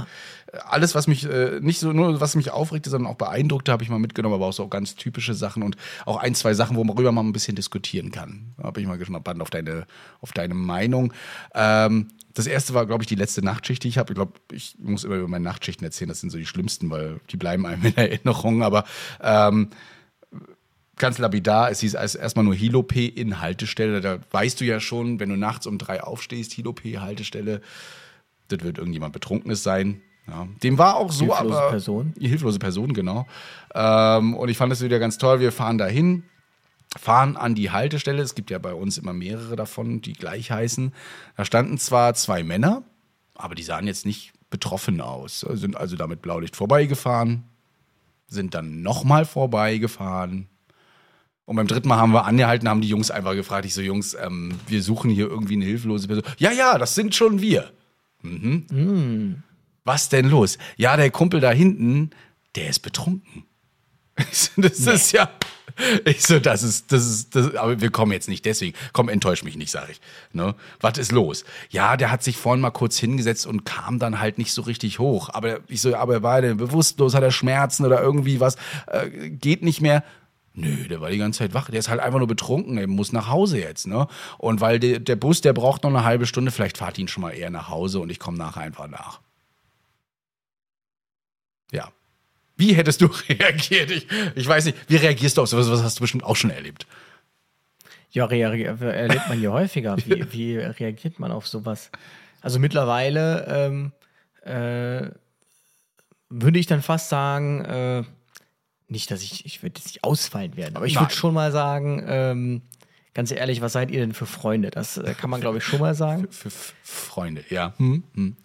alles, 0.65 0.95
was 0.95 1.07
mich 1.07 1.25
äh, 1.29 1.59
nicht 1.61 1.81
so 1.81 1.93
nur 1.93 2.21
was 2.21 2.37
mich 2.37 2.51
aufregte, 2.51 2.89
sondern 2.89 3.13
auch 3.13 3.17
beeindruckte, 3.17 3.73
habe 3.73 3.83
ich 3.83 3.91
mal 3.91 3.99
mitgenommen, 3.99 4.37
aber 4.37 4.47
auch 4.47 4.53
so 4.53 4.69
ganz 4.69 4.95
typische 4.95 5.35
Sachen 5.35 5.63
und 5.63 5.77
auch 6.05 6.17
ein, 6.17 6.35
zwei 6.35 6.55
Sachen, 6.55 6.77
worüber 6.77 7.13
man 7.13 7.27
ein 7.27 7.33
bisschen 7.33 7.57
diskutieren 7.57 8.13
kann. 8.13 8.55
Da 8.57 8.71
bin 8.71 8.83
ich 8.83 8.89
mal 8.89 8.97
gespannt 8.99 9.43
auf 9.43 9.51
deine, 9.51 9.87
auf 10.21 10.33
deine 10.33 10.55
Meinung. 10.55 11.13
Ähm, 11.55 12.09
das 12.33 12.47
erste 12.47 12.75
war, 12.75 12.87
glaube 12.87 13.03
ich, 13.03 13.09
die 13.09 13.15
letzte 13.15 13.43
Nachtschicht, 13.43 13.83
die 13.83 13.89
ich 13.89 13.99
habe. 13.99 14.13
Ich 14.13 14.15
glaube, 14.15 14.35
ich 14.53 14.77
muss 14.79 15.05
immer 15.05 15.17
über 15.17 15.29
meine 15.29 15.45
Nachtschichten 15.45 15.85
erzählen, 15.85 16.09
das 16.09 16.21
sind 16.21 16.31
so 16.31 16.39
die 16.39 16.47
schlimmsten, 16.47 16.91
weil 16.91 17.21
die 17.31 17.37
bleiben 17.37 17.67
einem 17.67 17.85
in 17.85 17.97
Erinnerung. 17.97 18.63
Aber 18.63 18.85
ähm, 19.23 19.71
ganz 20.97 21.19
lapidar, 21.19 21.71
es 21.71 21.81
hieß 21.81 21.95
erst- 21.95 22.17
erstmal 22.17 22.45
nur 22.45 22.55
Hilo-P 22.55 23.07
in 23.07 23.41
Haltestelle. 23.41 24.01
Da 24.01 24.19
weißt 24.31 24.61
du 24.61 24.65
ja 24.65 24.81
schon, 24.81 25.19
wenn 25.19 25.31
du 25.31 25.37
nachts 25.37 25.67
um 25.67 25.79
drei 25.79 26.03
aufstehst, 26.03 26.53
Hilo-P, 26.53 26.99
Haltestelle, 26.99 27.63
das 28.49 28.61
wird 28.61 28.79
irgendjemand 28.79 29.13
Betrunkenes 29.13 29.63
sein. 29.63 30.03
Ja. 30.29 30.49
Dem 30.63 30.79
war 30.79 30.97
auch 30.97 31.13
so, 31.13 31.27
Hilflose 31.27 31.59
aber. 31.59 31.71
Person. 31.71 32.15
Hilflose 32.19 32.59
Person, 32.59 32.93
genau. 32.93 33.27
Ähm, 33.75 34.35
und 34.35 34.49
ich 34.49 34.57
fand 34.57 34.73
das 34.73 34.83
wieder 34.83 34.99
ganz 34.99 35.19
toll. 35.19 35.41
Wir 35.41 35.53
fahren 35.53 35.79
dahin, 35.79 36.25
fahren 36.97 37.37
an 37.37 37.55
die 37.55 37.71
Haltestelle. 37.71 38.23
Es 38.23 38.35
gibt 38.35 38.51
ja 38.51 38.59
bei 38.59 38.75
uns 38.75 38.99
immer 38.99 39.13
mehrere 39.13 39.57
davon, 39.57 40.01
die 40.01 40.15
gleich 40.15 40.51
heißen. 40.51 40.93
Da 41.37 41.45
standen 41.45 41.79
zwar 41.79 42.15
zwei 42.15 42.43
Männer, 42.43 42.83
aber 43.35 43.55
die 43.55 43.63
sahen 43.63 43.87
jetzt 43.87 44.05
nicht 44.05 44.33
betroffen 44.51 45.01
aus. 45.01 45.41
Sind 45.41 45.77
also 45.77 45.97
damit 45.97 46.23
Blaulicht 46.23 46.57
vorbeigefahren, 46.57 47.45
sind 48.29 48.55
dann 48.55 48.83
nochmal 48.83 49.25
vorbeigefahren. 49.25 50.49
Und 51.45 51.55
beim 51.55 51.69
dritten 51.69 51.89
Mal 51.89 51.99
haben 51.99 52.13
wir 52.13 52.25
angehalten, 52.25 52.69
haben 52.69 52.81
die 52.81 52.89
Jungs 52.89 53.13
einfach 53.13 53.35
gefragt, 53.35 53.67
ich 53.67 53.75
so, 53.75 53.81
Jungs, 53.81 54.15
ähm, 54.15 54.55
wir 54.67 54.83
suchen 54.83 55.11
hier 55.11 55.29
irgendwie 55.29 55.55
eine 55.55 55.65
hilflose 55.65 56.09
Person. 56.09 56.25
Ja, 56.39 56.51
ja, 56.51 56.77
das 56.77 56.97
sind 56.97 57.15
schon 57.15 57.41
wir. 57.41 57.71
Mhm. 58.23 59.43
Was 59.87 60.09
denn 60.09 60.29
los? 60.29 60.59
Ja, 60.77 60.97
der 60.97 61.11
Kumpel 61.13 61.41
da 61.41 61.53
hinten, 61.53 62.11
der 62.57 62.69
ist 62.69 62.81
betrunken. 62.81 63.45
So, 64.33 64.63
Das 64.63 64.79
ist 64.81 65.13
ja. 65.13 65.31
Ich 66.07 66.27
so, 66.27 66.39
das 66.39 66.63
ist, 66.63 66.91
das 66.91 67.07
ist, 67.07 67.37
das, 67.37 67.55
aber 67.55 67.81
wir 67.81 67.91
kommen 67.91 68.11
jetzt 68.11 68.29
nicht 68.29 68.47
deswegen. 68.47 68.77
Komm, 68.95 69.11
enttäusch 69.11 69.45
mich 69.45 69.57
nicht, 69.57 69.71
sag 69.71 69.91
ich. 69.91 70.01
Ne? 70.33 70.55
Was 70.81 70.97
ist 70.97 71.13
los? 71.13 71.45
Ja, 71.69 71.97
der 71.99 72.11
hat 72.11 72.23
sich 72.23 72.39
vorhin 72.39 72.63
mal 72.63 72.71
kurz 72.71 72.99
hingesetzt 72.99 73.47
und 73.47 73.65
kam 73.65 73.99
dann 73.99 74.19
halt 74.19 74.39
nicht 74.39 74.53
so 74.53 74.63
richtig 74.63 74.99
hoch. 74.99 75.29
Aber 75.33 75.61
ich 75.69 75.83
so, 75.83 75.95
aber 75.95 76.15
er 76.15 76.23
war 76.23 76.41
denn 76.41 76.57
bewusstlos, 76.57 77.15
hat 77.15 77.23
er 77.23 77.31
Schmerzen 77.31 77.85
oder 77.85 78.01
irgendwie 78.01 78.41
was, 78.41 78.57
äh, 78.87 79.29
geht 79.29 79.63
nicht 79.63 79.83
mehr. 79.83 80.03
Nö, 80.55 80.89
der 80.89 81.03
war 81.03 81.11
die 81.11 81.19
ganze 81.19 81.41
Zeit 81.41 81.53
wach. 81.53 81.69
Der 81.69 81.79
ist 81.79 81.91
halt 81.91 82.01
einfach 82.01 82.19
nur 82.19 82.29
betrunken. 82.29 82.77
Der 82.77 82.87
muss 82.89 83.13
nach 83.13 83.29
Hause 83.29 83.61
jetzt, 83.61 83.87
ne? 83.87 84.09
Und 84.39 84.63
weil 84.63 84.81
der, 84.81 84.99
der 84.99 85.17
Bus, 85.17 85.43
der 85.43 85.53
braucht 85.53 85.85
noch 85.85 85.91
eine 85.91 86.05
halbe 86.05 86.27
Stunde, 86.27 86.51
vielleicht 86.51 86.79
fahrt 86.79 86.99
ihn 86.99 87.09
schon 87.09 87.21
mal 87.21 87.33
eher 87.33 87.51
nach 87.51 87.69
Hause 87.69 88.01
und 88.01 88.11
ich 88.11 88.19
komme 88.19 88.39
nachher 88.39 88.63
einfach 88.63 88.89
nach. 88.89 89.21
Ja. 91.73 91.91
Wie 92.57 92.75
hättest 92.75 93.01
du 93.01 93.07
reagiert? 93.29 93.91
Ich, 93.91 94.07
ich 94.35 94.47
weiß 94.47 94.65
nicht, 94.67 94.79
wie 94.89 94.97
reagierst 94.97 95.37
du 95.37 95.43
auf 95.43 95.49
sowas? 95.49 95.71
Was 95.71 95.83
hast 95.83 95.99
du 95.99 96.03
bestimmt 96.03 96.25
auch 96.25 96.37
schon 96.37 96.51
erlebt? 96.51 96.87
Ja, 98.11 98.25
rea- 98.27 98.51
erlebt 98.51 99.29
man 99.29 99.43
ja 99.43 99.51
häufiger. 99.51 99.97
Wie, 100.07 100.33
wie 100.33 100.57
reagiert 100.59 101.19
man 101.19 101.31
auf 101.33 101.47
sowas? 101.47 101.91
Also 102.41 102.59
mittlerweile 102.59 103.47
ähm, 103.49 103.93
äh, 104.43 105.11
würde 106.31 106.59
ich 106.59 106.67
dann 106.67 106.83
fast 106.83 107.09
sagen, 107.09 107.65
äh, 107.65 108.05
nicht, 108.89 109.11
dass 109.11 109.23
ich, 109.23 109.45
ich 109.45 109.63
würde 109.63 109.79
jetzt 109.79 109.87
nicht 109.89 110.05
ausfallen 110.05 110.57
werden, 110.57 110.77
aber 110.77 110.87
ich 110.87 110.99
würde 110.99 111.13
schon 111.13 111.35
mal 111.35 111.51
sagen, 111.53 112.05
ähm, 112.07 112.63
ganz 113.15 113.33
ehrlich, 113.33 113.61
was 113.61 113.73
seid 113.73 113.91
ihr 113.91 114.01
denn 114.01 114.15
für 114.15 114.27
Freunde? 114.27 114.71
Das 114.71 114.97
äh, 114.97 115.15
kann 115.19 115.29
man, 115.29 115.41
glaube 115.41 115.59
ich, 115.59 115.65
schon 115.65 115.81
mal 115.81 115.95
sagen. 115.95 116.29
Für 116.31 116.49
F 116.49 116.75
Freunde, 116.83 117.45
ja. 117.51 117.75
Hm, 117.79 118.05
hm. 118.15 118.37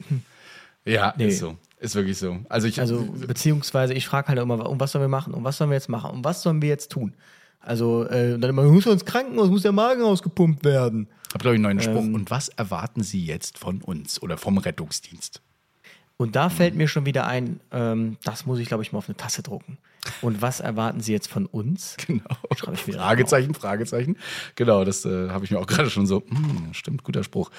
Ja, 0.85 1.13
Nee. 1.15 1.27
ist 1.27 1.39
so. 1.39 1.57
Ist 1.81 1.95
wirklich 1.95 2.19
so. 2.19 2.37
Also 2.47 2.67
ich, 2.67 2.79
Also, 2.79 3.07
beziehungsweise 3.27 3.95
ich 3.95 4.05
frage 4.05 4.27
halt 4.27 4.37
immer, 4.37 4.69
um 4.69 4.79
was 4.79 4.91
sollen 4.91 5.03
wir 5.03 5.09
machen? 5.09 5.33
Um 5.33 5.43
was 5.43 5.57
sollen 5.57 5.71
wir 5.71 5.75
jetzt 5.75 5.89
machen? 5.89 6.11
Um 6.11 6.23
was 6.23 6.43
sollen 6.43 6.61
wir 6.61 6.69
jetzt 6.69 6.91
tun? 6.91 7.15
Also, 7.59 8.05
äh, 8.05 8.37
dann 8.37 8.51
immer, 8.51 8.63
muss 8.63 8.85
ins 8.85 9.03
Krankenhaus, 9.03 9.49
muss 9.49 9.63
der 9.63 9.71
Magen 9.71 10.03
ausgepumpt 10.03 10.63
werden. 10.63 11.07
habe, 11.33 11.39
glaube 11.39 11.55
ich, 11.55 11.65
einen 11.65 11.75
neuen 11.75 11.81
Spruch. 11.81 12.03
Ähm. 12.03 12.13
Und 12.13 12.29
was 12.29 12.49
erwarten 12.49 13.01
Sie 13.01 13.25
jetzt 13.25 13.57
von 13.57 13.81
uns 13.81 14.21
oder 14.21 14.37
vom 14.37 14.59
Rettungsdienst? 14.59 15.41
Und 16.17 16.35
da 16.35 16.49
fällt 16.49 16.75
mir 16.75 16.87
schon 16.87 17.07
wieder 17.07 17.25
ein, 17.25 17.61
ähm, 17.71 18.17
das 18.23 18.45
muss 18.45 18.59
ich, 18.59 18.67
glaube 18.67 18.83
ich, 18.83 18.91
mal 18.91 18.99
auf 18.99 19.09
eine 19.09 19.17
Tasse 19.17 19.41
drucken. 19.41 19.79
Und 20.21 20.39
was 20.39 20.59
erwarten 20.59 21.01
Sie 21.01 21.13
jetzt 21.13 21.27
von 21.27 21.47
uns? 21.47 21.97
Genau. 22.05 22.23
Schreibe 22.55 22.75
ich 22.75 22.85
wieder 22.87 22.99
Fragezeichen, 22.99 23.53
Fragezeichen. 23.55 24.17
Genau, 24.53 24.85
das 24.85 25.03
äh, 25.05 25.29
habe 25.29 25.45
ich 25.45 25.51
mir 25.51 25.57
auch 25.57 25.65
gerade 25.67 25.89
schon 25.89 26.05
so, 26.05 26.21
hm, 26.27 26.73
stimmt, 26.73 27.03
guter 27.03 27.23
Spruch. 27.23 27.49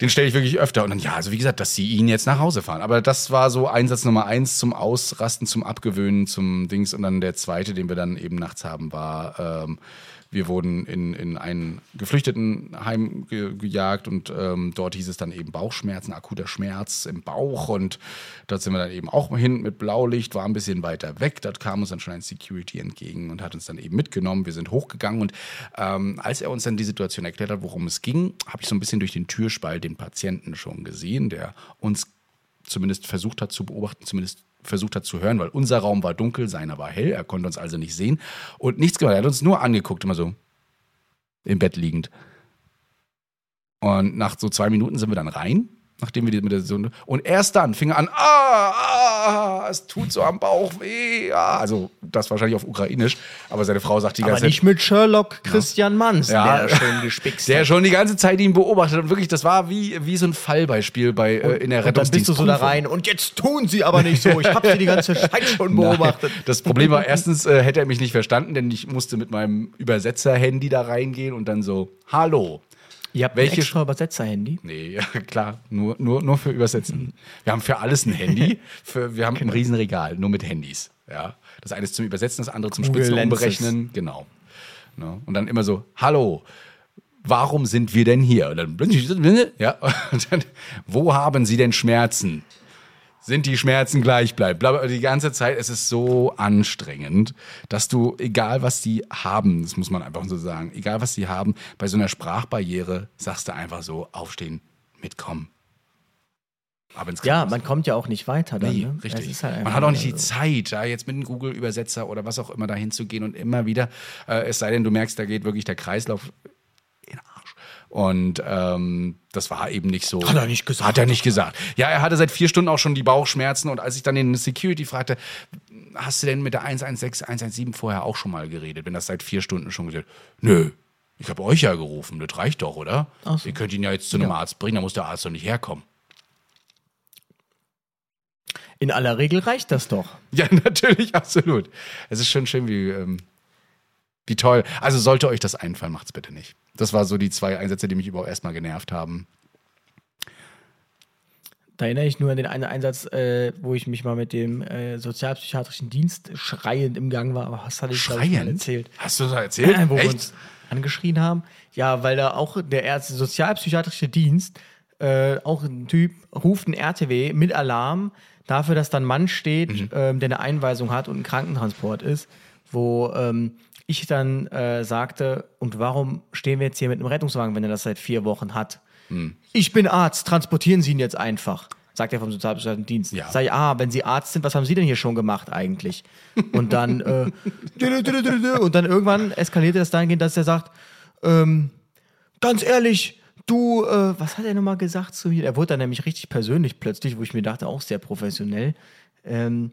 Den 0.00 0.10
stelle 0.10 0.26
ich 0.26 0.34
wirklich 0.34 0.58
öfter. 0.58 0.82
Und 0.82 0.90
dann, 0.90 0.98
ja, 0.98 1.14
also 1.14 1.30
wie 1.30 1.38
gesagt, 1.38 1.60
dass 1.60 1.74
sie 1.74 1.88
ihn 1.88 2.08
jetzt 2.08 2.26
nach 2.26 2.40
Hause 2.40 2.62
fahren. 2.62 2.82
Aber 2.82 3.00
das 3.00 3.30
war 3.30 3.48
so 3.50 3.68
Einsatz 3.68 4.04
Nummer 4.04 4.26
eins 4.26 4.58
zum 4.58 4.72
Ausrasten, 4.72 5.46
zum 5.46 5.62
Abgewöhnen, 5.62 6.26
zum 6.26 6.66
Dings. 6.66 6.94
Und 6.94 7.02
dann 7.02 7.20
der 7.20 7.34
zweite, 7.34 7.74
den 7.74 7.88
wir 7.88 7.94
dann 7.94 8.16
eben 8.16 8.36
nachts 8.36 8.64
haben, 8.64 8.90
war, 8.92 9.64
ähm, 9.64 9.78
wir 10.34 10.48
wurden 10.48 10.84
in, 10.86 11.14
in 11.14 11.38
ein 11.38 11.80
Geflüchtetenheim 11.94 13.26
ge 13.28 13.54
gejagt 13.56 14.08
und 14.08 14.32
ähm, 14.36 14.72
dort 14.74 14.96
hieß 14.96 15.08
es 15.08 15.16
dann 15.16 15.30
eben 15.30 15.52
Bauchschmerzen, 15.52 16.12
akuter 16.12 16.48
Schmerz 16.48 17.06
im 17.06 17.22
Bauch. 17.22 17.68
Und 17.68 18.00
dort 18.48 18.60
sind 18.60 18.72
wir 18.72 18.80
dann 18.80 18.90
eben 18.90 19.08
auch 19.08 19.36
hin 19.36 19.62
mit 19.62 19.78
Blaulicht, 19.78 20.34
war 20.34 20.44
ein 20.44 20.52
bisschen 20.52 20.82
weiter 20.82 21.20
weg. 21.20 21.40
Dort 21.40 21.60
kam 21.60 21.80
uns 21.80 21.90
dann 21.90 22.00
schon 22.00 22.14
ein 22.14 22.20
Security 22.20 22.80
entgegen 22.80 23.30
und 23.30 23.40
hat 23.40 23.54
uns 23.54 23.66
dann 23.66 23.78
eben 23.78 23.94
mitgenommen. 23.94 24.44
Wir 24.44 24.52
sind 24.52 24.72
hochgegangen 24.72 25.20
und 25.20 25.32
ähm, 25.78 26.18
als 26.20 26.42
er 26.42 26.50
uns 26.50 26.64
dann 26.64 26.76
die 26.76 26.84
Situation 26.84 27.24
erklärt 27.24 27.50
hat, 27.50 27.62
worum 27.62 27.86
es 27.86 28.02
ging, 28.02 28.34
habe 28.46 28.62
ich 28.62 28.68
so 28.68 28.74
ein 28.74 28.80
bisschen 28.80 28.98
durch 28.98 29.12
den 29.12 29.28
Türspalt 29.28 29.84
den 29.84 29.96
Patienten 29.96 30.56
schon 30.56 30.82
gesehen, 30.82 31.30
der 31.30 31.54
uns 31.78 32.08
zumindest 32.64 33.06
versucht 33.06 33.40
hat 33.40 33.52
zu 33.52 33.64
beobachten, 33.64 34.04
zumindest 34.04 34.44
versucht 34.64 34.96
hat 34.96 35.04
zu 35.04 35.20
hören, 35.20 35.38
weil 35.38 35.48
unser 35.48 35.78
Raum 35.78 36.02
war 36.02 36.14
dunkel, 36.14 36.48
seiner 36.48 36.78
war 36.78 36.90
hell, 36.90 37.12
er 37.12 37.24
konnte 37.24 37.46
uns 37.46 37.58
also 37.58 37.76
nicht 37.76 37.94
sehen 37.94 38.20
und 38.58 38.78
nichts 38.78 38.98
gemacht. 38.98 39.14
Er 39.14 39.18
hat 39.18 39.26
uns 39.26 39.42
nur 39.42 39.60
angeguckt, 39.60 40.04
immer 40.04 40.14
so 40.14 40.34
im 41.44 41.58
Bett 41.58 41.76
liegend. 41.76 42.10
Und 43.80 44.16
nach 44.16 44.38
so 44.38 44.48
zwei 44.48 44.70
Minuten 44.70 44.98
sind 44.98 45.10
wir 45.10 45.14
dann 45.14 45.28
rein, 45.28 45.68
nachdem 46.00 46.24
wir 46.26 46.32
die 46.32 46.40
mit 46.40 46.52
der 46.52 46.60
Sonde. 46.60 46.90
Und 47.06 47.24
erst 47.24 47.56
dann 47.56 47.72
fing 47.74 47.90
er 47.90 47.98
an, 47.98 48.08
ah, 48.12 48.70
ah, 48.72 49.66
es 49.70 49.86
tut 49.86 50.12
so 50.12 50.22
am 50.22 50.38
Bauch 50.38 50.72
weh. 50.80 51.32
Ah. 51.32 51.58
Also 51.58 51.90
das 52.02 52.30
wahrscheinlich 52.30 52.56
auf 52.56 52.64
Ukrainisch, 52.64 53.16
aber 53.48 53.64
seine 53.64 53.80
Frau 53.80 54.00
sagt 54.00 54.18
die 54.18 54.22
Aber 54.22 54.32
ganze 54.32 54.46
nicht 54.46 54.58
Zeit. 54.58 54.64
mit 54.64 54.82
Sherlock 54.82 55.42
Christian 55.44 55.96
Manns, 55.96 56.28
Ja. 56.28 56.58
der 56.66 56.68
schön 56.68 57.00
gespickt 57.02 57.46
Der 57.48 57.64
schon 57.64 57.82
die 57.84 57.90
ganze 57.90 58.16
Zeit 58.16 58.40
ihn 58.40 58.52
beobachtet 58.52 58.98
und 59.00 59.08
wirklich, 59.08 59.28
das 59.28 59.44
war 59.44 59.70
wie, 59.70 59.98
wie 60.04 60.16
so 60.16 60.26
ein 60.26 60.34
Fallbeispiel 60.34 61.12
bei 61.12 61.34
äh, 61.36 61.56
in 61.58 61.70
der 61.70 61.86
Und 61.86 61.96
dann 61.96 62.08
bist 62.10 62.28
du 62.28 62.32
so 62.32 62.44
da 62.44 62.56
rein 62.56 62.86
und 62.86 63.06
jetzt 63.06 63.36
tun 63.36 63.68
sie 63.68 63.84
aber 63.84 64.02
nicht 64.02 64.20
so. 64.22 64.40
Ich 64.40 64.52
habe 64.52 64.70
sie 64.72 64.78
die 64.78 64.86
ganze 64.86 65.14
Zeit 65.30 65.44
schon 65.48 65.74
beobachtet. 65.76 66.30
Nein. 66.34 66.42
Das 66.46 66.62
Problem 66.62 66.90
war, 66.90 67.06
erstens 67.06 67.46
äh, 67.46 67.62
hätte 67.62 67.80
er 67.80 67.86
mich 67.86 68.00
nicht 68.00 68.12
verstanden, 68.12 68.54
denn 68.54 68.70
ich 68.70 68.86
musste 68.88 69.16
mit 69.16 69.30
meinem 69.30 69.72
Übersetzer-Handy 69.78 70.68
da 70.68 70.82
reingehen 70.82 71.34
und 71.34 71.46
dann 71.46 71.62
so, 71.62 71.92
hallo. 72.08 72.60
Ihr 73.14 73.24
habt 73.24 73.36
Welche- 73.36 73.54
ein 73.54 73.58
extra 73.60 73.80
Übersetzer-Handy. 73.82 74.58
Nee, 74.62 74.88
ja, 74.94 75.02
klar, 75.20 75.60
nur, 75.70 75.96
nur, 75.98 76.22
nur 76.22 76.36
für 76.36 76.50
Übersetzen. 76.50 77.14
Wir 77.44 77.52
haben 77.52 77.62
für 77.62 77.78
alles 77.78 78.04
ein 78.06 78.12
Handy. 78.12 78.58
Für, 78.84 79.16
wir 79.16 79.24
haben 79.26 79.34
Genau. 79.36 79.50
ein 79.52 79.54
Riesenregal, 79.54 80.16
nur 80.16 80.28
mit 80.30 80.42
Handys. 80.46 80.90
Ja. 81.08 81.36
Das 81.62 81.72
eine 81.72 81.84
ist 81.84 81.94
zum 81.94 82.04
Übersetzen, 82.04 82.44
das 82.44 82.52
andere 82.54 82.72
zum 82.72 82.84
Spitzen 82.84 83.18
umberechnen. 83.18 83.90
Genau. 83.92 84.26
Ne? 84.96 85.20
Und 85.26 85.34
dann 85.34 85.48
immer 85.48 85.62
so, 85.64 85.84
hallo, 85.96 86.42
warum 87.22 87.66
sind 87.66 87.94
wir 87.94 88.04
denn 88.04 88.20
hier? 88.20 88.48
Und 88.50 88.56
dann, 88.58 88.76
ja, 89.58 89.78
und 90.12 90.32
dann, 90.32 90.44
wo 90.86 91.14
haben 91.14 91.46
Sie 91.46 91.56
denn 91.56 91.72
Schmerzen? 91.72 92.44
Sind 93.26 93.46
die 93.46 93.56
Schmerzen 93.56 94.02
gleich 94.02 94.34
bleiben? 94.36 94.58
Bla- 94.58 94.86
Die 94.86 95.00
ganze 95.00 95.32
Zeit, 95.32 95.56
es 95.58 95.70
ist 95.70 95.88
so 95.88 96.34
anstrengend, 96.36 97.34
dass 97.70 97.88
du, 97.88 98.16
egal 98.18 98.60
was 98.62 98.82
die 98.82 99.02
haben, 99.10 99.62
das 99.62 99.76
muss 99.78 99.90
man 99.90 100.02
einfach 100.02 100.24
so 100.26 100.36
sagen, 100.36 100.72
egal 100.74 101.00
was 101.00 101.14
die 101.14 101.26
haben, 101.26 101.54
bei 101.78 101.86
so 101.86 101.96
einer 101.96 102.08
Sprachbarriere 102.08 103.08
sagst 103.16 103.48
du 103.48 103.54
einfach 103.54 103.82
so, 103.82 104.08
aufstehen, 104.12 104.60
mitkommen. 105.00 105.48
Ab 106.94 107.08
ins 107.08 107.24
Ja, 107.24 107.44
man 107.46 107.64
kommt 107.64 107.86
ja 107.88 107.94
auch 107.96 108.06
nicht 108.08 108.28
weiter 108.28 108.58
dann. 108.60 108.72
Nee, 108.72 108.84
ne? 108.84 108.94
Es 108.98 109.04
richtig. 109.04 109.42
halt 109.42 109.64
Man 109.64 109.72
hat 109.74 109.82
auch 109.82 109.90
nicht 109.90 110.04
die. 110.04 110.14
Zeit, 110.14 110.70
ja, 110.70 110.84
jetzt 110.84 111.06
mit 111.08 111.14
einem 111.16 111.24
Google-Übersetzer 111.24 112.08
oder 112.08 112.24
was 112.24 112.38
auch 112.38 112.50
immer 112.50 112.66
dahin 112.68 112.90
zu 112.92 113.06
gehen 113.06 113.24
und 113.24 113.34
immer 113.34 113.66
wieder, 113.66 113.88
äh, 114.28 114.44
es 114.46 114.60
sei 114.60 114.70
denn, 114.70 114.84
du 114.84 114.90
merkst, 114.92 115.18
da 115.18 115.24
geht 115.24 115.44
wirklich 115.44 115.64
der 115.64 115.74
Kreislauf. 115.74 116.30
Und 117.94 118.42
ähm, 118.44 119.20
das 119.30 119.52
war 119.52 119.70
eben 119.70 119.88
nicht 119.88 120.06
so. 120.06 120.28
Hat 120.28 120.34
er 120.34 120.48
nicht 120.48 120.66
gesagt. 120.66 120.88
Hat 120.88 120.98
er 120.98 121.06
nicht 121.06 121.22
gesagt. 121.22 121.56
Ja, 121.76 121.88
er 121.88 122.02
hatte 122.02 122.16
seit 122.16 122.32
vier 122.32 122.48
Stunden 122.48 122.68
auch 122.68 122.80
schon 122.80 122.96
die 122.96 123.04
Bauchschmerzen 123.04 123.68
und 123.68 123.78
als 123.78 123.94
ich 123.94 124.02
dann 124.02 124.16
den 124.16 124.34
Security 124.34 124.84
fragte, 124.84 125.16
hast 125.94 126.20
du 126.20 126.26
denn 126.26 126.42
mit 126.42 126.54
der 126.54 126.62
116, 126.62 127.28
117 127.28 127.72
vorher 127.72 128.02
auch 128.02 128.16
schon 128.16 128.32
mal 128.32 128.48
geredet, 128.48 128.84
wenn 128.84 128.94
das 128.94 129.06
seit 129.06 129.22
vier 129.22 129.42
Stunden 129.42 129.70
schon 129.70 129.86
gesagt 129.86 130.08
Nö. 130.40 130.72
Ich 131.18 131.28
habe 131.30 131.44
euch 131.44 131.60
ja 131.60 131.76
gerufen, 131.76 132.18
das 132.18 132.36
reicht 132.36 132.62
doch, 132.62 132.74
oder? 132.74 133.06
So. 133.24 133.38
Ihr 133.44 133.54
könnt 133.54 133.72
ihn 133.72 133.84
ja 133.84 133.92
jetzt 133.92 134.10
zu 134.10 134.16
einem 134.16 134.30
Ja. 134.30 134.38
Arzt 134.38 134.58
bringen, 134.58 134.74
da 134.74 134.80
muss 134.80 134.94
der 134.94 135.04
Arzt 135.04 135.24
doch 135.24 135.30
nicht 135.30 135.44
herkommen. 135.44 135.84
In 138.80 138.90
aller 138.90 139.18
Regel 139.18 139.38
reicht 139.38 139.70
das 139.70 139.86
doch. 139.86 140.08
Ja, 140.32 140.48
natürlich, 140.64 141.14
absolut. 141.14 141.70
Es 142.10 142.18
ist 142.18 142.28
schon 142.28 142.48
schön, 142.48 142.66
wie, 142.66 142.88
ähm, 142.88 143.18
wie 144.26 144.34
toll. 144.34 144.64
Also 144.80 144.98
sollte 144.98 145.28
euch 145.28 145.38
das 145.38 145.54
einfallen, 145.54 145.92
macht's 145.92 146.12
bitte 146.12 146.34
nicht. 146.34 146.56
Das 146.76 146.92
war 146.92 147.04
so 147.04 147.18
die 147.18 147.30
zwei 147.30 147.58
Einsätze, 147.58 147.86
die 147.88 147.94
mich 147.94 148.06
überhaupt 148.06 148.28
erstmal 148.28 148.52
genervt 148.52 148.90
haben. 148.92 149.26
Da 151.76 151.86
erinnere 151.86 152.06
ich 152.06 152.20
nur 152.20 152.30
an 152.30 152.36
den 152.36 152.46
einen 152.46 152.64
Einsatz, 152.64 153.04
äh, 153.06 153.52
wo 153.60 153.74
ich 153.74 153.86
mich 153.88 154.04
mal 154.04 154.14
mit 154.14 154.32
dem 154.32 154.62
äh, 154.62 154.98
sozialpsychiatrischen 154.98 155.90
Dienst 155.90 156.30
schreiend 156.34 156.96
im 156.96 157.10
Gang 157.10 157.34
war. 157.34 157.46
Aber 157.46 157.62
was 157.66 157.82
hatte 157.82 157.94
ich, 157.94 158.00
Schreiend? 158.00 158.48
erzählt? 158.48 158.90
Hast 158.98 159.18
du 159.18 159.24
das 159.24 159.32
erzählt? 159.32 159.76
wo 159.88 159.96
wir 159.96 160.02
Echt? 160.04 160.12
uns 160.12 160.32
angeschrien 160.70 161.18
haben. 161.18 161.42
Ja, 161.72 162.04
weil 162.04 162.16
da 162.16 162.34
auch 162.34 162.62
der 162.62 162.84
Ärzte, 162.84 163.14
sozialpsychiatrische 163.14 164.08
Dienst, 164.08 164.60
äh, 165.00 165.38
auch 165.42 165.64
ein 165.64 165.88
Typ, 165.88 166.12
ruft 166.32 166.68
ein 166.68 166.74
RTW 166.74 167.32
mit 167.32 167.52
Alarm 167.52 168.12
dafür, 168.46 168.76
dass 168.76 168.90
da 168.90 168.98
ein 168.98 169.04
Mann 169.04 169.26
steht, 169.26 169.70
Mhm. 169.72 169.88
ähm, 169.92 170.20
der 170.20 170.28
eine 170.28 170.40
Einweisung 170.40 170.92
hat 170.92 171.08
und 171.08 171.18
ein 171.18 171.22
Krankentransport 171.24 172.02
ist, 172.02 172.28
wo 172.70 173.12
ähm, 173.16 173.56
ich 173.86 174.06
dann 174.06 174.46
äh, 174.48 174.84
sagte, 174.84 175.44
und 175.58 175.78
warum 175.78 176.22
stehen 176.32 176.60
wir 176.60 176.66
jetzt 176.66 176.78
hier 176.78 176.88
mit 176.88 176.98
einem 176.98 177.06
Rettungswagen, 177.06 177.54
wenn 177.54 177.62
er 177.64 177.70
das 177.70 177.82
seit 177.82 177.98
vier 177.98 178.24
Wochen 178.24 178.54
hat? 178.54 178.80
Mhm. 179.08 179.36
Ich 179.52 179.72
bin 179.72 179.86
Arzt, 179.86 180.26
transportieren 180.26 180.82
Sie 180.82 180.92
ihn 180.92 180.98
jetzt 180.98 181.16
einfach. 181.16 181.68
Sagt 181.92 182.12
er 182.12 182.18
vom 182.18 182.32
sozialpsychiatrischen 182.32 182.86
Dienst. 182.86 183.12
Ja. 183.12 183.30
Sag 183.30 183.44
ich, 183.44 183.52
ah, 183.52 183.78
wenn 183.78 183.90
Sie 183.90 184.02
Arzt 184.02 184.32
sind, 184.32 184.42
was 184.42 184.54
haben 184.54 184.64
Sie 184.64 184.74
denn 184.74 184.84
hier 184.84 184.96
schon 184.96 185.14
gemacht 185.14 185.52
eigentlich? 185.52 186.02
Und 186.52 186.72
dann, 186.72 187.00
äh, 187.00 187.30
und 188.60 188.74
dann 188.74 188.84
irgendwann 188.86 189.30
eskalierte 189.30 189.78
das 189.78 189.90
dahingehend, 189.90 190.20
dass 190.20 190.36
er 190.36 190.44
sagt, 190.44 190.72
ähm, 191.22 191.70
ganz 192.40 192.64
ehrlich, 192.64 193.20
du, 193.46 193.84
äh, 193.84 194.18
was 194.18 194.38
hat 194.38 194.44
er 194.44 194.54
nochmal 194.54 194.76
gesagt 194.76 195.14
zu 195.14 195.28
mir? 195.28 195.44
Er 195.44 195.56
wurde 195.56 195.68
dann 195.68 195.80
nämlich 195.80 196.04
richtig 196.04 196.28
persönlich 196.30 196.80
plötzlich, 196.80 197.16
wo 197.16 197.22
ich 197.22 197.32
mir 197.32 197.42
dachte, 197.42 197.68
auch 197.68 197.80
sehr 197.80 197.98
professionell. 197.98 198.74
Ähm, 199.24 199.70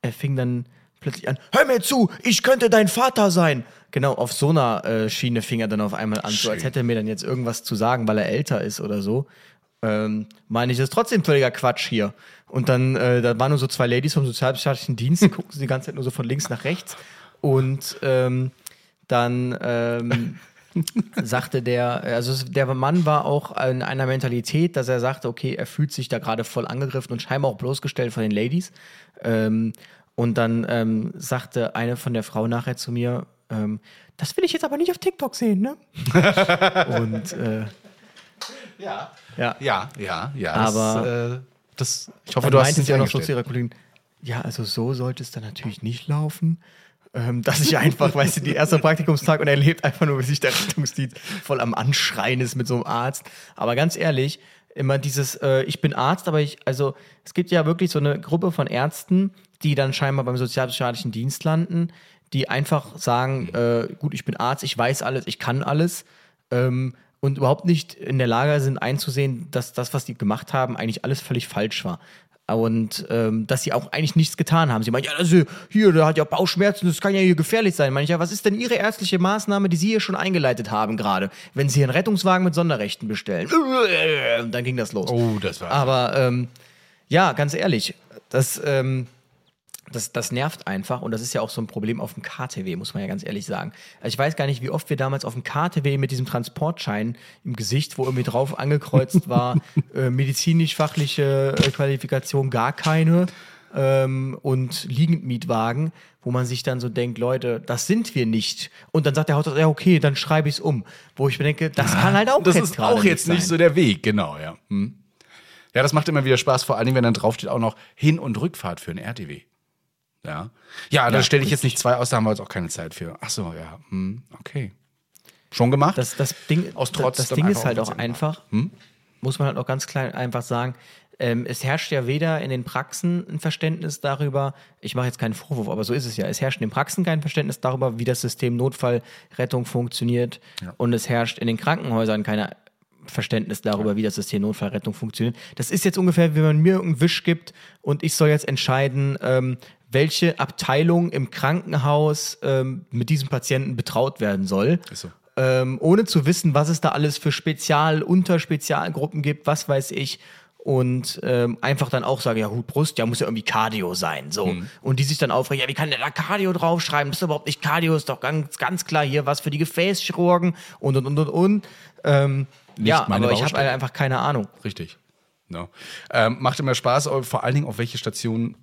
er 0.00 0.12
fing 0.12 0.36
dann 0.36 0.66
plötzlich 1.04 1.28
an, 1.28 1.38
hör 1.52 1.64
mir 1.64 1.80
zu, 1.80 2.10
ich 2.22 2.42
könnte 2.42 2.68
dein 2.68 2.88
Vater 2.88 3.30
sein. 3.30 3.64
Genau, 3.92 4.14
auf 4.14 4.32
so 4.32 4.50
einer 4.50 4.84
äh, 4.84 5.08
Schiene 5.08 5.40
fing 5.40 5.60
er 5.60 5.68
dann 5.68 5.80
auf 5.80 5.94
einmal 5.94 6.20
an, 6.22 6.32
so 6.32 6.50
als 6.50 6.60
Schön. 6.60 6.66
hätte 6.66 6.80
er 6.80 6.82
mir 6.82 6.96
dann 6.96 7.06
jetzt 7.06 7.22
irgendwas 7.22 7.62
zu 7.62 7.76
sagen, 7.76 8.08
weil 8.08 8.18
er 8.18 8.28
älter 8.28 8.60
ist 8.60 8.80
oder 8.80 9.02
so. 9.02 9.26
Ähm, 9.82 10.26
meine 10.48 10.72
ich, 10.72 10.78
das 10.78 10.84
ist 10.84 10.92
trotzdem 10.92 11.22
völliger 11.22 11.50
Quatsch 11.50 11.86
hier. 11.86 12.12
Und 12.48 12.68
dann, 12.68 12.96
äh, 12.96 13.22
da 13.22 13.38
waren 13.38 13.50
nur 13.50 13.58
so 13.58 13.66
zwei 13.66 13.86
Ladies 13.86 14.14
vom 14.14 14.26
sozialpsychiatrischen 14.26 14.96
Dienst, 14.96 15.22
die 15.22 15.28
gucken 15.30 15.52
sie 15.52 15.60
die 15.60 15.66
ganze 15.66 15.86
Zeit 15.86 15.94
nur 15.94 16.04
so 16.04 16.10
von 16.10 16.26
links 16.26 16.48
nach 16.48 16.64
rechts. 16.64 16.96
Und 17.40 17.98
ähm, 18.02 18.50
dann 19.06 19.56
ähm, 19.60 20.38
sagte 21.22 21.62
der, 21.62 22.02
also 22.02 22.44
der 22.46 22.66
Mann 22.74 23.06
war 23.06 23.26
auch 23.26 23.56
in 23.64 23.82
einer 23.82 24.06
Mentalität, 24.06 24.76
dass 24.76 24.88
er 24.88 25.00
sagte, 25.00 25.28
okay, 25.28 25.54
er 25.54 25.66
fühlt 25.66 25.92
sich 25.92 26.08
da 26.08 26.18
gerade 26.18 26.44
voll 26.44 26.66
angegriffen 26.66 27.12
und 27.12 27.22
scheinbar 27.22 27.50
auch 27.52 27.58
bloßgestellt 27.58 28.12
von 28.12 28.22
den 28.22 28.32
Ladies. 28.32 28.72
Ähm, 29.22 29.72
und 30.16 30.34
dann 30.38 30.66
ähm, 30.68 31.12
sagte 31.16 31.74
eine 31.76 31.96
von 31.96 32.14
der 32.14 32.22
Frau 32.22 32.46
nachher 32.46 32.76
zu 32.76 32.92
mir, 32.92 33.26
ähm, 33.50 33.80
das 34.16 34.36
will 34.36 34.44
ich 34.44 34.52
jetzt 34.52 34.64
aber 34.64 34.76
nicht 34.76 34.90
auf 34.90 34.98
TikTok 34.98 35.34
sehen, 35.34 35.60
ne? 35.60 35.76
und 37.00 37.32
äh, 37.32 37.64
Ja. 38.78 39.10
ja, 39.36 39.56
Ja, 39.60 39.88
ja, 39.98 40.32
ja. 40.36 40.52
Aber- 40.54 41.02
das, 41.04 41.36
äh, 41.38 41.40
das, 41.76 42.12
ich 42.26 42.36
hoffe, 42.36 42.50
du 42.50 42.60
hast 42.60 42.78
es 42.78 42.86
ja 42.88 42.96
noch 42.96 43.08
so 43.08 43.18
zu 43.18 43.32
ihrer 43.32 43.42
Kollegin, 43.42 43.70
ja, 44.22 44.40
also 44.42 44.64
so 44.64 44.92
sollte 44.94 45.22
es 45.22 45.30
dann 45.32 45.42
natürlich 45.42 45.82
nicht 45.82 46.08
laufen. 46.08 46.58
Ähm, 47.12 47.42
dass 47.42 47.60
ich 47.60 47.76
einfach, 47.78 48.12
weißt 48.14 48.38
du, 48.38 48.40
die 48.40 48.54
erste 48.54 48.78
Praktikumstag 48.78 49.40
und 49.40 49.46
er 49.48 49.56
lebt 49.56 49.84
einfach 49.84 50.06
nur, 50.06 50.18
wie 50.18 50.24
sich 50.24 50.40
der 50.40 50.50
Rettungsdienst 50.52 51.18
voll 51.18 51.60
am 51.60 51.72
Anschreien 51.74 52.40
ist 52.40 52.54
mit 52.56 52.66
so 52.66 52.74
einem 52.76 52.84
Arzt. 52.84 53.22
Aber 53.54 53.76
ganz 53.76 53.96
ehrlich, 53.96 54.40
immer 54.74 54.98
dieses, 54.98 55.36
äh, 55.36 55.62
ich 55.64 55.80
bin 55.80 55.94
Arzt, 55.94 56.26
aber 56.26 56.40
ich, 56.40 56.58
also 56.64 56.94
es 57.24 57.32
gibt 57.34 57.50
ja 57.52 57.66
wirklich 57.66 57.90
so 57.92 57.98
eine 58.00 58.20
Gruppe 58.20 58.50
von 58.50 58.66
Ärzten, 58.66 59.30
die 59.64 59.74
dann 59.74 59.92
scheinbar 59.92 60.24
beim 60.24 60.36
sozialpsychiatrischen 60.36 61.10
Dienst 61.10 61.42
landen, 61.44 61.88
die 62.32 62.48
einfach 62.48 62.98
sagen, 62.98 63.48
äh, 63.54 63.88
gut, 63.98 64.14
ich 64.14 64.24
bin 64.24 64.36
Arzt, 64.36 64.62
ich 64.62 64.76
weiß 64.76 65.02
alles, 65.02 65.26
ich 65.26 65.38
kann 65.38 65.62
alles. 65.62 66.04
Ähm, 66.50 66.94
und 67.20 67.38
überhaupt 67.38 67.64
nicht 67.64 67.94
in 67.94 68.18
der 68.18 68.26
Lage 68.26 68.60
sind 68.60 68.76
einzusehen, 68.76 69.48
dass 69.50 69.72
das, 69.72 69.94
was 69.94 70.04
die 70.04 70.14
gemacht 70.14 70.52
haben, 70.52 70.76
eigentlich 70.76 71.04
alles 71.04 71.20
völlig 71.20 71.48
falsch 71.48 71.84
war. 71.84 71.98
Und 72.46 73.06
ähm, 73.08 73.46
dass 73.46 73.62
sie 73.62 73.72
auch 73.72 73.90
eigentlich 73.92 74.16
nichts 74.16 74.36
getan 74.36 74.70
haben. 74.70 74.82
Sie 74.82 74.90
meinen, 74.90 75.04
ja, 75.04 75.12
also 75.16 75.44
hier, 75.70 75.92
der 75.92 76.04
hat 76.04 76.18
ja 76.18 76.24
Bauchschmerzen, 76.24 76.86
das 76.86 77.00
kann 77.00 77.14
ja 77.14 77.20
hier 77.20 77.34
gefährlich 77.34 77.74
sein. 77.74 77.96
Ich, 77.96 78.10
ja, 78.10 78.18
was 78.18 78.32
ist 78.32 78.44
denn 78.44 78.54
Ihre 78.54 78.74
ärztliche 78.74 79.18
Maßnahme, 79.18 79.70
die 79.70 79.78
Sie 79.78 79.86
hier 79.86 80.00
schon 80.00 80.14
eingeleitet 80.14 80.70
haben 80.70 80.98
gerade, 80.98 81.30
wenn 81.54 81.70
Sie 81.70 81.76
hier 81.76 81.84
einen 81.84 81.96
Rettungswagen 81.96 82.44
mit 82.44 82.54
Sonderrechten 82.54 83.08
bestellen? 83.08 83.48
Und 84.42 84.52
dann 84.52 84.62
ging 84.62 84.76
das 84.76 84.92
los. 84.92 85.10
Oh, 85.10 85.38
das 85.40 85.62
war. 85.62 85.70
Aber 85.70 86.14
ähm, 86.18 86.48
ja, 87.08 87.32
ganz 87.32 87.54
ehrlich, 87.54 87.94
das, 88.28 88.60
ähm, 88.62 89.06
das, 89.92 90.12
das 90.12 90.32
nervt 90.32 90.66
einfach 90.66 91.02
und 91.02 91.10
das 91.10 91.20
ist 91.20 91.34
ja 91.34 91.40
auch 91.40 91.50
so 91.50 91.60
ein 91.60 91.66
Problem 91.66 92.00
auf 92.00 92.14
dem 92.14 92.22
KTW, 92.22 92.76
muss 92.76 92.94
man 92.94 93.02
ja 93.02 93.06
ganz 93.06 93.24
ehrlich 93.24 93.46
sagen. 93.46 93.72
Also 94.00 94.14
ich 94.14 94.18
weiß 94.18 94.36
gar 94.36 94.46
nicht, 94.46 94.62
wie 94.62 94.70
oft 94.70 94.88
wir 94.90 94.96
damals 94.96 95.24
auf 95.24 95.34
dem 95.34 95.44
KTW 95.44 95.98
mit 95.98 96.10
diesem 96.10 96.26
Transportschein 96.26 97.16
im 97.44 97.54
Gesicht, 97.54 97.98
wo 97.98 98.04
irgendwie 98.04 98.22
drauf 98.22 98.58
angekreuzt 98.58 99.28
war, 99.28 99.58
äh, 99.94 100.10
medizinisch-fachliche 100.10 101.54
äh, 101.58 101.70
Qualifikation 101.70 102.50
gar 102.50 102.72
keine 102.72 103.26
ähm, 103.74 104.38
und 104.42 104.84
Liegendmietwagen, 104.84 105.92
wo 106.22 106.30
man 106.30 106.46
sich 106.46 106.62
dann 106.62 106.80
so 106.80 106.88
denkt, 106.88 107.18
Leute, 107.18 107.60
das 107.60 107.86
sind 107.86 108.14
wir 108.14 108.24
nicht. 108.24 108.70
Und 108.92 109.06
dann 109.06 109.14
sagt 109.14 109.28
der 109.28 109.36
Hausarzt, 109.36 109.58
ja 109.58 109.68
okay, 109.68 109.98
dann 109.98 110.16
schreibe 110.16 110.48
ich 110.48 110.56
es 110.56 110.60
um. 110.60 110.84
Wo 111.16 111.28
ich 111.28 111.38
mir 111.38 111.44
denke, 111.44 111.70
das 111.70 111.92
kann 111.92 112.14
halt 112.14 112.30
auch 112.30 112.42
das 112.42 112.54
jetzt 112.54 112.70
ist 112.70 112.80
auch 112.80 113.04
jetzt 113.04 113.28
nicht 113.28 113.40
sein. 113.40 113.48
so 113.48 113.56
der 113.56 113.76
Weg, 113.76 114.02
genau, 114.02 114.38
ja. 114.38 114.56
Hm. 114.68 114.98
Ja, 115.74 115.82
das 115.82 115.92
macht 115.92 116.08
immer 116.08 116.24
wieder 116.24 116.36
Spaß, 116.36 116.62
vor 116.62 116.76
allen 116.76 116.86
Dingen, 116.86 116.96
wenn 116.96 117.04
dann 117.04 117.14
draufsteht 117.14 117.50
auch 117.50 117.58
noch 117.58 117.76
Hin- 117.94 118.20
und 118.20 118.40
Rückfahrt 118.40 118.80
für 118.80 118.92
ein 118.92 118.98
RTW. 118.98 119.42
Ja. 120.24 120.50
Ja, 120.90 121.10
da 121.10 121.22
stelle 121.22 121.42
ich 121.42 121.50
jetzt 121.50 121.64
nicht 121.64 121.78
zwei 121.78 121.94
aus, 121.96 122.10
da 122.10 122.16
haben 122.16 122.24
wir 122.24 122.30
jetzt 122.30 122.40
auch 122.40 122.48
keine 122.48 122.68
Zeit 122.68 122.94
für. 122.94 123.16
Ach 123.20 123.30
so, 123.30 123.52
ja. 123.56 123.78
Hm, 123.90 124.22
okay. 124.38 124.72
Schon 125.52 125.70
gemacht? 125.70 125.98
Das, 125.98 126.16
das 126.16 126.34
Ding, 126.48 126.74
Aus 126.74 126.90
Trotz 126.90 127.18
das 127.18 127.28
dann 127.28 127.36
Ding 127.36 127.48
ist 127.48 127.64
halt 127.64 127.78
auch 127.78 127.96
einfach, 127.96 128.42
muss 129.20 129.38
man 129.38 129.46
halt 129.46 129.56
auch 129.56 129.66
ganz 129.66 129.86
klein 129.86 130.12
einfach 130.12 130.42
sagen, 130.42 130.74
ähm, 131.18 131.46
es 131.46 131.62
herrscht 131.62 131.92
ja 131.92 132.06
weder 132.08 132.40
in 132.40 132.50
den 132.50 132.64
Praxen 132.64 133.24
ein 133.28 133.38
Verständnis 133.38 134.00
darüber, 134.00 134.54
ich 134.80 134.96
mache 134.96 135.06
jetzt 135.06 135.18
keinen 135.18 135.34
Vorwurf, 135.34 135.68
aber 135.68 135.84
so 135.84 135.94
ist 135.94 136.06
es 136.06 136.16
ja, 136.16 136.26
es 136.26 136.40
herrscht 136.40 136.60
in 136.60 136.66
den 136.66 136.72
Praxen 136.72 137.04
kein 137.04 137.20
Verständnis 137.20 137.60
darüber, 137.60 137.98
wie 137.98 138.04
das 138.04 138.20
System 138.20 138.56
Notfallrettung 138.56 139.64
funktioniert 139.64 140.40
und 140.76 140.92
es 140.92 141.08
herrscht 141.08 141.38
in 141.38 141.46
den 141.46 141.56
Krankenhäusern 141.56 142.24
kein 142.24 142.48
Verständnis 143.06 143.60
darüber, 143.60 143.96
wie 143.96 144.02
das 144.02 144.14
System 144.14 144.42
Notfallrettung 144.42 144.94
funktioniert. 144.94 145.36
Das 145.56 145.70
ist 145.70 145.84
jetzt 145.84 145.98
ungefähr, 145.98 146.34
wie 146.34 146.40
man 146.40 146.58
mir 146.58 146.80
einen 146.80 147.00
Wisch 147.00 147.24
gibt 147.24 147.52
und 147.82 148.02
ich 148.02 148.14
soll 148.14 148.28
jetzt 148.28 148.48
entscheiden, 148.48 149.18
ähm, 149.20 149.58
welche 149.90 150.38
Abteilung 150.38 151.10
im 151.10 151.30
Krankenhaus 151.30 152.38
ähm, 152.42 152.84
mit 152.90 153.08
diesem 153.10 153.28
Patienten 153.28 153.76
betraut 153.76 154.20
werden 154.20 154.46
soll 154.46 154.80
so. 154.92 155.10
ähm, 155.36 155.78
ohne 155.80 156.04
zu 156.04 156.26
wissen, 156.26 156.52
was 156.52 156.68
es 156.68 156.80
da 156.80 156.90
alles 156.90 157.16
für 157.16 157.32
Spezial-, 157.32 158.02
Unterspezialgruppen 158.02 159.22
gibt, 159.22 159.46
was 159.46 159.68
weiß 159.68 159.92
ich. 159.92 160.18
Und 160.58 161.20
ähm, 161.22 161.58
einfach 161.60 161.90
dann 161.90 162.04
auch 162.04 162.22
sagen, 162.22 162.40
ja 162.40 162.46
gut, 162.46 162.66
Brust, 162.66 162.96
ja, 162.98 163.04
muss 163.04 163.20
ja 163.20 163.26
irgendwie 163.26 163.42
Cardio 163.42 163.92
sein. 163.92 164.32
So. 164.32 164.46
Mhm. 164.46 164.66
Und 164.80 164.98
die 164.98 165.04
sich 165.04 165.18
dann 165.18 165.30
aufregen, 165.30 165.60
ja, 165.60 165.68
wie 165.68 165.74
kann 165.74 165.90
der 165.90 165.98
da 165.98 166.08
Cardio 166.08 166.54
draufschreiben? 166.54 167.10
Das 167.10 167.18
ist 167.18 167.22
überhaupt 167.22 167.46
nicht 167.46 167.60
Cardio, 167.60 167.94
ist 167.94 168.08
doch 168.08 168.18
ganz, 168.18 168.56
ganz 168.56 168.86
klar 168.86 169.04
hier 169.04 169.26
was 169.26 169.40
für 169.40 169.50
die 169.50 169.58
Gefäßchirurgen 169.58 170.56
und 170.80 170.96
und 170.96 171.06
und 171.06 171.18
und 171.18 171.28
und. 171.28 171.68
Ähm, 172.02 172.46
ja, 172.78 173.06
meine 173.08 173.26
aber 173.26 173.34
ich 173.34 173.42
habe 173.42 173.56
halt 173.56 173.70
einfach 173.70 173.92
keine 173.92 174.18
Ahnung. 174.18 174.48
Richtig. 174.64 174.98
No. 175.48 175.68
Ähm, 176.10 176.38
macht 176.40 176.58
immer 176.60 176.74
Spaß, 176.74 177.08
vor 177.22 177.44
allen 177.44 177.54
Dingen, 177.54 177.66
auf 177.66 177.78
welche 177.78 177.98
Station 177.98 178.56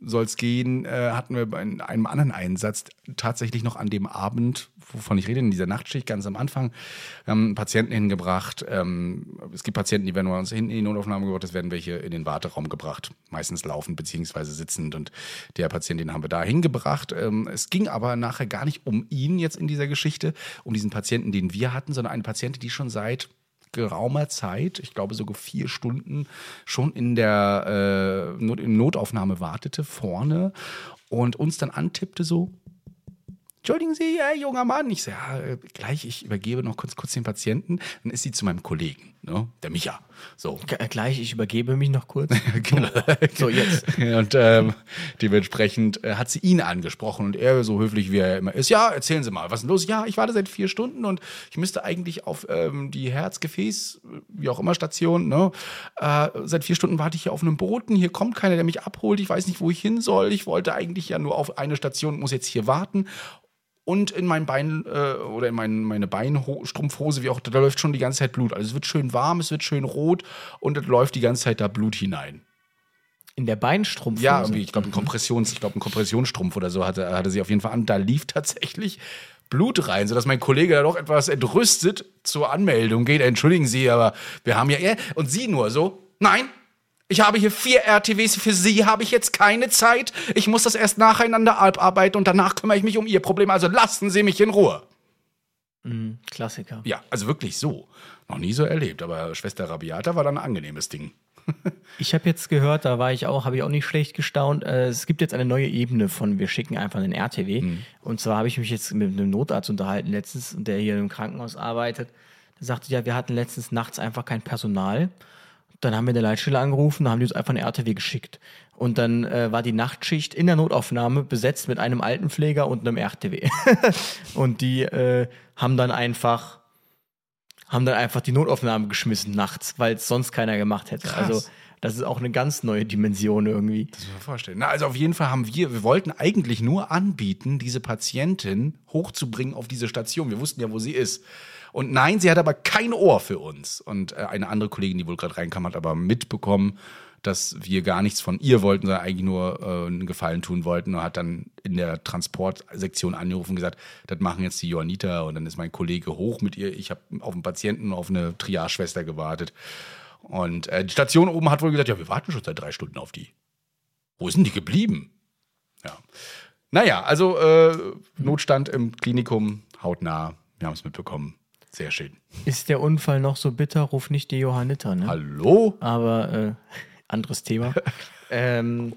soll 0.00 0.24
es 0.24 0.36
gehen, 0.36 0.84
äh, 0.84 1.10
hatten 1.12 1.34
wir 1.34 1.46
bei 1.46 1.58
einem 1.58 2.06
anderen 2.06 2.32
Einsatz 2.32 2.84
tatsächlich 3.16 3.62
noch 3.62 3.76
an 3.76 3.88
dem 3.88 4.06
Abend, 4.06 4.70
wovon 4.92 5.18
ich 5.18 5.28
rede, 5.28 5.40
in 5.40 5.50
dieser 5.50 5.66
Nachtschicht 5.66 6.06
ganz 6.06 6.26
am 6.26 6.36
Anfang, 6.36 6.72
ähm, 7.26 7.54
Patienten 7.54 7.92
hingebracht. 7.92 8.64
Ähm, 8.66 9.38
es 9.52 9.62
gibt 9.62 9.74
Patienten, 9.74 10.06
die 10.06 10.14
werden 10.14 10.28
bei 10.28 10.38
uns 10.38 10.50
hinten 10.50 10.70
in 10.70 10.76
die 10.76 10.82
Notaufnahme 10.82 11.26
gebracht, 11.26 11.44
es 11.44 11.52
werden 11.52 11.70
welche 11.70 11.92
in 11.92 12.10
den 12.10 12.24
Warteraum 12.24 12.68
gebracht, 12.68 13.10
meistens 13.30 13.64
laufend 13.64 13.96
beziehungsweise 13.96 14.52
sitzend 14.52 14.94
und 14.94 15.12
der 15.58 15.68
Patient, 15.68 16.00
den 16.00 16.12
haben 16.12 16.24
wir 16.24 16.28
da 16.28 16.42
hingebracht. 16.42 17.12
Ähm, 17.12 17.46
es 17.52 17.68
ging 17.68 17.88
aber 17.88 18.16
nachher 18.16 18.46
gar 18.46 18.64
nicht 18.64 18.86
um 18.86 19.06
ihn 19.10 19.38
jetzt 19.38 19.56
in 19.56 19.68
dieser 19.68 19.86
Geschichte, 19.86 20.32
um 20.64 20.72
diesen 20.72 20.90
Patienten, 20.90 21.30
den 21.30 21.52
wir 21.52 21.74
hatten, 21.74 21.92
sondern 21.92 22.12
eine 22.12 22.22
Patientin, 22.22 22.60
die 22.60 22.70
schon 22.70 22.88
seit 22.88 23.28
geraumer 23.72 24.28
Zeit, 24.28 24.78
ich 24.78 24.94
glaube 24.94 25.14
sogar 25.14 25.34
vier 25.34 25.68
Stunden, 25.68 26.26
schon 26.64 26.92
in 26.92 27.14
der 27.14 28.36
äh, 28.38 28.42
Not 28.42 28.60
in 28.60 28.76
Notaufnahme 28.76 29.40
wartete, 29.40 29.84
vorne 29.84 30.52
und 31.08 31.36
uns 31.36 31.58
dann 31.58 31.70
antippte 31.70 32.24
so, 32.24 32.50
Entschuldigen 33.62 33.94
Sie, 33.94 34.16
ja, 34.16 34.32
junger 34.32 34.64
Mann. 34.64 34.88
Ich 34.88 35.02
sage, 35.02 35.16
ja, 35.18 35.38
äh, 35.38 35.58
gleich, 35.74 36.06
ich 36.06 36.24
übergebe 36.24 36.62
noch 36.62 36.78
kurz, 36.78 36.96
kurz 36.96 37.12
den 37.12 37.24
Patienten. 37.24 37.78
Dann 38.02 38.10
ist 38.10 38.22
sie 38.22 38.30
zu 38.30 38.46
meinem 38.46 38.62
Kollegen, 38.62 39.12
ne? 39.20 39.48
der 39.62 39.68
Micha. 39.68 40.00
So. 40.36 40.58
Äh, 40.78 40.88
gleich, 40.88 41.20
ich 41.20 41.32
übergebe 41.32 41.76
mich 41.76 41.90
noch 41.90 42.08
kurz. 42.08 42.32
genau. 42.62 42.88
So, 43.34 43.48
jetzt. 43.48 43.86
Und 43.98 44.34
ähm, 44.34 44.74
dementsprechend 45.20 46.02
äh, 46.04 46.14
hat 46.14 46.30
sie 46.30 46.40
ihn 46.40 46.60
angesprochen 46.60 47.26
und 47.26 47.36
er, 47.36 47.64
so 47.64 47.80
höflich 47.80 48.10
wie 48.10 48.18
er 48.18 48.38
immer 48.38 48.54
ist, 48.54 48.68
ja, 48.70 48.88
erzählen 48.88 49.22
Sie 49.22 49.30
mal, 49.30 49.50
was 49.50 49.60
ist 49.60 49.62
denn 49.62 49.70
los? 49.70 49.86
Ja, 49.86 50.04
ich 50.06 50.16
warte 50.16 50.32
seit 50.32 50.48
vier 50.48 50.68
Stunden 50.68 51.04
und 51.04 51.20
ich 51.50 51.56
müsste 51.56 51.84
eigentlich 51.84 52.26
auf 52.26 52.46
ähm, 52.48 52.90
die 52.90 53.10
Herzgefäß, 53.10 54.00
wie 54.28 54.48
auch 54.48 54.58
immer, 54.58 54.74
Station, 54.74 55.28
ne? 55.28 55.52
Äh, 55.96 56.28
seit 56.44 56.64
vier 56.64 56.76
Stunden 56.76 56.98
warte 56.98 57.16
ich 57.16 57.24
hier 57.24 57.32
auf 57.32 57.42
einem 57.42 57.56
Boten, 57.56 57.96
hier 57.96 58.10
kommt 58.10 58.36
keiner, 58.36 58.54
der 58.54 58.64
mich 58.64 58.82
abholt, 58.82 59.20
ich 59.20 59.28
weiß 59.28 59.46
nicht, 59.46 59.60
wo 59.60 59.70
ich 59.70 59.80
hin 59.80 60.00
soll. 60.00 60.32
Ich 60.32 60.46
wollte 60.46 60.74
eigentlich 60.74 61.08
ja 61.08 61.18
nur 61.18 61.36
auf 61.36 61.58
eine 61.58 61.76
Station 61.76 62.14
und 62.14 62.20
muss 62.20 62.32
jetzt 62.32 62.46
hier 62.46 62.66
warten 62.66 63.06
und 63.90 64.12
in 64.12 64.24
mein 64.24 64.46
Bein 64.46 64.84
äh, 64.86 65.14
oder 65.14 65.48
in 65.48 65.54
mein, 65.56 65.82
meine 65.82 66.06
Beinstrumpfhose, 66.06 67.24
wie 67.24 67.28
auch, 67.28 67.40
da 67.40 67.58
läuft 67.58 67.80
schon 67.80 67.92
die 67.92 67.98
ganze 67.98 68.20
Zeit 68.20 68.30
Blut. 68.30 68.52
Also 68.52 68.68
es 68.68 68.74
wird 68.74 68.86
schön 68.86 69.12
warm, 69.12 69.40
es 69.40 69.50
wird 69.50 69.64
schön 69.64 69.82
rot 69.82 70.22
und 70.60 70.78
es 70.78 70.86
läuft 70.86 71.16
die 71.16 71.20
ganze 71.20 71.42
Zeit 71.42 71.60
da 71.60 71.66
Blut 71.66 71.96
hinein. 71.96 72.42
In 73.34 73.46
der 73.46 73.56
Beinstrumpfhose? 73.56 74.24
Ja, 74.24 74.42
irgendwie, 74.42 74.60
ich 74.60 74.70
glaube, 74.70 74.86
ein 74.88 74.92
Kompressions, 74.92 75.50
ich 75.52 75.58
glaube, 75.58 75.76
ein 75.76 75.80
Kompressionsstrumpf 75.80 76.56
oder 76.56 76.70
so 76.70 76.86
hatte, 76.86 77.12
hatte 77.12 77.30
sie 77.30 77.40
auf 77.40 77.48
jeden 77.48 77.60
Fall 77.60 77.72
an. 77.72 77.84
Da 77.84 77.96
lief 77.96 78.26
tatsächlich 78.26 79.00
Blut 79.48 79.88
rein, 79.88 80.06
sodass 80.06 80.24
mein 80.24 80.38
Kollege 80.38 80.74
da 80.74 80.82
doch 80.82 80.94
etwas 80.94 81.28
entrüstet 81.28 82.04
zur 82.22 82.52
Anmeldung 82.52 83.04
geht. 83.04 83.20
Entschuldigen 83.20 83.66
Sie, 83.66 83.90
aber 83.90 84.12
wir 84.44 84.56
haben 84.56 84.70
ja. 84.70 84.78
Und 85.16 85.28
sie 85.28 85.48
nur 85.48 85.70
so, 85.70 86.06
nein, 86.20 86.48
ich 87.10 87.20
habe 87.20 87.38
hier 87.38 87.50
vier 87.50 87.80
RTWs, 87.80 88.36
für 88.36 88.52
Sie 88.52 88.86
habe 88.86 89.02
ich 89.02 89.10
jetzt 89.10 89.32
keine 89.32 89.68
Zeit. 89.68 90.12
Ich 90.34 90.46
muss 90.46 90.62
das 90.62 90.76
erst 90.76 90.96
nacheinander 90.96 91.58
abarbeiten 91.58 92.16
und 92.16 92.28
danach 92.28 92.54
kümmere 92.54 92.78
ich 92.78 92.84
mich 92.84 92.96
um 92.96 93.06
Ihr 93.06 93.20
Problem. 93.20 93.50
Also 93.50 93.66
lassen 93.66 94.10
Sie 94.10 94.22
mich 94.22 94.40
in 94.40 94.50
Ruhe. 94.50 94.82
Mhm, 95.82 96.18
Klassiker. 96.30 96.82
Ja, 96.84 97.02
also 97.10 97.26
wirklich 97.26 97.58
so. 97.58 97.88
Noch 98.28 98.38
nie 98.38 98.52
so 98.52 98.64
erlebt, 98.64 99.02
aber 99.02 99.34
Schwester 99.34 99.68
Rabiata 99.68 100.14
war 100.14 100.22
dann 100.22 100.38
ein 100.38 100.44
angenehmes 100.44 100.88
Ding. 100.88 101.10
ich 101.98 102.14
habe 102.14 102.28
jetzt 102.28 102.48
gehört, 102.48 102.84
da 102.84 103.00
war 103.00 103.12
ich 103.12 103.26
auch, 103.26 103.44
habe 103.44 103.56
ich 103.56 103.64
auch 103.64 103.68
nicht 103.68 103.86
schlecht 103.86 104.14
gestaunt. 104.14 104.62
Äh, 104.62 104.86
es 104.86 105.06
gibt 105.06 105.20
jetzt 105.20 105.34
eine 105.34 105.44
neue 105.44 105.66
Ebene 105.66 106.08
von, 106.08 106.38
wir 106.38 106.46
schicken 106.46 106.78
einfach 106.78 107.00
einen 107.00 107.12
RTW. 107.12 107.62
Mhm. 107.62 107.78
Und 108.02 108.20
zwar 108.20 108.36
habe 108.36 108.46
ich 108.46 108.56
mich 108.56 108.70
jetzt 108.70 108.94
mit 108.94 109.08
einem 109.08 109.30
Notarzt 109.30 109.68
unterhalten 109.68 110.12
letztens, 110.12 110.54
der 110.56 110.78
hier 110.78 110.96
im 110.96 111.08
Krankenhaus 111.08 111.56
arbeitet. 111.56 112.10
Der 112.60 112.66
sagte, 112.66 112.92
ja, 112.92 113.04
wir 113.04 113.16
hatten 113.16 113.34
letztens 113.34 113.72
nachts 113.72 113.98
einfach 113.98 114.24
kein 114.24 114.42
Personal. 114.42 115.08
Dann 115.80 115.94
haben 115.94 116.06
wir 116.06 116.12
eine 116.12 116.20
Leitstelle 116.20 116.58
angerufen, 116.58 117.08
haben 117.08 117.20
die 117.20 117.24
uns 117.24 117.32
einfach 117.32 117.50
eine 117.50 117.60
RTW 117.60 117.94
geschickt. 117.94 118.38
Und 118.76 118.98
dann 118.98 119.24
äh, 119.24 119.52
war 119.52 119.62
die 119.62 119.72
Nachtschicht 119.72 120.34
in 120.34 120.46
der 120.46 120.56
Notaufnahme 120.56 121.22
besetzt 121.22 121.68
mit 121.68 121.78
einem 121.78 122.00
Altenpfleger 122.00 122.66
und 122.66 122.86
einem 122.86 122.96
RTW. 122.96 123.48
und 124.34 124.60
die 124.60 124.82
äh, 124.82 125.28
haben 125.56 125.76
dann 125.76 125.90
einfach 125.90 126.60
haben 127.68 127.86
dann 127.86 127.94
einfach 127.94 128.20
die 128.20 128.32
Notaufnahme 128.32 128.88
geschmissen 128.88 129.32
nachts, 129.32 129.74
weil 129.78 129.94
es 129.94 130.08
sonst 130.08 130.32
keiner 130.32 130.58
gemacht 130.58 130.90
hätte. 130.90 131.06
Krass. 131.06 131.28
Also 131.28 131.48
das 131.80 131.94
ist 131.94 132.02
auch 132.02 132.18
eine 132.18 132.30
ganz 132.30 132.62
neue 132.62 132.84
Dimension 132.84 133.46
irgendwie. 133.46 133.86
Das 133.86 134.00
muss 134.00 134.12
man 134.12 134.20
vorstellen. 134.20 134.58
Na, 134.58 134.66
also 134.66 134.86
auf 134.86 134.96
jeden 134.96 135.14
Fall 135.14 135.30
haben 135.30 135.46
wir, 135.46 135.72
wir 135.72 135.82
wollten 135.82 136.10
eigentlich 136.10 136.60
nur 136.60 136.90
anbieten, 136.90 137.58
diese 137.58 137.80
Patientin 137.80 138.78
hochzubringen 138.92 139.54
auf 139.54 139.66
diese 139.66 139.88
Station. 139.88 140.30
Wir 140.30 140.40
wussten 140.40 140.60
ja, 140.60 140.70
wo 140.70 140.78
sie 140.78 140.92
ist. 140.92 141.24
Und 141.72 141.92
nein, 141.92 142.20
sie 142.20 142.30
hat 142.30 142.38
aber 142.38 142.54
kein 142.54 142.92
Ohr 142.92 143.20
für 143.20 143.38
uns. 143.38 143.80
Und 143.80 144.12
äh, 144.12 144.26
eine 144.28 144.48
andere 144.48 144.68
Kollegin, 144.68 144.98
die 144.98 145.06
wohl 145.06 145.16
gerade 145.16 145.36
reinkam, 145.36 145.66
hat 145.66 145.76
aber 145.76 145.94
mitbekommen, 145.94 146.78
dass 147.22 147.56
wir 147.60 147.82
gar 147.82 148.02
nichts 148.02 148.20
von 148.20 148.38
ihr 148.40 148.62
wollten, 148.62 148.86
sondern 148.86 149.04
eigentlich 149.04 149.24
nur 149.24 149.60
äh, 149.60 149.86
einen 149.86 150.06
Gefallen 150.06 150.42
tun 150.42 150.64
wollten 150.64 150.94
und 150.94 151.02
hat 151.02 151.16
dann 151.16 151.46
in 151.62 151.76
der 151.76 152.02
Transportsektion 152.02 153.14
angerufen 153.14 153.50
und 153.50 153.56
gesagt, 153.56 153.78
das 154.06 154.20
machen 154.20 154.42
jetzt 154.42 154.60
die 154.62 154.68
Johannita 154.68 155.22
und 155.22 155.34
dann 155.34 155.46
ist 155.46 155.58
mein 155.58 155.72
Kollege 155.72 156.16
hoch 156.16 156.40
mit 156.40 156.56
ihr. 156.56 156.74
Ich 156.74 156.90
habe 156.90 157.00
auf 157.20 157.34
einen 157.34 157.42
Patienten, 157.42 157.92
auf 157.92 158.08
eine 158.08 158.36
Triage-Schwester 158.38 159.04
gewartet. 159.04 159.52
Und 160.22 160.68
äh, 160.68 160.84
die 160.84 160.92
Station 160.92 161.28
oben 161.28 161.50
hat 161.50 161.62
wohl 161.62 161.70
gesagt, 161.70 161.88
ja, 161.88 161.98
wir 161.98 162.08
warten 162.08 162.32
schon 162.32 162.44
seit 162.44 162.58
drei 162.58 162.72
Stunden 162.72 162.98
auf 162.98 163.12
die. 163.12 163.28
Wo 164.18 164.30
sind 164.30 164.44
die 164.44 164.52
geblieben? 164.52 165.10
Ja. 165.84 165.98
Naja, 166.70 167.02
also 167.02 167.38
äh, 167.38 167.76
Notstand 168.16 168.68
im 168.68 168.96
Klinikum, 168.96 169.62
hautnah, 169.82 170.34
wir 170.58 170.66
haben 170.66 170.74
es 170.74 170.84
mitbekommen. 170.84 171.39
Sehr 171.72 171.90
schön. 171.90 172.12
Ist 172.44 172.68
der 172.68 172.80
Unfall 172.80 173.20
noch 173.20 173.36
so 173.36 173.52
bitter, 173.52 173.82
ruf 173.82 174.10
nicht 174.10 174.30
die 174.30 174.38
Johanniter, 174.38 174.94
ne? 174.94 175.06
Hallo? 175.06 175.76
Aber 175.80 176.32
äh, 176.32 176.52
anderes 177.08 177.42
Thema. 177.42 177.74
ähm, 178.30 178.94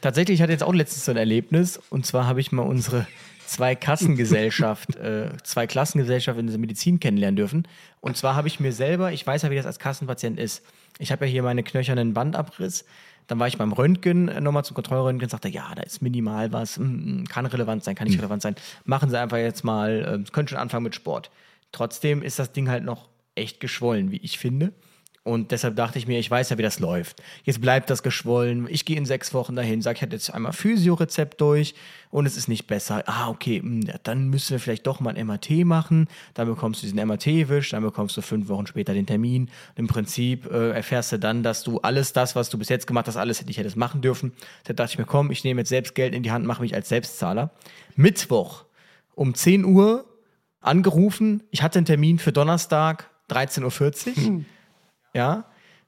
tatsächlich 0.00 0.40
hatte 0.40 0.52
ich 0.52 0.60
jetzt 0.60 0.66
auch 0.66 0.74
letztens 0.74 1.04
so 1.04 1.10
ein 1.10 1.16
Erlebnis. 1.16 1.80
Und 1.90 2.06
zwar 2.06 2.26
habe 2.26 2.40
ich 2.40 2.52
mal 2.52 2.62
unsere 2.62 3.06
zwei 3.46 3.74
Kassengesellschaft, 3.74 4.96
äh, 4.96 5.30
zwei 5.42 5.66
Klassengesellschaft 5.66 6.38
in 6.38 6.46
der 6.46 6.58
Medizin 6.58 7.00
kennenlernen 7.00 7.36
dürfen. 7.36 7.68
Und 8.00 8.16
zwar 8.16 8.36
habe 8.36 8.48
ich 8.48 8.60
mir 8.60 8.72
selber, 8.72 9.12
ich 9.12 9.26
weiß 9.26 9.42
ja, 9.42 9.50
wie 9.50 9.56
das 9.56 9.66
als 9.66 9.78
Kassenpatient 9.78 10.38
ist. 10.38 10.62
Ich 10.98 11.10
habe 11.10 11.26
ja 11.26 11.32
hier 11.32 11.42
meine 11.42 11.62
knöchernen 11.62 12.14
Bandabriss. 12.14 12.84
Dann 13.26 13.38
war 13.38 13.48
ich 13.48 13.56
beim 13.56 13.72
Röntgen 13.72 14.28
äh, 14.28 14.40
nochmal 14.40 14.64
zum 14.64 14.74
Kontrollröntgen 14.74 15.24
und 15.26 15.30
sagte, 15.30 15.48
ja, 15.48 15.74
da 15.74 15.82
ist 15.82 16.02
minimal 16.02 16.52
was, 16.52 16.78
mm, 16.78 17.24
kann 17.24 17.46
relevant 17.46 17.82
sein, 17.82 17.94
kann 17.94 18.06
nicht 18.06 18.18
relevant 18.18 18.42
sein. 18.42 18.54
Machen 18.84 19.10
Sie 19.10 19.18
einfach 19.18 19.38
jetzt 19.38 19.64
mal, 19.64 20.22
äh, 20.26 20.30
können 20.30 20.46
schon 20.46 20.58
anfangen 20.58 20.84
mit 20.84 20.94
Sport. 20.94 21.30
Trotzdem 21.74 22.22
ist 22.22 22.38
das 22.38 22.52
Ding 22.52 22.68
halt 22.68 22.84
noch 22.84 23.08
echt 23.34 23.58
geschwollen, 23.58 24.12
wie 24.12 24.18
ich 24.18 24.38
finde. 24.38 24.72
Und 25.24 25.50
deshalb 25.52 25.74
dachte 25.74 25.98
ich 25.98 26.06
mir, 26.06 26.18
ich 26.18 26.30
weiß 26.30 26.50
ja, 26.50 26.58
wie 26.58 26.62
das 26.62 26.78
läuft. 26.78 27.20
Jetzt 27.42 27.60
bleibt 27.60 27.88
das 27.90 28.02
geschwollen. 28.02 28.68
Ich 28.70 28.84
gehe 28.84 28.96
in 28.96 29.06
sechs 29.06 29.34
Wochen 29.34 29.56
dahin, 29.56 29.82
sage, 29.82 29.96
ich 29.96 30.02
hätte 30.02 30.14
jetzt 30.14 30.32
einmal 30.32 30.52
Physiorezept 30.52 31.40
durch 31.40 31.74
und 32.10 32.26
es 32.26 32.36
ist 32.36 32.46
nicht 32.46 32.66
besser. 32.66 33.02
Ah, 33.06 33.28
okay, 33.28 33.60
hm, 33.60 33.80
dann 34.04 34.28
müssen 34.28 34.50
wir 34.50 34.60
vielleicht 34.60 34.86
doch 34.86 35.00
mal 35.00 35.16
ein 35.16 35.26
MRT 35.26 35.64
machen. 35.64 36.08
Dann 36.34 36.46
bekommst 36.46 36.82
du 36.82 36.86
diesen 36.86 37.04
MRT-Wisch, 37.04 37.70
dann 37.70 37.82
bekommst 37.82 38.16
du 38.16 38.20
fünf 38.20 38.48
Wochen 38.48 38.66
später 38.66 38.92
den 38.92 39.06
Termin. 39.06 39.44
Und 39.44 39.78
Im 39.78 39.86
Prinzip 39.88 40.46
äh, 40.52 40.70
erfährst 40.70 41.10
du 41.10 41.18
dann, 41.18 41.42
dass 41.42 41.64
du 41.64 41.80
alles 41.80 42.12
das, 42.12 42.36
was 42.36 42.50
du 42.50 42.58
bis 42.58 42.68
jetzt 42.68 42.86
gemacht 42.86 43.08
hast, 43.08 43.16
alles 43.16 43.40
hätte 43.40 43.50
ich 43.50 43.56
hättest 43.56 43.76
machen 43.76 44.00
dürfen. 44.00 44.32
Da 44.64 44.74
dachte 44.74 44.92
ich 44.92 44.98
mir, 44.98 45.06
komm, 45.06 45.30
ich 45.32 45.42
nehme 45.42 45.62
jetzt 45.62 45.70
selbst 45.70 45.96
Geld 45.96 46.14
in 46.14 46.22
die 46.22 46.30
Hand, 46.30 46.44
mache 46.44 46.60
mich 46.62 46.74
als 46.74 46.90
Selbstzahler. 46.90 47.50
Mittwoch 47.96 48.66
um 49.14 49.34
10 49.34 49.64
Uhr 49.64 50.04
angerufen. 50.64 51.42
Ich 51.50 51.62
hatte 51.62 51.78
einen 51.78 51.86
Termin 51.86 52.18
für 52.18 52.32
Donnerstag 52.32 53.10
13.40 53.30 54.08
Uhr. 54.08 54.16
Hm. 54.16 54.44
Ja, 55.14 55.44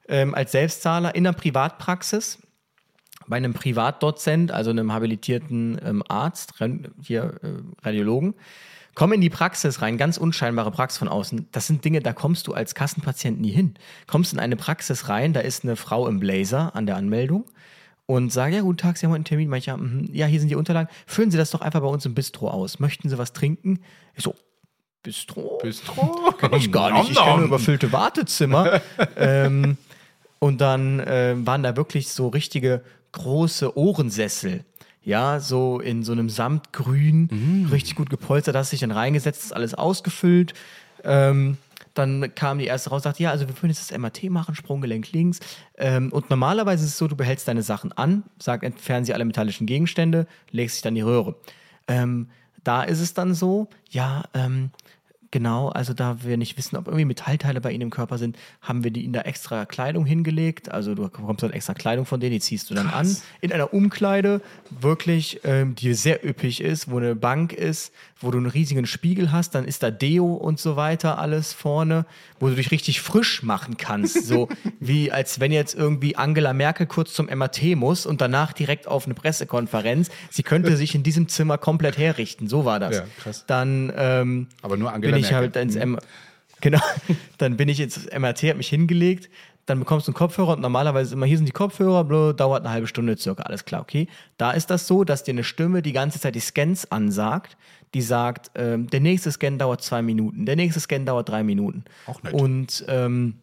ähm, 0.09 0.35
als 0.35 0.53
Selbstzahler 0.53 1.15
in 1.15 1.27
einer 1.27 1.37
Privatpraxis 1.37 2.39
bei 3.27 3.37
einem 3.37 3.55
Privatdozent, 3.55 4.53
also 4.53 4.71
einem 4.71 4.93
habilitierten 4.93 5.81
ähm, 5.85 6.03
Arzt, 6.07 6.55
hier 7.03 7.35
äh, 7.43 7.85
Radiologen, 7.85 8.35
komm 8.95 9.13
in 9.13 9.21
die 9.21 9.31
Praxis 9.31 9.83
rein, 9.83 9.99
ganz 9.99 10.17
unscheinbare 10.17 10.71
Praxis 10.71 10.99
von 10.99 11.09
außen. 11.09 11.49
Das 11.51 11.67
sind 11.67 11.85
Dinge, 11.85 12.01
da 12.01 12.13
kommst 12.13 12.47
du 12.47 12.55
als 12.55 12.75
Kassenpatient 12.75 13.41
nie 13.41 13.51
hin. 13.51 13.75
Kommst 14.07 14.33
in 14.33 14.39
eine 14.39 14.57
Praxis 14.57 15.09
rein, 15.09 15.33
da 15.33 15.41
ist 15.41 15.65
eine 15.65 15.77
Frau 15.77 16.07
im 16.07 16.21
Blazer 16.21 16.75
an 16.77 16.87
der 16.87 16.97
Anmeldung 16.97 17.45
und 18.07 18.33
sage, 18.33 18.57
ja, 18.57 18.63
guten 18.63 18.79
Tag, 18.79 18.97
Sie 18.97 19.07
haben 19.07 19.15
einen 19.15 19.25
Termin. 19.25 19.49
Manche, 19.49 19.73
ja, 19.73 19.77
mhm, 19.77 20.09
ja, 20.13 20.27
hier 20.27 20.39
sind 20.39 20.49
die 20.49 20.55
Unterlagen. 20.55 20.89
Füllen 21.07 21.31
Sie 21.31 21.39
das 21.39 21.51
doch 21.51 21.61
einfach 21.61 21.81
bei 21.81 21.89
uns 21.89 22.07
im 22.07 22.15
Bistro 22.15 22.49
aus. 22.49 22.79
Möchten 22.79 23.09
Sie 23.09 23.19
was 23.19 23.33
trinken? 23.33 23.81
Ich 24.15 24.23
so, 24.23 24.35
Bistro? 25.07 25.61
Bistro? 25.63 26.35
Kenn 26.41 26.53
ich 26.55 26.73
gar 26.73 26.91
nicht. 26.91 27.13
Ich 27.13 27.17
kenne 27.17 27.37
nur 27.37 27.47
überfüllte 27.47 27.93
Wartezimmer. 27.93 28.81
ähm, 29.17 29.77
und 30.41 30.61
dann 30.61 30.99
äh, 30.99 31.37
waren 31.39 31.63
da 31.63 31.77
wirklich 31.77 32.09
so 32.09 32.27
richtige 32.27 32.83
große 33.13 33.79
Ohrensessel. 33.79 34.65
Ja, 35.05 35.39
so 35.39 35.79
in 35.79 36.03
so 36.03 36.11
einem 36.11 36.29
Samtgrün, 36.29 37.29
mm. 37.31 37.69
richtig 37.71 37.95
gut 37.95 38.11
gepolstert, 38.11 38.57
hast 38.57 38.73
dich 38.73 38.81
dann 38.81 38.91
reingesetzt, 38.91 39.45
ist 39.45 39.53
alles 39.53 39.75
ausgefüllt. 39.75 40.55
Ähm, 41.05 41.57
dann 41.95 42.35
kam 42.35 42.59
die 42.59 42.65
erste 42.65 42.91
raus, 42.91 43.05
sagte, 43.05 43.23
ja, 43.23 43.31
also 43.31 43.47
wir 43.47 43.55
würden 43.55 43.71
jetzt 43.71 43.89
das 43.89 43.97
MRT 43.97 44.25
machen, 44.25 44.57
Sprunggelenk 44.57 45.13
links. 45.13 45.39
Ähm, 45.79 46.11
und 46.11 46.31
normalerweise 46.31 46.85
ist 46.85 46.91
es 46.91 46.99
so, 46.99 47.07
du 47.07 47.15
behältst 47.15 47.47
deine 47.47 47.63
Sachen 47.63 47.93
an, 47.93 48.25
sag, 48.41 48.65
entfernen 48.65 49.05
sie 49.05 49.15
alle 49.15 49.25
metallischen 49.25 49.69
Gegenstände, 49.69 50.27
legst 50.51 50.79
dich 50.79 50.83
dann 50.83 50.97
die 50.97 51.03
Röhre. 51.03 51.37
Ähm, 51.87 52.29
da 52.65 52.83
ist 52.83 53.01
es 53.01 53.15
dann 53.15 53.33
so, 53.33 53.69
ja, 53.91 54.25
ähm, 54.35 54.73
Genau, 55.31 55.69
also 55.69 55.93
da 55.93 56.23
wir 56.23 56.37
nicht 56.37 56.57
wissen, 56.57 56.77
ob 56.77 56.87
irgendwie 56.87 57.05
Metallteile 57.05 57.61
bei 57.61 57.73
ihnen 57.73 57.83
im 57.83 57.91
Körper 57.91 58.19
sind, 58.19 58.37
haben 58.61 58.85
wir 58.85 58.91
die 58.91 59.05
in 59.05 59.13
da 59.13 59.23
extra 59.23 59.67
Kleidung 59.67 60.07
hingelegt. 60.07 60.71
Also 60.71 60.95
du 60.95 61.03
bekommst 61.03 61.43
dann 61.43 61.53
extra 61.53 61.75
Kleidung 61.75 62.07
von 62.07 62.21
denen, 62.21 62.33
die 62.33 62.41
ziehst 62.41 62.71
du 62.71 62.75
dann 62.75 62.89
Krass. 62.89 63.23
an. 63.23 63.23
In 63.41 63.53
einer 63.53 63.73
Umkleide, 63.73 64.41
wirklich, 64.81 65.41
ähm, 65.45 65.75
die 65.75 65.95
sehr 65.95 66.25
üppig 66.25 66.61
ist, 66.61 66.91
wo 66.91 66.99
eine 66.99 67.17
Bank 67.17 67.53
ist, 67.53 67.93
wo 68.19 68.31
du 68.31 68.39
einen 68.39 68.47
riesigen 68.47 68.87
Spiegel 68.87 69.31
hast, 69.31 69.55
dann 69.55 69.67
ist 69.67 69.83
da 69.83 69.91
Deo 69.91 70.33
und 70.35 70.59
so 70.59 70.77
weiter 70.77 71.19
alles 71.19 71.53
vorne, 71.53 72.07
wo 72.41 72.49
du 72.49 72.55
dich 72.55 72.71
richtig 72.71 73.03
frisch 73.03 73.43
machen 73.43 73.77
kannst. 73.77 74.27
So 74.27 74.49
wie 74.81 75.13
als 75.13 75.39
wenn 75.39 75.53
jetzt 75.53 75.75
irgendwie 75.75 76.17
Angela 76.17 76.55
Merkel 76.55 76.87
kurz 76.87 77.13
zum 77.13 77.27
MAT 77.27 77.63
muss 77.77 78.07
und 78.07 78.21
danach 78.21 78.53
direkt 78.53 78.89
auf 78.89 79.05
eine 79.05 79.15
Pressekonferenz. 79.15 80.11
Sie 80.31 80.43
könnte 80.43 80.77
sich 80.77 80.95
in 80.95 81.03
diesem 81.03 81.29
Zimmer 81.29 81.59
komplett 81.59 81.99
herrichten. 81.99 82.49
So 82.49 82.65
war 82.65 82.81
das. 82.81 82.97
Ja, 82.97 83.05
krass. 83.19 83.45
Dann 83.47 83.93
ähm, 83.97 84.49
Aber 84.63 84.77
nur 84.77 84.93
Angela 84.93 85.17
bin 85.17 85.25
ich 85.25 85.33
halt 85.33 85.57
ins 85.57 85.77
M 85.77 85.99
Genau, 86.61 86.81
dann 87.39 87.57
bin 87.57 87.69
ich 87.69 87.81
ins 87.81 88.07
MRT, 88.07 88.45
habe 88.45 88.57
mich 88.57 88.69
hingelegt. 88.69 89.29
Dann 89.67 89.81
bekommst 89.81 90.07
du 90.07 90.13
einen 90.13 90.17
Kopfhörer 90.17 90.55
und 90.55 90.61
normalerweise 90.61 91.15
immer, 91.15 91.27
hier 91.27 91.37
sind 91.37 91.47
die 91.47 91.53
Kopfhörer, 91.53 92.05
blah, 92.05 92.33
dauert 92.33 92.65
eine 92.65 92.73
halbe 92.73 92.87
Stunde 92.87 93.17
circa, 93.17 93.43
alles 93.43 93.65
klar, 93.65 93.83
okay. 93.83 94.09
Da 94.39 94.53
ist 94.53 94.71
das 94.71 94.87
so, 94.87 95.05
dass 95.05 95.25
dir 95.25 95.33
eine 95.33 95.45
Stimme 95.45 95.83
die 95.83 95.93
ganze 95.93 96.21
Zeit 96.21 96.35
die 96.37 96.41
Scans 96.41 96.91
ansagt, 96.91 97.57
die 97.93 98.03
sagt, 98.03 98.51
ähm, 98.55 98.89
der 98.89 99.01
nächste 99.01 99.31
Scan 99.31 99.59
dauert 99.59 99.83
zwei 99.83 100.03
Minuten, 100.03 100.47
der 100.47 100.57
nächste 100.57 100.81
Scan 100.81 101.05
dauert 101.05 101.29
drei 101.29 101.43
Minuten. 101.43 101.85
Auch 102.07 102.23
nett. 102.23 102.33
Und 102.33 102.85
ähm, 102.89 103.35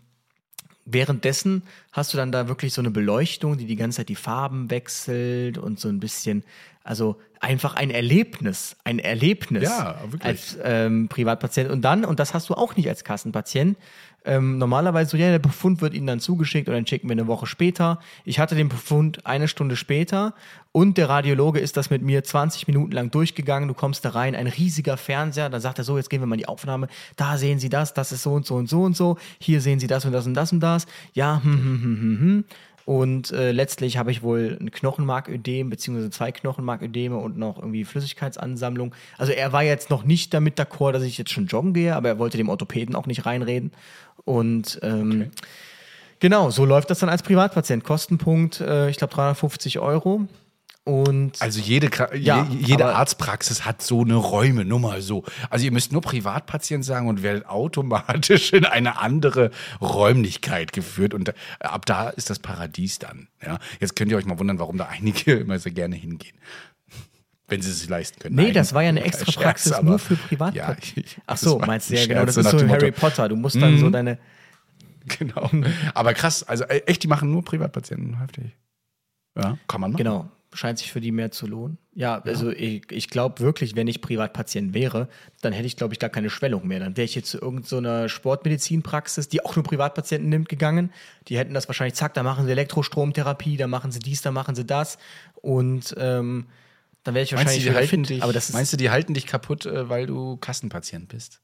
währenddessen 0.86 1.64
hast 1.92 2.14
du 2.14 2.18
dann 2.18 2.32
da 2.32 2.48
wirklich 2.48 2.74
so 2.74 2.82
eine 2.82 2.92
Beleuchtung, 2.92 3.58
die 3.58 3.66
die 3.66 3.76
ganze 3.76 3.98
Zeit 3.98 4.10
die 4.10 4.16
Farben 4.16 4.70
wechselt 4.70 5.58
und 5.58 5.80
so 5.80 5.90
ein 5.90 6.00
bisschen, 6.00 6.44
also 6.84 7.18
einfach 7.40 7.76
ein 7.76 7.90
Erlebnis, 7.90 8.76
ein 8.84 9.00
Erlebnis 9.00 9.64
Ja, 9.64 10.02
als 10.20 10.58
ähm, 10.64 11.08
Privatpatient. 11.08 11.70
Und 11.70 11.82
dann, 11.82 12.06
und 12.06 12.20
das 12.20 12.34
hast 12.34 12.50
du 12.50 12.56
auch 12.56 12.76
nicht 12.76 12.90
als 12.90 13.04
Kassenpatient, 13.04 13.78
ähm, 14.26 14.58
normalerweise 14.58 15.12
so, 15.12 15.18
ja, 15.18 15.30
der 15.30 15.40
Befund 15.40 15.82
wird 15.82 15.94
Ihnen 15.94 16.08
dann 16.08 16.20
zugeschickt 16.20 16.70
und 16.70 16.74
dann 16.74 16.88
schicken 16.88 17.10
wir 17.10 17.14
eine 17.14 17.28
Woche 17.28 17.46
später. 17.46 18.00
Ich 18.24 18.40
hatte 18.40 18.56
den 18.56 18.70
Befund 18.70 19.26
eine 19.26 19.48
Stunde 19.50 19.76
später 19.76 20.34
und 20.72 20.98
der 20.98 21.10
Radiologe 21.10 21.60
ist 21.60 21.76
das 21.76 21.90
mit 21.90 22.02
mir 22.02 22.24
20 22.24 22.68
Minuten 22.68 22.94
lang 22.94 23.12
durchgegangen. 23.12 23.68
Du 23.68 23.74
kommst 23.74 24.06
da 24.06 24.10
rein, 24.12 24.36
ein 24.36 24.48
riesiger 24.48 24.96
Fernseher, 24.96 25.50
dann 25.50 25.60
sagt 25.60 25.78
er 25.78 25.84
so, 25.84 25.98
jetzt 25.98 26.10
gehen 26.10 26.22
wir 26.22 26.28
mal 26.28 26.36
in 26.36 26.40
die 26.40 26.48
Aufnahme. 26.48 26.88
Da 27.18 27.38
sehen 27.38 27.60
Sie 27.60 27.70
das, 27.70 27.94
das 27.94 28.12
ist 28.12 28.24
so 28.24 28.34
und 28.34 28.46
so 28.46 28.56
und 28.56 28.70
so 28.70 28.84
und 28.84 28.96
so. 28.96 29.18
Hier 29.40 29.60
sehen 29.60 29.80
Sie 29.80 29.88
das 29.88 30.06
und 30.06 30.14
das 30.14 30.26
und 30.26 30.36
das 30.36 30.54
und 30.54 30.62
das. 30.62 30.86
Ja, 31.14 31.42
hm, 31.44 31.52
hm, 31.52 31.64
hm, 31.64 31.82
hm, 31.84 32.20
hm. 32.20 32.46
Und 32.86 33.32
äh, 33.32 33.52
letztlich 33.52 33.98
habe 33.98 34.12
ich 34.12 34.24
wohl 34.24 34.58
ein 34.60 34.72
Knochenmarködem, 34.72 35.70
beziehungsweise 35.70 36.10
zwei 36.10 36.32
Knochenmarködeme 36.32 37.16
und 37.18 37.38
noch 37.38 37.58
irgendwie 37.58 37.86
Flüssigkeitsansammlung. 37.86 38.94
Also 39.18 39.32
er 39.32 39.54
war 39.54 39.64
jetzt 39.64 39.90
noch 39.90 40.04
nicht 40.04 40.34
damit 40.34 40.60
d'accord, 40.60 40.92
dass 40.92 41.04
ich 41.04 41.18
jetzt 41.18 41.32
schon 41.32 41.48
joggen 41.48 41.74
gehe, 41.74 41.96
aber 41.96 42.10
er 42.10 42.20
wollte 42.20 42.38
dem 42.38 42.50
Orthopäden 42.50 42.96
auch 42.96 43.06
nicht 43.06 43.26
reinreden. 43.26 43.72
Und 44.26 44.80
ähm, 44.84 45.32
genau, 46.20 46.50
so 46.50 46.66
läuft 46.66 46.90
das 46.90 47.00
dann 47.00 47.10
als 47.10 47.24
Privatpatient. 47.24 47.84
Kostenpunkt, 47.84 48.60
äh, 48.60 48.90
ich 48.90 48.98
glaube, 48.98 49.14
350 49.14 49.80
Euro. 49.80 50.28
Und 50.86 51.42
Also 51.42 51.62
jede, 51.62 51.90
Ja, 52.18 52.46
je, 52.50 52.58
jede 52.58 52.94
Arztpraxis 52.94 53.64
hat 53.66 53.82
so 53.82 54.02
eine 54.02 54.16
Räume, 54.16 54.66
nur 54.66 54.80
mal 54.80 55.02
so. 55.02 55.24
Also 55.50 55.64
ihr 55.64 55.72
müsst 55.72 55.94
nur 55.94 56.02
Privatpatient 56.02 56.84
sagen 56.84 57.08
und 57.08 57.24
werdet 57.24 57.46
automatisch 57.46 58.52
in 58.52 58.66
eine 58.66 59.00
andere 59.00 59.52
Räumlichkeit 59.80 60.74
geführt 60.74 61.14
und 61.14 61.30
äh, 61.30 61.34
ab 61.62 61.86
da 61.86 62.10
ist 62.10 62.30
das 62.30 62.40
Paradies 62.40 63.00
dann. 63.00 63.30
Ja, 63.42 63.60
jetzt 63.80 63.96
könnt 63.96 64.12
ihr 64.12 64.18
euch 64.18 64.26
mal 64.26 64.40
wundern, 64.40 64.60
warum 64.60 64.78
da 64.78 64.88
einige 64.88 65.32
immer 65.40 65.58
so 65.58 65.72
gerne 65.72 65.96
hingehen, 65.96 66.36
wenn 67.48 67.62
sie 67.62 67.70
es 67.70 67.80
sich 67.80 67.88
leisten 67.90 68.20
können. 68.20 68.36
Nee, 68.36 68.44
Nein, 68.46 68.54
das 68.54 68.74
war 68.74 68.82
ja 68.84 68.90
eine 68.90 69.04
extra 69.06 69.32
Scherz, 69.32 69.42
Praxis 69.44 69.72
aber- 69.72 69.90
nur 69.92 70.00
für 70.00 70.18
Privatpatienten. 70.18 71.04
Ja, 71.16 71.24
Ach 71.28 71.38
so, 71.38 71.60
meinst 71.60 71.92
du 71.92 71.96
ja 71.96 72.06
genau, 72.08 72.26
das 72.26 72.36
ist 72.36 72.50
so 72.50 72.68
Harry. 72.68 72.92
Mhm. 72.92 72.96
Potter. 72.96 73.30
Du 73.30 73.38
musst 73.38 73.56
dann 73.56 73.78
so 73.80 73.90
deine. 73.90 74.18
Genau. 75.18 75.50
Aber 75.94 76.14
krass, 76.14 76.44
also 76.44 76.66
äh, 76.66 76.80
echt, 76.88 77.04
die 77.04 77.08
machen 77.08 77.32
nur 77.32 77.44
Privatpatienten, 77.46 78.20
heftig. 78.20 78.52
Ja, 79.38 79.58
kann 79.68 79.82
man 79.82 79.92
machen. 79.92 79.98
Genau, 79.98 80.30
scheint 80.56 80.80
sich 80.80 80.92
für 80.92 81.02
die 81.02 81.12
mehr 81.12 81.32
zu 81.32 81.48
lohnen. 81.48 81.78
Ja, 81.94 82.22
also 82.22 82.52
ich, 82.52 82.92
ich 82.92 83.10
glaube 83.10 83.40
wirklich, 83.40 83.76
wenn 83.76 83.88
ich 83.88 84.02
Privatpatient 84.02 84.74
wäre, 84.74 85.08
dann 85.42 85.54
hätte 85.54 85.68
ich, 85.68 85.76
glaube 85.76 85.94
ich, 85.94 86.00
gar 86.00 86.10
keine 86.10 86.30
Schwellung 86.30 86.68
mehr. 86.68 86.80
Dann 86.80 86.98
wäre 86.98 87.06
ich 87.06 87.16
jetzt 87.16 87.30
zu 87.30 87.40
irgendeiner 87.40 88.10
Sportmedizinpraxis, 88.10 89.30
die 89.30 89.44
auch 89.46 89.56
nur 89.56 89.64
Privatpatienten 89.64 90.30
nimmt, 90.30 90.50
gegangen. 90.50 90.92
Die 91.28 91.38
hätten 91.38 91.54
das 91.54 91.68
wahrscheinlich, 91.68 91.96
zack, 91.96 92.14
da 92.14 92.24
machen 92.24 92.46
sie 92.46 92.52
Elektrostromtherapie, 92.52 93.58
da 93.58 93.68
machen 93.68 93.92
sie 93.92 94.00
dies, 94.00 94.22
da 94.22 94.32
machen 94.32 94.56
sie 94.56 94.66
das. 94.66 94.98
Und 95.36 95.96
ähm, 95.98 96.48
dann 97.04 97.16
wäre 97.16 97.24
ich 97.24 97.32
Meinst 97.32 97.46
wahrscheinlich 97.46 97.64
die 97.64 97.70
wieder 97.70 97.80
halten 97.80 98.04
dich, 98.04 98.24
aber 98.24 98.34
das 98.34 98.50
ist, 98.50 98.54
meinst 98.54 98.74
du, 98.74 98.78
die 98.78 98.90
halten 98.90 99.14
dich 99.14 99.28
kaputt, 99.28 99.66
äh, 99.66 99.90
weil 99.90 100.08
du 100.08 100.38
Kassenpatient 100.38 101.10
bist? 101.10 101.42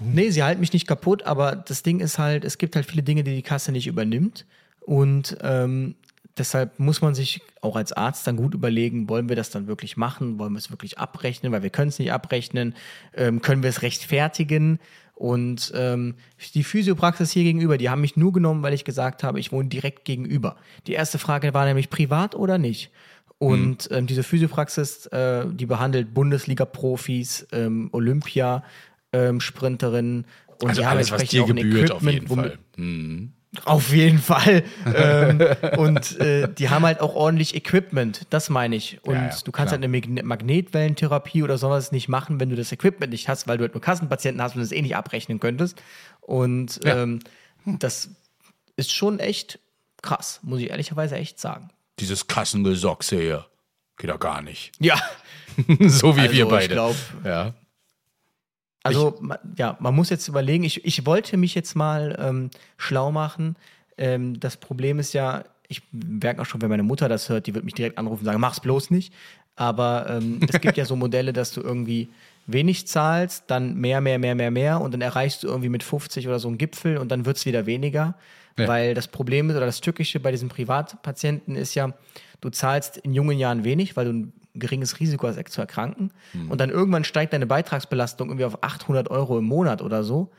Nee, 0.00 0.30
sie 0.30 0.42
halten 0.42 0.60
mich 0.60 0.72
nicht 0.72 0.86
kaputt, 0.86 1.24
aber 1.24 1.56
das 1.56 1.82
Ding 1.82 2.00
ist 2.00 2.18
halt, 2.18 2.44
es 2.44 2.56
gibt 2.56 2.74
halt 2.74 2.86
viele 2.86 3.02
Dinge, 3.02 3.22
die 3.22 3.34
die 3.34 3.42
Kasse 3.42 3.70
nicht 3.70 3.86
übernimmt. 3.86 4.46
Und 4.80 5.36
ähm, 5.42 5.94
deshalb 6.40 6.80
muss 6.80 7.02
man 7.02 7.14
sich 7.14 7.40
auch 7.60 7.76
als 7.76 7.92
Arzt 7.92 8.26
dann 8.26 8.34
gut 8.36 8.54
überlegen, 8.54 9.08
wollen 9.08 9.28
wir 9.28 9.36
das 9.36 9.50
dann 9.50 9.68
wirklich 9.68 9.96
machen? 9.96 10.40
Wollen 10.40 10.52
wir 10.52 10.58
es 10.58 10.70
wirklich 10.70 10.98
abrechnen? 10.98 11.52
Weil 11.52 11.62
wir 11.62 11.70
können 11.70 11.90
es 11.90 12.00
nicht 12.00 12.12
abrechnen. 12.12 12.74
Ähm, 13.14 13.40
können 13.42 13.62
wir 13.62 13.70
es 13.70 13.82
rechtfertigen? 13.82 14.80
Und 15.14 15.72
ähm, 15.76 16.16
die 16.54 16.64
Physiopraxis 16.64 17.30
hier 17.30 17.44
gegenüber, 17.44 17.76
die 17.76 17.90
haben 17.90 18.00
mich 18.00 18.16
nur 18.16 18.32
genommen, 18.32 18.62
weil 18.62 18.72
ich 18.72 18.84
gesagt 18.84 19.22
habe, 19.22 19.38
ich 19.38 19.52
wohne 19.52 19.68
direkt 19.68 20.06
gegenüber. 20.06 20.56
Die 20.86 20.94
erste 20.94 21.18
Frage 21.18 21.52
war 21.52 21.66
nämlich 21.66 21.90
privat 21.90 22.34
oder 22.34 22.56
nicht? 22.56 22.90
Und 23.36 23.86
ähm, 23.90 24.06
diese 24.06 24.22
Physiopraxis, 24.22 25.04
äh, 25.06 25.44
die 25.50 25.66
behandelt 25.66 26.14
Bundesliga-Profis, 26.14 27.48
ähm, 27.52 27.90
Olympia-Sprinterinnen 27.92 30.24
und 30.62 30.68
Also 30.68 30.80
die 30.80 30.86
haben 30.86 30.96
alles, 30.96 31.10
was 31.10 31.20
entsprechend 31.20 31.32
dir 31.32 31.44
auch 31.44 31.50
ein 31.50 31.70
gebührt, 31.70 31.90
auf 31.90 32.02
jeden 32.02 32.26
Fall. 32.26 32.58
Mhm. 32.76 33.32
Auf 33.64 33.92
jeden 33.92 34.18
Fall. 34.20 34.62
ähm, 34.94 35.40
und 35.76 36.20
äh, 36.20 36.48
die 36.54 36.68
haben 36.70 36.84
halt 36.84 37.00
auch 37.00 37.14
ordentlich 37.16 37.54
Equipment, 37.56 38.22
das 38.30 38.48
meine 38.48 38.76
ich. 38.76 39.00
Und 39.02 39.14
Ja, 39.16 39.22
ja, 39.28 39.28
du 39.28 39.50
kannst 39.50 39.52
klar. 39.52 39.66
halt 39.72 39.84
eine 39.84 39.88
Magne- 39.88 40.22
Magnetwellentherapie 40.22 41.42
oder 41.42 41.58
sowas 41.58 41.90
nicht 41.90 42.08
machen, 42.08 42.38
wenn 42.38 42.48
du 42.50 42.54
das 42.56 42.70
Equipment 42.70 43.10
nicht 43.12 43.28
hast, 43.28 43.48
weil 43.48 43.58
du 43.58 43.62
halt 43.62 43.74
nur 43.74 43.80
Kassenpatienten 43.82 44.40
hast 44.40 44.54
und 44.54 44.60
das 44.60 44.70
eh 44.70 44.80
nicht 44.82 44.94
abrechnen 44.96 45.40
könntest. 45.40 45.82
Und 46.20 46.78
Ja. 46.84 47.02
ähm, 47.02 47.20
das 47.66 48.10
ist 48.76 48.92
schon 48.92 49.18
echt 49.18 49.58
krass, 50.00 50.38
muss 50.44 50.60
ich 50.60 50.70
ehrlicherweise 50.70 51.16
echt 51.16 51.40
sagen. 51.40 51.70
Dieses 51.98 52.26
Kassengesocks 52.28 53.10
hier. 53.10 53.46
Geht 53.98 54.10
doch 54.10 54.20
gar 54.20 54.40
nicht. 54.42 54.70
Ja, 54.78 54.98
so 55.80 56.16
wie 56.16 56.20
Also, 56.20 56.32
wir 56.32 56.44
ich 56.44 56.48
beide. 56.48 56.74
glaub- 56.74 56.96
ja. 57.24 57.52
Also, 58.82 59.18
ma- 59.20 59.38
ja, 59.56 59.76
man 59.80 59.94
muss 59.94 60.10
jetzt 60.10 60.26
überlegen, 60.28 60.64
ich, 60.64 60.84
ich 60.84 61.04
wollte 61.06 61.36
mich 61.36 61.54
jetzt 61.54 61.74
mal 61.74 62.16
ähm, 62.20 62.50
schlau 62.78 63.12
machen. 63.12 63.56
Ähm, 63.98 64.40
das 64.40 64.56
Problem 64.56 64.98
ist 64.98 65.12
ja, 65.12 65.44
ich 65.68 65.82
merke 65.92 66.42
auch 66.42 66.46
schon, 66.46 66.62
wenn 66.62 66.70
meine 66.70 66.82
Mutter 66.82 67.08
das 67.08 67.28
hört, 67.28 67.46
die 67.46 67.54
wird 67.54 67.64
mich 67.64 67.74
direkt 67.74 67.98
anrufen 67.98 68.20
und 68.20 68.24
sagen, 68.26 68.40
mach's 68.40 68.60
bloß 68.60 68.90
nicht. 68.90 69.12
Aber 69.56 70.06
ähm, 70.08 70.40
es 70.50 70.60
gibt 70.60 70.76
ja 70.78 70.84
so 70.86 70.96
Modelle, 71.04 71.32
dass 71.32 71.52
du 71.52 71.60
irgendwie 71.60 72.08
wenig 72.46 72.86
zahlst, 72.86 73.44
dann 73.48 73.74
mehr, 73.76 74.00
mehr, 74.00 74.18
mehr, 74.18 74.34
mehr, 74.34 74.50
mehr 74.50 74.80
und 74.80 74.92
dann 74.92 75.02
erreichst 75.02 75.42
du 75.42 75.48
irgendwie 75.48 75.68
mit 75.68 75.82
50 75.82 76.26
oder 76.26 76.38
so 76.38 76.48
einen 76.48 76.58
Gipfel 76.58 76.96
und 76.96 77.10
dann 77.12 77.26
wird 77.26 77.36
es 77.36 77.46
wieder 77.46 77.66
weniger. 77.66 78.14
Ja. 78.58 78.66
Weil 78.66 78.94
das 78.94 79.06
Problem 79.08 79.50
ist 79.50 79.56
oder 79.56 79.66
das 79.66 79.80
Tückische 79.80 80.18
bei 80.18 80.32
diesen 80.32 80.48
Privatpatienten 80.48 81.54
ist 81.54 81.74
ja, 81.74 81.92
du 82.40 82.48
zahlst 82.50 82.96
in 82.96 83.14
jungen 83.14 83.38
Jahren 83.38 83.62
wenig, 83.64 83.96
weil 83.96 84.06
du 84.06 84.12
ein 84.12 84.32
geringes 84.54 85.00
Risiko 85.00 85.28
hast, 85.28 85.48
zu 85.50 85.60
erkranken. 85.60 86.12
Und 86.48 86.60
dann 86.60 86.70
irgendwann 86.70 87.04
steigt 87.04 87.32
deine 87.32 87.46
Beitragsbelastung 87.46 88.28
irgendwie 88.28 88.44
auf 88.44 88.62
800 88.62 89.10
Euro 89.10 89.38
im 89.38 89.44
Monat 89.44 89.82
oder 89.82 90.04
so. 90.04 90.30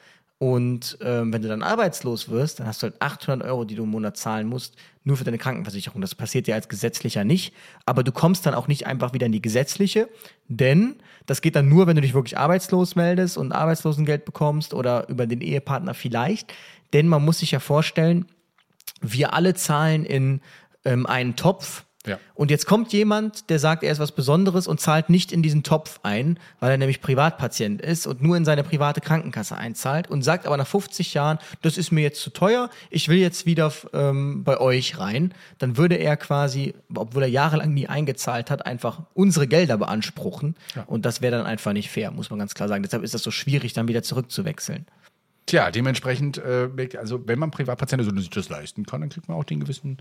Und 0.42 0.98
ähm, 1.02 1.32
wenn 1.32 1.44
du 1.44 1.48
dann 1.48 1.62
arbeitslos 1.62 2.30
wirst, 2.30 2.60
dann 2.60 2.66
hast 2.66 2.82
du 2.82 2.88
halt 2.88 3.00
800 3.00 3.48
Euro, 3.48 3.64
die 3.64 3.76
du 3.76 3.84
im 3.84 3.90
Monat 3.92 4.18
zahlen 4.18 4.48
musst, 4.48 4.76
nur 5.04 5.16
für 5.16 5.24
deine 5.24 5.38
Krankenversicherung. 5.38 6.02
Das 6.02 6.16
passiert 6.16 6.48
dir 6.48 6.56
als 6.56 6.68
gesetzlicher 6.68 7.24
nicht. 7.24 7.54
Aber 7.86 8.04
du 8.04 8.12
kommst 8.12 8.48
dann 8.48 8.56
auch 8.56 8.68
nicht 8.68 8.88
einfach 8.88 9.14
wieder 9.14 9.28
in 9.28 9.34
die 9.34 9.42
gesetzliche, 9.44 10.10
denn 10.48 10.96
das 11.28 11.42
geht 11.42 11.56
dann 11.56 11.70
nur, 11.70 11.86
wenn 11.86 11.96
du 11.96 12.02
dich 12.02 12.16
wirklich 12.16 12.40
arbeitslos 12.40 12.96
meldest 12.96 13.38
und 13.38 13.52
Arbeitslosengeld 13.52 14.26
bekommst 14.26 14.74
oder 14.74 15.08
über 15.10 15.28
den 15.28 15.42
Ehepartner 15.42 15.94
vielleicht. 15.94 16.52
Denn 16.92 17.08
man 17.08 17.24
muss 17.24 17.38
sich 17.38 17.52
ja 17.52 17.60
vorstellen, 17.60 18.26
wir 19.00 19.36
alle 19.36 19.54
zahlen 19.54 20.06
in 20.06 20.42
ähm, 20.86 21.06
einen 21.06 21.36
Topf. 21.36 21.86
Ja. 22.06 22.20
Und 22.34 22.50
jetzt 22.50 22.66
kommt 22.66 22.94
jemand, 22.94 23.50
der 23.50 23.60
sagt, 23.60 23.84
er 23.84 23.92
ist 23.92 24.00
was 24.00 24.12
Besonderes 24.12 24.68
und 24.68 24.80
zahlt 24.82 25.10
nicht 25.10 25.32
in 25.32 25.44
diesen 25.44 25.62
Topf 25.62 26.00
ein, 26.04 26.40
weil 26.60 26.72
er 26.72 26.78
nämlich 26.78 27.02
Privatpatient 27.02 27.82
ist 27.82 28.08
und 28.08 28.24
nur 28.24 28.36
in 28.38 28.46
seine 28.46 28.64
private 28.64 29.02
Krankenkasse 29.02 29.56
einzahlt 29.56 30.10
und 30.10 30.24
sagt 30.24 30.48
aber 30.48 30.58
nach 30.58 30.68
50 30.68 31.14
Jahren, 31.14 31.38
das 31.62 31.78
ist 31.78 31.92
mir 31.92 32.02
jetzt 32.02 32.22
zu 32.22 32.32
teuer, 32.32 32.70
ich 32.90 33.08
will 33.08 33.18
jetzt 33.18 33.46
wieder 33.46 33.72
ähm, 33.94 34.44
bei 34.44 34.60
euch 34.60 34.98
rein. 34.98 35.34
Dann 35.60 35.78
würde 35.78 35.96
er 35.96 36.18
quasi, 36.18 36.74
obwohl 36.94 37.24
er 37.24 37.30
jahrelang 37.30 37.74
nie 37.74 37.88
eingezahlt 37.88 38.50
hat, 38.50 38.66
einfach 38.66 39.02
unsere 39.14 39.48
Gelder 39.48 39.78
beanspruchen. 39.78 40.56
Und 40.88 41.06
das 41.06 41.22
wäre 41.22 41.38
dann 41.38 41.46
einfach 41.46 41.74
nicht 41.74 41.92
fair, 41.92 42.12
muss 42.12 42.30
man 42.30 42.40
ganz 42.40 42.56
klar 42.56 42.68
sagen. 42.68 42.84
Deshalb 42.84 43.04
ist 43.04 43.14
das 43.14 43.22
so 43.22 43.32
schwierig, 43.32 43.74
dann 43.74 43.88
wieder 43.88 44.02
zurückzuwechseln. 44.02 44.88
Tja, 45.48 45.72
dementsprechend, 45.72 46.38
äh, 46.38 46.70
also 46.98 47.28
wenn 47.28 47.40
man 47.40 47.52
Privatpatient 47.52 48.02
ist 48.02 48.08
und 48.08 48.18
sich 48.20 48.30
das 48.30 48.50
leisten 48.50 48.86
kann, 48.86 49.02
dann 49.02 49.10
kriegt 49.10 49.28
man 49.28 49.38
auch 49.38 49.44
den 49.44 49.60
gewissen 49.60 49.98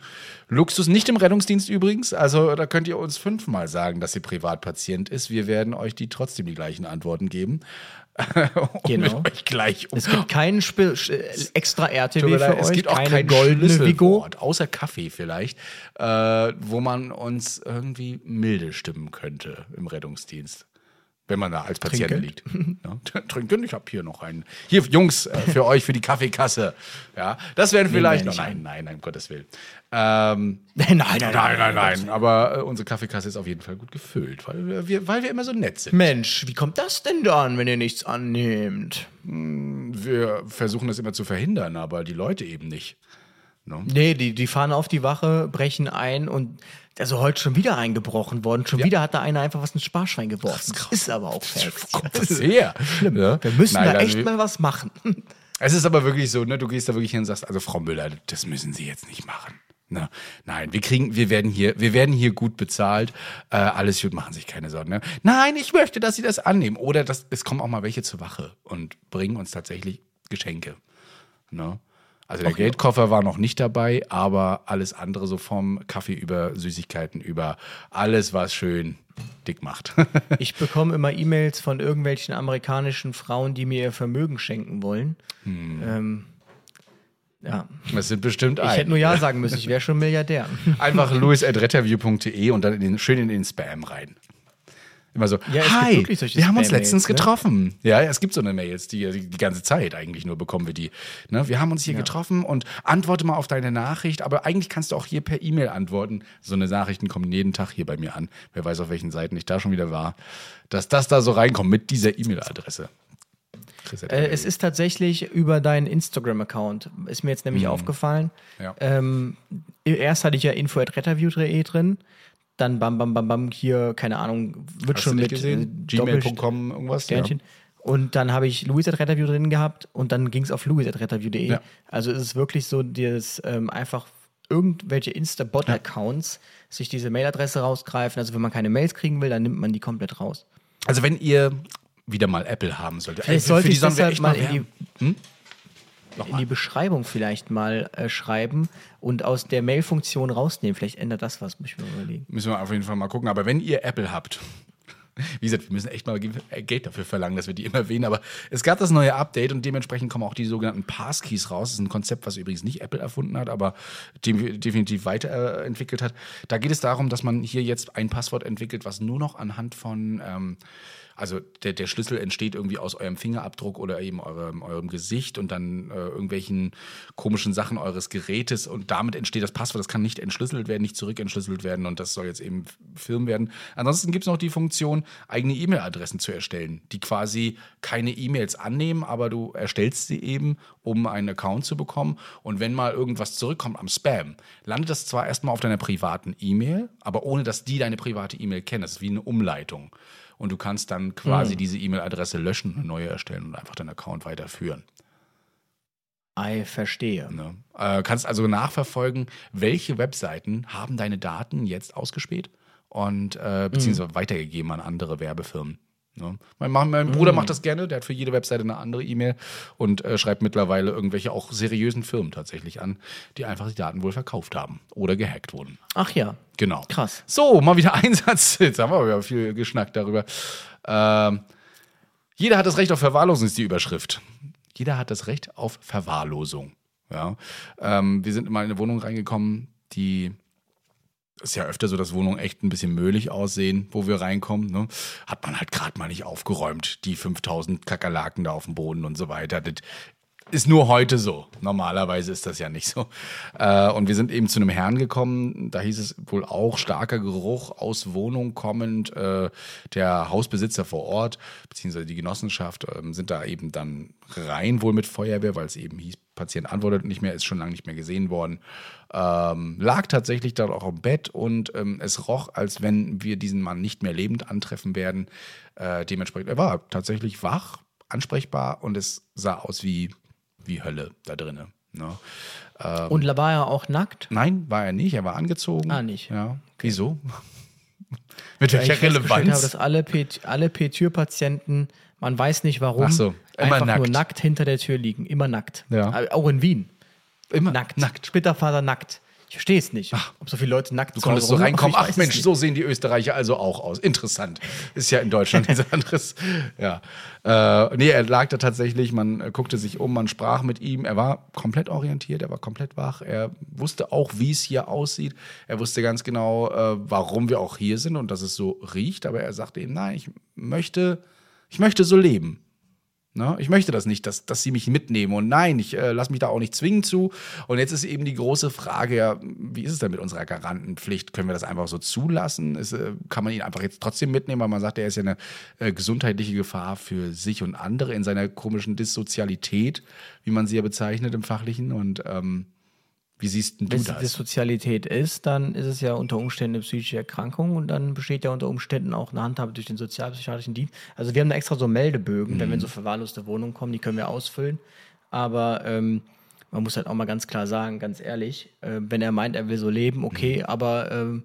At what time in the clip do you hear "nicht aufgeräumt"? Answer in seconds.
246.08-247.04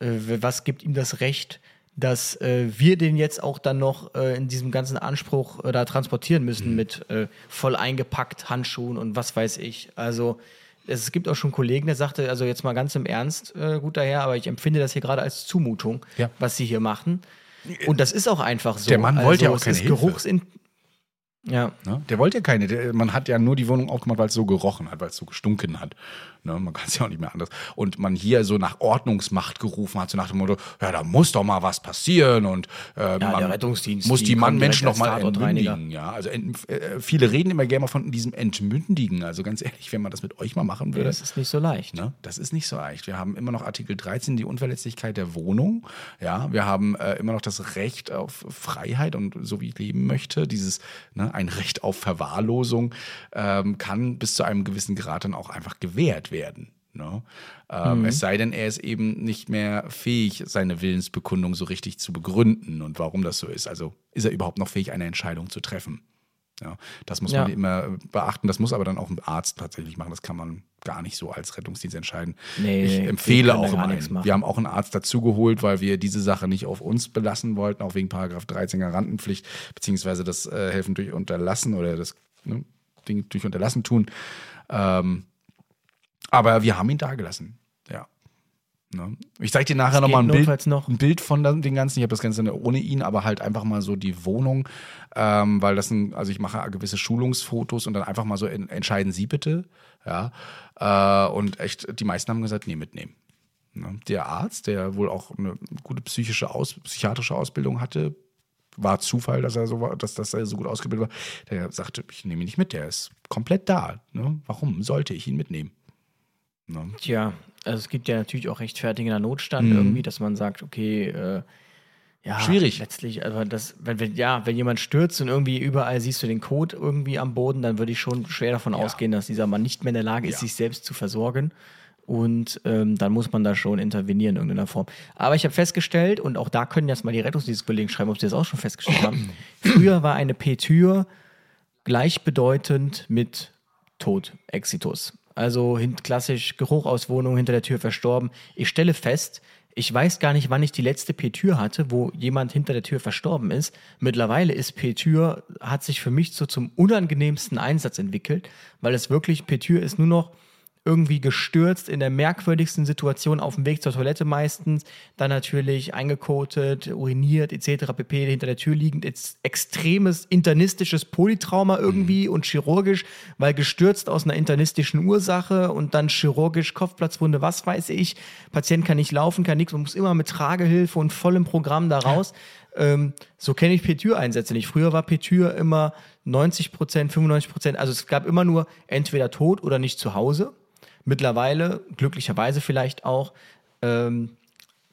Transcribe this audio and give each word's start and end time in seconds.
äh, 0.00 0.08
was 0.40 0.64
gibt 0.64 0.82
ihm 0.82 0.94
das 0.94 1.20
Recht, 1.20 1.60
dass 1.96 2.40
äh, 2.40 2.70
wir 2.76 2.96
den 2.96 3.16
jetzt 3.16 3.40
auch 3.40 3.58
dann 3.60 3.78
noch 3.78 4.14
äh, 4.16 4.36
in 4.36 4.48
diesem 4.48 4.72
ganzen 4.72 4.96
Anspruch 4.98 5.62
äh, 5.64 5.70
da 5.70 5.84
transportieren 5.84 6.44
müssen 6.44 6.70
Mhm. 6.70 6.76
mit 6.76 7.08
äh, 7.10 7.28
voll 7.48 7.76
eingepackt 7.76 8.50
Handschuhen 8.50 8.96
und 8.98 9.14
was 9.14 9.36
weiß 9.36 9.58
ich. 9.58 9.90
Also 9.94 10.40
es 10.86 11.12
gibt 11.12 11.28
auch 11.28 11.34
schon 11.34 11.52
Kollegen, 11.52 11.86
der 11.86 11.96
sagte, 11.96 12.28
also 12.28 12.44
jetzt 12.44 12.64
mal 12.64 12.72
ganz 12.72 12.94
im 12.94 13.06
Ernst, 13.06 13.54
äh, 13.56 13.78
guter 13.80 14.02
Herr, 14.04 14.22
aber 14.22 14.36
ich 14.36 14.46
empfinde 14.46 14.80
das 14.80 14.92
hier 14.92 15.02
gerade 15.02 15.22
als 15.22 15.46
Zumutung, 15.46 16.04
Ja. 16.16 16.30
was 16.38 16.56
Sie 16.56 16.64
hier 16.66 16.80
machen. 16.80 17.20
Und 17.86 18.00
das 18.00 18.12
ist 18.12 18.28
auch 18.28 18.40
einfach 18.40 18.76
so. 18.78 18.88
Der 18.88 18.98
Mann 18.98 19.22
wollte 19.24 19.44
ja 19.44 19.50
auch 19.50 19.60
keine 19.60 19.76
Hilfe. 19.76 19.94
Ja, 21.46 21.72
Ne? 21.84 22.02
Der 22.08 22.18
wollte 22.18 22.38
ja 22.38 22.40
keine. 22.40 22.66
Der, 22.66 22.94
man 22.94 23.12
hat 23.12 23.28
ja 23.28 23.38
nur 23.38 23.56
die 23.56 23.68
Wohnung 23.68 23.90
aufgemacht, 23.90 24.18
weil 24.18 24.28
es 24.28 24.34
so 24.34 24.46
gerochen 24.46 24.90
hat, 24.90 25.00
weil 25.00 25.08
es 25.08 25.16
so 25.16 25.26
gestunken 25.26 25.80
hat. 25.80 25.94
Ne? 26.44 26.58
Man 26.58 26.72
kann 26.72 26.86
es 26.86 26.98
ja 26.98 27.04
auch 27.04 27.08
nicht 27.08 27.20
mehr 27.20 27.32
anders. 27.32 27.48
Und 27.74 27.98
man 27.98 28.14
hier 28.14 28.44
so 28.44 28.58
nach 28.58 28.80
Ordnungsmacht 28.80 29.60
gerufen 29.60 30.00
hat, 30.00 30.10
so 30.10 30.16
nach 30.16 30.28
dem 30.28 30.38
Motto, 30.38 30.56
ja, 30.80 30.92
da 30.92 31.02
muss 31.02 31.32
doch 31.32 31.42
mal 31.42 31.62
was 31.62 31.80
passieren 31.80 32.46
und 32.46 32.68
äh, 32.96 33.18
man 33.18 33.38
der 33.38 33.50
Rettungsdienst, 33.50 34.08
muss 34.08 34.22
die 34.22 34.36
kommen 34.36 34.58
Menschen 34.58 34.86
noch 34.86 34.96
mal 34.96 35.20
entmündigen. 35.20 35.90
Ja, 35.90 36.12
also 36.12 36.28
ent, 36.28 36.68
äh, 36.68 37.00
viele 37.00 37.30
reden 37.30 37.50
immer 37.50 37.66
gerne 37.66 37.82
mal 37.82 37.88
von 37.88 38.10
diesem 38.10 38.32
Entmündigen. 38.32 39.22
Also 39.24 39.42
ganz 39.42 39.62
ehrlich, 39.62 39.92
wenn 39.92 40.02
man 40.02 40.10
das 40.10 40.22
mit 40.22 40.38
euch 40.38 40.56
mal 40.56 40.64
machen 40.64 40.94
würde, 40.94 41.04
das 41.04 41.20
ist 41.20 41.36
nicht 41.36 41.48
so 41.48 41.58
leicht. 41.58 41.94
Ne? 41.94 42.12
Das 42.22 42.38
ist 42.38 42.52
nicht 42.52 42.66
so 42.66 42.76
leicht. 42.76 43.06
Wir 43.06 43.18
haben 43.18 43.36
immer 43.36 43.52
noch 43.52 43.62
Artikel 43.62 43.96
13, 43.96 44.36
die 44.36 44.44
Unverletzlichkeit 44.44 45.16
der 45.16 45.34
Wohnung. 45.34 45.86
Ja, 46.20 46.52
wir 46.52 46.64
haben 46.64 46.94
äh, 46.96 47.14
immer 47.14 47.32
noch 47.32 47.40
das 47.40 47.76
Recht 47.76 48.12
auf 48.12 48.44
Freiheit 48.48 49.16
und 49.16 49.34
so 49.42 49.60
wie 49.60 49.68
ich 49.68 49.78
leben 49.78 50.06
möchte. 50.06 50.46
Dieses, 50.46 50.80
ne, 51.14 51.33
ein 51.34 51.48
Recht 51.48 51.82
auf 51.82 51.96
Verwahrlosung 51.98 52.94
ähm, 53.32 53.78
kann 53.78 54.18
bis 54.18 54.34
zu 54.34 54.44
einem 54.44 54.64
gewissen 54.64 54.94
Grad 54.94 55.24
dann 55.24 55.34
auch 55.34 55.50
einfach 55.50 55.80
gewährt 55.80 56.30
werden. 56.30 56.72
Ne? 56.92 57.22
Ähm, 57.68 58.04
Es 58.04 58.20
sei 58.20 58.36
denn, 58.36 58.52
er 58.52 58.66
ist 58.66 58.78
eben 58.78 59.24
nicht 59.24 59.48
mehr 59.48 59.84
fähig, 59.90 60.44
seine 60.46 60.80
Willensbekundung 60.80 61.54
so 61.54 61.64
richtig 61.64 61.98
zu 61.98 62.12
begründen 62.12 62.82
und 62.82 62.98
warum 62.98 63.22
das 63.22 63.38
so 63.38 63.48
ist. 63.48 63.66
Also 63.66 63.92
ist 64.12 64.24
er 64.24 64.30
überhaupt 64.30 64.58
noch 64.58 64.68
fähig, 64.68 64.92
eine 64.92 65.04
Entscheidung 65.04 65.50
zu 65.50 65.60
treffen? 65.60 66.02
Ja, 66.62 66.76
das 67.06 67.20
muss 67.20 67.32
Ja. 67.32 67.42
man 67.42 67.52
immer 67.52 67.96
beachten. 68.12 68.46
Das 68.46 68.58
muss 68.58 68.72
aber 68.72 68.84
dann 68.84 68.96
auch 68.96 69.10
ein 69.10 69.18
Arzt 69.18 69.58
tatsächlich 69.58 69.96
machen. 69.96 70.10
Das 70.10 70.22
kann 70.22 70.36
man 70.36 70.62
gar 70.84 71.02
nicht 71.02 71.16
so 71.16 71.32
als 71.32 71.56
Rettungsdienst 71.56 71.96
entscheiden. 71.96 72.36
Nee, 72.58 72.84
ich 72.84 72.98
empfehle 73.00 73.56
auch 73.56 73.72
immer 73.72 73.88
einen. 73.88 74.24
Wir 74.24 74.32
haben 74.32 74.44
auch 74.44 74.56
einen 74.56 74.66
Arzt 74.66 74.94
dazugeholt, 74.94 75.62
weil 75.62 75.80
wir 75.80 75.98
diese 75.98 76.20
Sache 76.22 76.46
nicht 76.46 76.66
auf 76.66 76.80
uns 76.80 77.08
belassen 77.08 77.56
wollten, 77.56 77.82
auch 77.82 77.94
wegen 77.94 78.08
Paragraph 78.08 78.46
13 78.46 78.78
Garantenpflicht, 78.80 79.46
beziehungsweise 79.74 80.22
das 80.22 80.46
äh, 80.46 80.70
Helfen 80.70 80.94
durch 80.94 81.12
Unterlassen 81.12 81.74
oder 81.74 81.96
das 81.96 82.14
ne, 82.44 82.64
Ding 83.08 83.28
durch 83.30 83.44
Unterlassen 83.44 83.82
tun. 83.82 84.06
Ähm, 84.68 85.24
aber 86.30 86.62
wir 86.62 86.78
haben 86.78 86.90
ihn 86.90 86.98
da 86.98 87.14
gelassen. 87.14 87.58
Ja. 87.58 87.63
Ne? 88.94 89.16
Ich 89.40 89.52
zeige 89.52 89.64
dir 89.66 89.76
nachher 89.76 90.00
nochmal 90.00 90.22
ein 90.22 90.28
Bild, 90.28 90.66
noch. 90.66 90.88
ein 90.88 90.98
Bild 90.98 91.20
von 91.20 91.42
dem 91.42 91.74
Ganzen. 91.74 91.98
Ich 91.98 92.02
habe 92.02 92.10
das 92.10 92.20
Ganze 92.20 92.42
ohne 92.58 92.78
ihn, 92.78 93.02
aber 93.02 93.24
halt 93.24 93.40
einfach 93.40 93.64
mal 93.64 93.82
so 93.82 93.96
die 93.96 94.24
Wohnung, 94.24 94.68
ähm, 95.16 95.60
weil 95.60 95.74
das 95.76 95.90
ein, 95.90 96.14
also 96.14 96.30
ich 96.30 96.38
mache 96.38 96.70
gewisse 96.70 96.96
Schulungsfotos 96.96 97.86
und 97.86 97.94
dann 97.94 98.02
einfach 98.04 98.24
mal 98.24 98.36
so 98.36 98.46
en- 98.46 98.68
entscheiden 98.68 99.12
Sie 99.12 99.26
bitte. 99.26 99.64
Ja. 100.06 100.32
Äh, 100.78 101.32
und 101.32 101.60
echt, 101.60 101.98
die 101.98 102.04
meisten 102.04 102.30
haben 102.30 102.42
gesagt, 102.42 102.66
nee, 102.66 102.76
mitnehmen. 102.76 103.14
Ne? 103.72 103.98
Der 104.08 104.26
Arzt, 104.26 104.66
der 104.66 104.94
wohl 104.94 105.08
auch 105.08 105.30
eine 105.36 105.56
gute 105.82 106.02
psychische 106.02 106.54
Aus, 106.54 106.74
psychiatrische 106.74 107.34
Ausbildung 107.34 107.80
hatte, 107.80 108.14
war 108.76 108.98
Zufall, 108.98 109.40
dass 109.42 109.56
er 109.56 109.66
so 109.66 109.80
war, 109.80 109.96
dass, 109.96 110.14
dass 110.14 110.34
er 110.34 110.46
so 110.46 110.56
gut 110.56 110.66
ausgebildet 110.66 111.08
war. 111.08 111.16
Der 111.50 111.70
sagte, 111.72 112.04
ich 112.10 112.24
nehme 112.24 112.42
ihn 112.42 112.46
nicht 112.46 112.58
mit, 112.58 112.72
der 112.72 112.88
ist 112.88 113.10
komplett 113.28 113.68
da. 113.68 114.00
Ne? 114.12 114.40
Warum 114.46 114.82
sollte 114.82 115.14
ich 115.14 115.26
ihn 115.28 115.36
mitnehmen? 115.36 115.70
Ne? 116.66 116.90
Tja, 116.98 117.32
also 117.64 117.78
es 117.78 117.88
gibt 117.88 118.08
ja 118.08 118.16
natürlich 118.16 118.48
auch 118.48 118.60
rechtfertigender 118.60 119.18
Notstand 119.20 119.70
Mhm. 119.70 119.76
irgendwie, 119.76 120.02
dass 120.02 120.20
man 120.20 120.36
sagt, 120.36 120.62
okay, 120.62 121.08
äh, 121.08 121.42
ja, 122.26 122.40
Schwierig. 122.40 122.78
letztlich, 122.78 123.26
aber 123.26 123.44
das, 123.44 123.74
wenn, 123.80 124.00
wenn, 124.00 124.14
ja, 124.14 124.46
wenn 124.46 124.56
jemand 124.56 124.80
stürzt 124.80 125.20
und 125.20 125.28
irgendwie 125.28 125.58
überall 125.58 126.00
siehst 126.00 126.22
du 126.22 126.26
den 126.26 126.40
Code 126.40 126.74
irgendwie 126.74 127.18
am 127.18 127.34
Boden, 127.34 127.60
dann 127.60 127.76
würde 127.78 127.92
ich 127.92 128.00
schon 128.00 128.24
schwer 128.26 128.52
davon 128.52 128.72
ausgehen, 128.72 129.12
dass 129.12 129.26
dieser 129.26 129.46
Mann 129.46 129.60
nicht 129.60 129.84
mehr 129.84 129.90
in 129.90 129.94
der 129.94 130.02
Lage 130.04 130.26
ist, 130.28 130.36
Ja. 130.36 130.40
sich 130.40 130.54
selbst 130.54 130.86
zu 130.86 130.94
versorgen. 130.94 131.50
Und 132.06 132.60
ähm, 132.64 132.96
dann 132.96 133.12
muss 133.12 133.32
man 133.32 133.44
da 133.44 133.54
schon 133.54 133.78
intervenieren 133.78 134.36
in 134.36 134.42
irgendeiner 134.42 134.66
Form. 134.66 134.86
Aber 135.14 135.34
ich 135.36 135.44
habe 135.44 135.54
festgestellt, 135.54 136.18
und 136.20 136.36
auch 136.38 136.48
da 136.50 136.64
können 136.66 136.88
jetzt 136.88 137.04
mal 137.04 137.12
die 137.12 137.20
Rettungsdienstkollegen 137.20 137.88
schreiben, 137.90 138.10
ob 138.10 138.18
sie 138.18 138.26
das 138.26 138.32
auch 138.34 138.44
schon 138.44 138.58
festgestellt 138.58 139.02
haben. 139.02 139.30
Früher 139.60 140.02
war 140.02 140.14
eine 140.14 140.32
P-Tür 140.34 141.06
gleichbedeutend 141.84 143.06
mit 143.08 143.52
Tod, 143.98 144.32
Exitus. 144.48 145.12
Also 145.34 145.78
klassisch 146.02 146.56
Geruch 146.56 146.86
aus 146.86 147.08
Wohnung 147.08 147.36
hinter 147.36 147.52
der 147.52 147.62
Tür 147.62 147.78
verstorben. 147.78 148.30
Ich 148.54 148.68
stelle 148.68 148.94
fest, 148.94 149.42
ich 149.76 149.92
weiß 149.92 150.20
gar 150.20 150.32
nicht, 150.32 150.50
wann 150.50 150.62
ich 150.62 150.70
die 150.70 150.82
letzte 150.82 151.12
P-Tür 151.12 151.58
hatte, 151.58 151.90
wo 151.90 152.12
jemand 152.16 152.52
hinter 152.52 152.72
der 152.72 152.84
Tür 152.84 153.00
verstorben 153.00 153.50
ist. 153.50 153.76
Mittlerweile 153.98 154.52
ist 154.52 154.72
P-Tür, 154.72 155.42
hat 155.60 155.82
sich 155.82 156.00
für 156.00 156.12
mich 156.12 156.32
so 156.34 156.46
zum 156.46 156.70
unangenehmsten 156.76 157.58
Einsatz 157.58 157.98
entwickelt, 157.98 158.48
weil 158.80 158.94
es 158.94 159.10
wirklich, 159.10 159.46
P-Tür 159.46 159.82
ist 159.82 159.98
nur 159.98 160.06
noch 160.06 160.30
irgendwie 160.86 161.20
gestürzt 161.20 161.88
in 161.88 161.98
der 161.98 162.10
merkwürdigsten 162.10 162.84
Situation 162.84 163.40
auf 163.40 163.54
dem 163.54 163.64
Weg 163.64 163.82
zur 163.82 163.92
Toilette 163.92 164.26
meistens, 164.26 164.84
dann 165.16 165.30
natürlich 165.30 165.94
eingekotet, 165.94 166.88
uriniert 166.88 167.52
etc. 167.54 167.92
pp. 167.96 168.26
hinter 168.26 168.46
der 168.46 168.56
Tür 168.56 168.74
liegend, 168.74 169.04
jetzt 169.04 169.38
extremes 169.42 170.26
internistisches 170.26 171.06
Polytrauma 171.06 171.78
irgendwie 171.78 172.28
und 172.28 172.44
chirurgisch, 172.44 173.04
weil 173.38 173.54
gestürzt 173.54 174.10
aus 174.10 174.24
einer 174.24 174.34
internistischen 174.34 175.06
Ursache 175.06 175.72
und 175.72 175.94
dann 175.94 176.08
chirurgisch 176.08 176.74
Kopfplatzwunde, 176.74 177.40
was 177.40 177.66
weiß 177.66 177.88
ich, 177.88 178.16
Patient 178.52 178.84
kann 178.84 178.98
nicht 178.98 179.12
laufen, 179.12 179.42
kann 179.42 179.56
nichts, 179.56 179.72
man 179.72 179.82
muss 179.82 179.94
immer 179.94 180.12
mit 180.12 180.28
Tragehilfe 180.28 180.98
und 180.98 181.14
vollem 181.14 181.44
Programm 181.44 181.88
da 181.88 181.98
raus. 182.00 182.34
Ähm, 182.76 183.14
so 183.38 183.54
kenne 183.54 183.72
ich 183.72 183.82
Petür-Einsätze 183.82 184.52
nicht. 184.52 184.66
Früher 184.66 184.92
war 184.92 185.04
Petür 185.04 185.54
immer 185.54 185.94
90 186.24 186.72
Prozent, 186.72 187.12
95 187.12 187.50
Prozent, 187.50 187.78
also 187.78 187.92
es 187.92 188.06
gab 188.06 188.26
immer 188.26 188.44
nur 188.44 188.66
entweder 188.86 189.30
tot 189.30 189.62
oder 189.62 189.78
nicht 189.78 189.98
zu 189.98 190.14
Hause. 190.14 190.52
Mittlerweile, 191.04 191.82
glücklicherweise 191.96 192.60
vielleicht 192.60 193.04
auch, 193.04 193.32
ähm, 193.82 194.36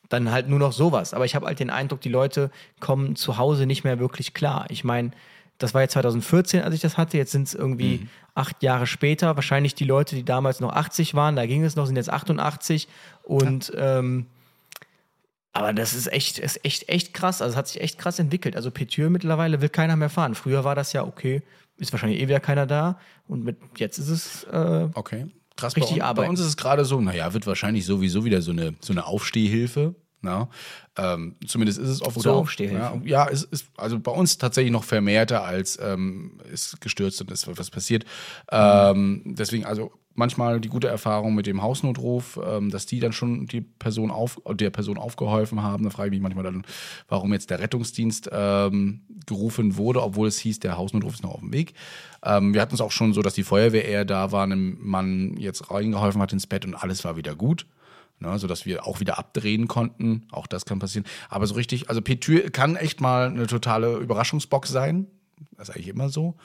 dann 0.10 0.32
halt 0.32 0.50
nur 0.50 0.60
noch 0.60 0.74
sowas. 0.74 1.14
Aber 1.14 1.26
ich 1.26 1.36
habe 1.36 1.46
halt 1.46 1.60
den 1.60 1.70
Eindruck, 1.70 2.02
die 2.02 2.10
Leute 2.10 2.52
kommen 2.80 3.16
zu 3.16 3.38
Hause 3.38 3.66
nicht 3.66 3.84
mehr 3.84 4.00
wirklich 4.00 4.34
klar. 4.34 4.66
Ich 4.70 4.84
meine, 4.84 5.12
das 5.58 5.74
war 5.74 5.82
jetzt 5.82 5.94
2014, 5.94 6.64
als 6.64 6.76
ich 6.76 6.82
das 6.82 6.98
hatte. 6.98 7.18
Jetzt 7.18 7.32
sind 7.32 7.48
es 7.48 7.54
irgendwie 7.54 8.08
acht 8.36 8.62
Jahre 8.64 8.88
später. 8.88 9.36
Wahrscheinlich 9.36 9.76
die 9.76 9.86
Leute, 9.86 10.16
die 10.16 10.26
damals 10.26 10.60
noch 10.60 10.74
80 10.74 11.14
waren, 11.14 11.36
da 11.36 11.46
ging 11.46 11.64
es 11.64 11.76
noch, 11.76 11.86
sind 11.86 11.96
jetzt 11.96 12.10
88. 12.10 12.88
Und 13.24 13.72
ähm, 13.76 14.26
aber 15.54 15.74
das 15.74 15.94
ist 15.94 16.12
echt, 16.12 16.40
ist 16.40 16.64
echt, 16.66 16.90
echt 16.90 17.14
krass. 17.14 17.42
Also 17.42 17.54
es 17.54 17.58
hat 17.58 17.68
sich 17.68 17.82
echt 17.82 17.98
krass 18.00 18.20
entwickelt. 18.20 18.56
Also 18.56 18.72
Petür 18.72 19.10
mittlerweile 19.10 19.62
will 19.62 19.70
keiner 19.70 19.96
mehr 19.96 20.10
fahren. 20.10 20.36
Früher 20.36 20.64
war 20.64 20.76
das 20.76 20.94
ja 20.94 21.04
okay, 21.04 21.42
ist 21.78 21.92
wahrscheinlich 21.92 22.22
eh 22.22 22.28
wieder 22.28 22.40
keiner 22.40 22.66
da. 22.66 23.00
Und 23.28 23.44
mit, 23.44 23.58
jetzt 23.78 23.98
ist 23.98 24.10
es 24.10 24.44
äh, 24.46 24.88
Okay. 24.94 25.28
Krass. 25.56 25.76
Richtig 25.76 25.90
bei, 25.90 25.96
uns, 25.96 26.00
bei 26.00 26.06
arbeiten. 26.06 26.30
uns 26.30 26.40
ist 26.40 26.48
es 26.48 26.58
gerade 26.58 26.86
so, 26.86 27.02
naja, 27.02 27.34
wird 27.34 27.48
wahrscheinlich 27.48 27.86
sowieso 27.86 28.26
wieder 28.26 28.42
so 28.42 28.52
eine, 28.52 28.76
so 28.82 28.94
eine 28.94 29.06
Aufstehhilfe. 29.06 29.96
Na? 30.22 30.50
Ähm, 30.98 31.36
zumindest 31.48 31.80
ist 31.80 31.90
es 31.90 32.02
oft 32.02 32.18
Oder 32.18 32.32
so. 32.32 32.34
Aufstehhilfe. 32.34 33.02
Ja, 33.06 33.26
ja 33.26 33.30
es 33.30 33.44
ist 33.44 33.66
also 33.76 34.00
bei 34.00 34.12
uns 34.12 34.38
tatsächlich 34.38 34.72
noch 34.72 34.84
vermehrter 34.84 35.44
als 35.44 35.80
ähm, 35.82 36.40
ist 36.52 36.80
gestürzt 36.80 37.20
und 37.22 37.32
ist 37.32 37.48
was 37.58 37.72
passiert. 37.72 38.06
Ähm, 38.52 39.24
deswegen, 39.26 39.66
also 39.66 39.92
manchmal 40.14 40.60
die 40.60 40.70
gute 40.70 40.88
Erfahrung 40.88 41.36
mit 41.36 41.48
dem 41.48 41.62
Hausnotruf, 41.62 42.40
ähm, 42.46 42.70
dass 42.70 42.86
die 42.86 43.00
dann 43.00 43.14
schon 43.14 43.48
die 43.48 43.62
Person 43.62 44.12
auf, 44.12 44.42
der 44.52 44.70
Person 44.70 44.98
aufgeholfen 44.98 45.64
haben. 45.64 45.84
Da 45.84 45.90
frage 45.90 46.08
ich 46.08 46.12
mich 46.12 46.22
manchmal 46.22 46.44
dann, 46.44 46.64
warum 47.08 47.34
jetzt 47.34 47.50
der 47.50 47.60
Rettungsdienst 47.60 48.30
ähm, 48.32 49.02
gerufen 49.26 49.78
wurde, 49.78 50.04
obwohl 50.04 50.28
es 50.28 50.40
hieß, 50.40 50.60
der 50.60 50.78
Hausnotruf 50.78 51.14
ist 51.14 51.24
noch 51.24 51.34
auf 51.34 51.40
dem 51.40 51.54
Weg. 51.54 51.74
Ähm, 52.24 52.54
wir 52.54 52.62
hatten 52.62 52.76
es 52.76 52.82
auch 52.82 52.92
schon 52.92 53.14
so, 53.14 53.22
dass 53.22 53.34
die 53.34 53.44
Feuerwehr 53.44 53.86
eher 53.86 54.06
da 54.06 54.32
war, 54.32 54.44
einem 54.44 54.78
Mann 54.82 55.38
jetzt 55.38 55.72
reingeholfen 55.72 56.22
hat 56.22 56.34
ins 56.34 56.48
Bett 56.48 56.66
und 56.66 56.76
alles 56.76 57.04
war 57.04 57.16
wieder 57.16 57.36
gut. 57.36 57.66
Ne, 58.20 58.38
sodass 58.38 58.68
wir 58.68 58.86
auch 58.86 59.00
wieder 59.00 59.18
abdrehen 59.18 59.68
konnten. 59.68 60.28
Auch 60.30 60.46
das 60.46 60.66
kann 60.66 60.78
passieren. 60.78 61.08
Aber 61.30 61.48
so 61.48 61.56
richtig, 61.56 61.90
also 61.90 62.04
Petür 62.04 62.52
kann 62.52 62.76
echt 62.76 63.02
mal 63.02 63.26
eine 63.26 63.48
totale 63.48 63.98
Überraschungsbox 63.98 64.70
sein. 64.70 65.08
Das 65.58 65.70
ist 65.70 65.76
eigentlich 65.76 65.88
immer 65.88 66.10
so. 66.10 66.36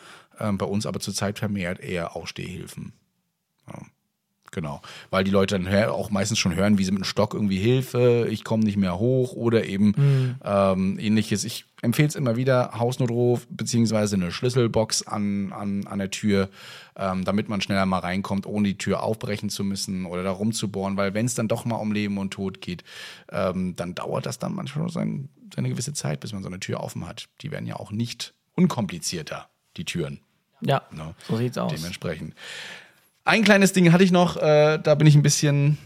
Ähm, 0.41 0.57
bei 0.57 0.64
uns 0.64 0.87
aber 0.87 1.01
zurzeit 1.01 1.39
vermehrt 1.39 1.81
eher 1.81 2.17
Ausstehhilfen. 2.17 2.95
Ja. 2.95 3.05
Genau, 4.53 4.81
weil 5.11 5.23
die 5.25 5.31
Leute 5.33 5.59
dann 5.59 5.89
auch 5.91 6.09
meistens 6.11 6.39
schon 6.39 6.55
hören, 6.55 6.79
wie 6.79 6.85
sie 6.85 6.93
mit 6.93 7.01
dem 7.03 7.05
Stock 7.05 7.35
irgendwie 7.35 7.59
Hilfe, 7.59 8.27
ich 8.31 8.43
komme 8.43 8.64
nicht 8.64 8.77
mehr 8.79 8.99
hoch 8.99 9.33
oder 9.35 9.67
eben 9.67 9.89
Mhm. 9.97 10.35
ähm, 10.43 10.99
ähnliches. 10.99 11.45
Ich 11.45 11.67
empfehle 11.83 12.09
es 12.09 12.14
immer 12.14 12.37
wieder, 12.37 12.71
Hausnotruf 12.79 13.47
beziehungsweise 13.51 14.17
eine 14.17 14.31
Schlüsselbox 14.33 15.03
an, 15.03 15.53
an, 15.53 15.87
an 15.87 15.99
der 15.99 16.11
Tür, 16.11 16.49
ähm, 16.97 17.25
damit 17.25 17.51
man 17.51 17.61
schneller 17.61 17.85
mal 17.85 17.99
reinkommt, 17.99 18.47
ohne 18.47 18.69
die 18.69 18.79
Tür 18.79 19.03
aufbrechen 19.03 19.51
zu 19.51 19.62
müssen 19.62 20.07
oder 20.07 20.23
da 20.23 20.31
rumzubohren, 20.31 20.97
weil 20.97 21.12
wenn 21.12 21.27
es 21.27 21.35
dann 21.35 21.49
doch 21.49 21.67
mal 21.67 21.77
um 21.77 21.93
Leben 21.93 22.17
und 22.17 22.31
Tod 22.31 22.62
geht, 22.62 22.83
ähm, 23.31 23.75
dann 23.77 23.95
dauert 23.95 24.25
das 24.25 24.39
dann 24.39 24.55
manchmal 24.55 24.89
sein, 24.89 25.29
seine 25.55 25.69
gewisse 25.69 25.93
Zeit, 25.93 26.21
bis 26.21 26.33
man 26.33 26.43
so 26.43 26.49
eine 26.49 26.61
Tür 26.61 26.81
offen 26.81 27.07
hat. 27.07 27.29
Die 27.43 27.51
werden 27.51 27.67
ja 27.67 27.77
auch 27.77 27.91
nicht 27.91 28.33
unkomplizierter, 28.55 29.49
die 29.77 29.85
Türen. 29.85 30.21
Ja, 30.62 30.83
Ne? 30.93 31.14
so 31.29 31.37
sieht's 31.37 31.59
aus. 31.59 31.75
Dementsprechend. 31.75 32.33
Ein 33.27 33.43
kleines 33.43 33.72
Ding 33.72 33.93
hatte 33.93 34.05
ich 34.05 34.12
noch, 34.12 34.37
äh, 34.37 34.79
da 34.79 34.95
bin 34.95 35.09
ich 35.09 35.16
ein 35.16 35.22
bisschen, 35.22 35.79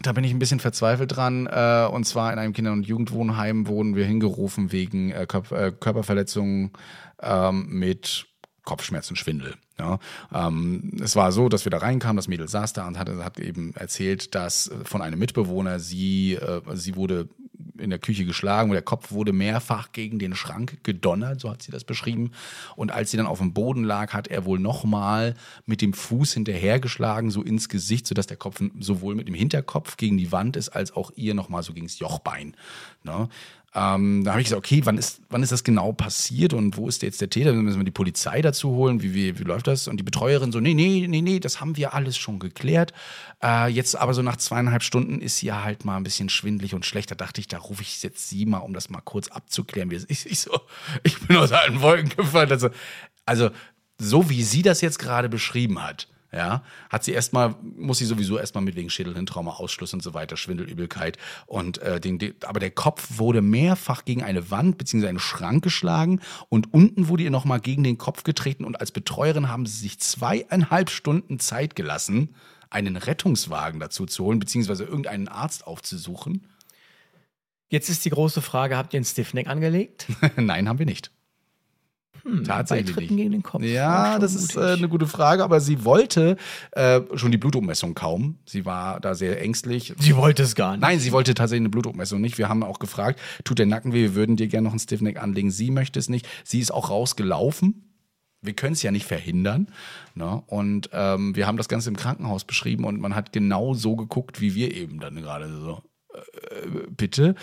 da 0.00 0.12
bin 0.12 0.24
ich 0.24 0.32
ein 0.32 0.38
bisschen 0.38 0.58
verzweifelt 0.58 1.14
dran. 1.14 1.46
Äh, 1.46 1.86
und 1.92 2.04
zwar 2.04 2.32
in 2.32 2.38
einem 2.38 2.54
Kinder- 2.54 2.72
und 2.72 2.86
Jugendwohnheim 2.86 3.66
wurden 3.66 3.94
wir 3.94 4.06
hingerufen 4.06 4.72
wegen 4.72 5.10
äh, 5.10 5.24
äh, 5.24 5.72
Körperverletzungen 5.78 6.70
ähm, 7.20 7.66
mit 7.68 8.24
Kopfschmerzen, 8.64 9.16
Schwindel. 9.16 9.54
Ähm, 10.32 10.92
es 11.02 11.14
war 11.14 11.30
so, 11.30 11.50
dass 11.50 11.66
wir 11.66 11.70
da 11.70 11.78
reinkamen, 11.78 12.16
das 12.16 12.28
Mädel 12.28 12.48
saß 12.48 12.72
da 12.72 12.86
und 12.86 12.98
hat, 12.98 13.38
eben 13.38 13.74
erzählt, 13.74 14.34
dass 14.34 14.70
von 14.84 15.02
einem 15.02 15.18
Mitbewohner 15.18 15.80
sie, 15.80 16.38
sie 16.72 16.94
wurde 16.94 17.28
in 17.78 17.90
der 17.90 17.98
Küche 17.98 18.24
geschlagen 18.24 18.70
und 18.70 18.74
der 18.74 18.82
Kopf 18.82 19.12
wurde 19.12 19.32
mehrfach 19.32 19.92
gegen 19.92 20.18
den 20.18 20.34
Schrank 20.34 20.78
gedonnert, 20.82 21.40
so 21.40 21.50
hat 21.50 21.62
sie 21.62 21.72
das 21.72 21.84
beschrieben. 21.84 22.32
Und 22.76 22.92
als 22.92 23.10
sie 23.10 23.16
dann 23.16 23.26
auf 23.26 23.38
dem 23.38 23.52
Boden 23.52 23.84
lag, 23.84 24.12
hat 24.12 24.28
er 24.28 24.44
wohl 24.44 24.58
nochmal 24.58 25.34
mit 25.66 25.80
dem 25.80 25.92
Fuß 25.92 26.34
hinterhergeschlagen, 26.34 27.30
so 27.30 27.42
ins 27.42 27.68
Gesicht, 27.68 28.06
sodass 28.06 28.26
der 28.26 28.36
Kopf 28.36 28.62
sowohl 28.78 29.14
mit 29.14 29.28
dem 29.28 29.34
Hinterkopf 29.34 29.96
gegen 29.96 30.18
die 30.18 30.32
Wand 30.32 30.56
ist, 30.56 30.70
als 30.70 30.92
auch 30.92 31.10
ihr 31.16 31.34
nochmal 31.34 31.62
so 31.62 31.72
gegen 31.72 31.86
das 31.86 31.98
Jochbein. 31.98 32.54
Ne? 33.04 33.28
Ähm, 33.74 34.22
da 34.22 34.32
habe 34.32 34.42
ich 34.42 34.48
gesagt, 34.48 34.58
okay, 34.58 34.82
wann 34.84 34.98
ist, 34.98 35.22
wann 35.30 35.42
ist 35.42 35.50
das 35.50 35.64
genau 35.64 35.92
passiert 35.92 36.52
und 36.52 36.76
wo 36.76 36.88
ist 36.88 37.02
jetzt 37.02 37.22
der 37.22 37.30
Täter? 37.30 37.54
Müssen 37.54 37.80
wir 37.80 37.84
die 37.84 37.90
Polizei 37.90 38.42
dazu 38.42 38.70
holen. 38.70 39.02
Wie, 39.02 39.14
wie, 39.14 39.38
wie 39.38 39.44
läuft 39.44 39.66
das? 39.66 39.88
Und 39.88 39.96
die 39.96 40.02
Betreuerin 40.02 40.52
so, 40.52 40.60
nee, 40.60 40.74
nee, 40.74 41.06
nee, 41.08 41.22
nee, 41.22 41.40
das 41.40 41.60
haben 41.60 41.76
wir 41.78 41.94
alles 41.94 42.18
schon 42.18 42.38
geklärt. 42.38 42.92
Äh, 43.42 43.68
jetzt 43.68 43.96
aber 43.96 44.12
so 44.12 44.20
nach 44.20 44.36
zweieinhalb 44.36 44.82
Stunden 44.82 45.22
ist 45.22 45.38
sie 45.38 45.52
halt 45.52 45.86
mal 45.86 45.96
ein 45.96 46.04
bisschen 46.04 46.28
schwindlig 46.28 46.74
und 46.74 46.84
schlecht. 46.84 47.10
Da 47.10 47.14
dachte 47.14 47.40
ich, 47.40 47.48
da 47.48 47.58
rufe 47.58 47.80
ich 47.80 48.02
jetzt 48.02 48.28
sie 48.28 48.44
mal, 48.44 48.58
um 48.58 48.74
das 48.74 48.90
mal 48.90 49.00
kurz 49.00 49.28
abzuklären. 49.28 49.90
Ist. 49.90 50.10
Ich, 50.10 50.40
so, 50.40 50.60
ich 51.02 51.18
bin 51.20 51.38
aus 51.38 51.52
allen 51.52 51.80
Wolken 51.80 52.10
gefallen. 52.10 52.50
Also, 52.50 52.68
also 53.24 53.50
so 53.98 54.28
wie 54.28 54.42
sie 54.42 54.60
das 54.60 54.82
jetzt 54.82 54.98
gerade 54.98 55.30
beschrieben 55.30 55.82
hat, 55.82 56.08
ja, 56.34 56.62
hat 56.88 57.04
sie 57.04 57.12
erstmal, 57.12 57.54
muss 57.60 57.98
sie 57.98 58.06
sowieso 58.06 58.38
erstmal 58.38 58.64
mit 58.64 58.74
wegen 58.74 58.88
Schädelhirntrauma, 58.88 59.52
Ausschluss 59.52 59.92
und 59.92 60.02
so 60.02 60.14
weiter, 60.14 60.38
Schwindelübelkeit. 60.38 61.18
Und 61.46 61.78
äh, 61.78 62.00
den, 62.00 62.18
den, 62.18 62.34
aber 62.44 62.58
der 62.58 62.70
Kopf 62.70 63.18
wurde 63.18 63.42
mehrfach 63.42 64.06
gegen 64.06 64.22
eine 64.22 64.50
Wand 64.50 64.78
bzw. 64.78 65.08
einen 65.08 65.18
Schrank 65.18 65.62
geschlagen 65.62 66.20
und 66.48 66.72
unten 66.72 67.08
wurde 67.08 67.24
ihr 67.24 67.30
nochmal 67.30 67.60
gegen 67.60 67.84
den 67.84 67.98
Kopf 67.98 68.22
getreten 68.24 68.64
und 68.64 68.80
als 68.80 68.92
Betreuerin 68.92 69.48
haben 69.48 69.66
sie 69.66 69.76
sich 69.76 70.00
zweieinhalb 70.00 70.88
Stunden 70.88 71.38
Zeit 71.38 71.76
gelassen, 71.76 72.34
einen 72.70 72.96
Rettungswagen 72.96 73.78
dazu 73.78 74.06
zu 74.06 74.24
holen, 74.24 74.38
beziehungsweise 74.38 74.84
irgendeinen 74.84 75.28
Arzt 75.28 75.66
aufzusuchen. 75.66 76.46
Jetzt 77.68 77.90
ist 77.90 78.04
die 78.06 78.10
große 78.10 78.40
Frage, 78.40 78.76
habt 78.78 78.94
ihr 78.94 78.98
einen 78.98 79.04
Stiffneck 79.04 79.48
angelegt? 79.48 80.06
Nein, 80.36 80.68
haben 80.68 80.78
wir 80.78 80.86
nicht. 80.86 81.10
Tatsächlich 82.44 82.94
Bei 82.94 83.00
Tritten 83.00 83.14
nicht. 83.14 83.22
gegen 83.22 83.32
den 83.32 83.42
Kopf. 83.42 83.62
Ja, 83.62 84.18
das 84.18 84.34
ist 84.34 84.56
äh, 84.56 84.74
eine 84.74 84.88
gute 84.88 85.06
Frage, 85.06 85.42
aber 85.42 85.60
sie 85.60 85.84
wollte 85.84 86.36
äh, 86.72 87.00
schon 87.14 87.32
die 87.32 87.38
Blutumessung 87.38 87.94
kaum. 87.94 88.38
Sie 88.46 88.64
war 88.64 89.00
da 89.00 89.14
sehr 89.14 89.40
ängstlich. 89.42 89.92
Sie 89.98 90.16
wollte 90.16 90.42
es 90.44 90.54
gar 90.54 90.72
nicht. 90.72 90.82
Nein, 90.82 91.00
sie 91.00 91.12
wollte 91.12 91.34
tatsächlich 91.34 91.62
eine 91.62 91.70
Blutumessung 91.70 92.20
nicht. 92.20 92.38
Wir 92.38 92.48
haben 92.48 92.62
auch 92.62 92.78
gefragt, 92.78 93.20
tut 93.44 93.58
der 93.58 93.66
Nacken 93.66 93.92
weh, 93.92 94.02
wir 94.02 94.14
würden 94.14 94.36
dir 94.36 94.48
gerne 94.48 94.66
noch 94.66 94.72
einen 94.72 94.78
Stiffneck 94.80 95.20
anlegen. 95.20 95.50
Sie 95.50 95.70
möchte 95.70 95.98
es 95.98 96.08
nicht. 96.08 96.28
Sie 96.44 96.60
ist 96.60 96.72
auch 96.72 96.90
rausgelaufen. 96.90 97.88
Wir 98.40 98.54
können 98.54 98.72
es 98.72 98.82
ja 98.82 98.90
nicht 98.90 99.06
verhindern. 99.06 99.68
Ne? 100.14 100.42
Und 100.46 100.90
ähm, 100.92 101.34
wir 101.36 101.46
haben 101.46 101.56
das 101.56 101.68
Ganze 101.68 101.90
im 101.90 101.96
Krankenhaus 101.96 102.44
beschrieben 102.44 102.84
und 102.84 103.00
man 103.00 103.14
hat 103.14 103.32
genau 103.32 103.74
so 103.74 103.96
geguckt, 103.96 104.40
wie 104.40 104.54
wir 104.54 104.74
eben 104.74 105.00
dann 105.00 105.16
gerade 105.16 105.48
so. 105.60 105.82
Äh, 106.12 106.86
bitte. 106.90 107.34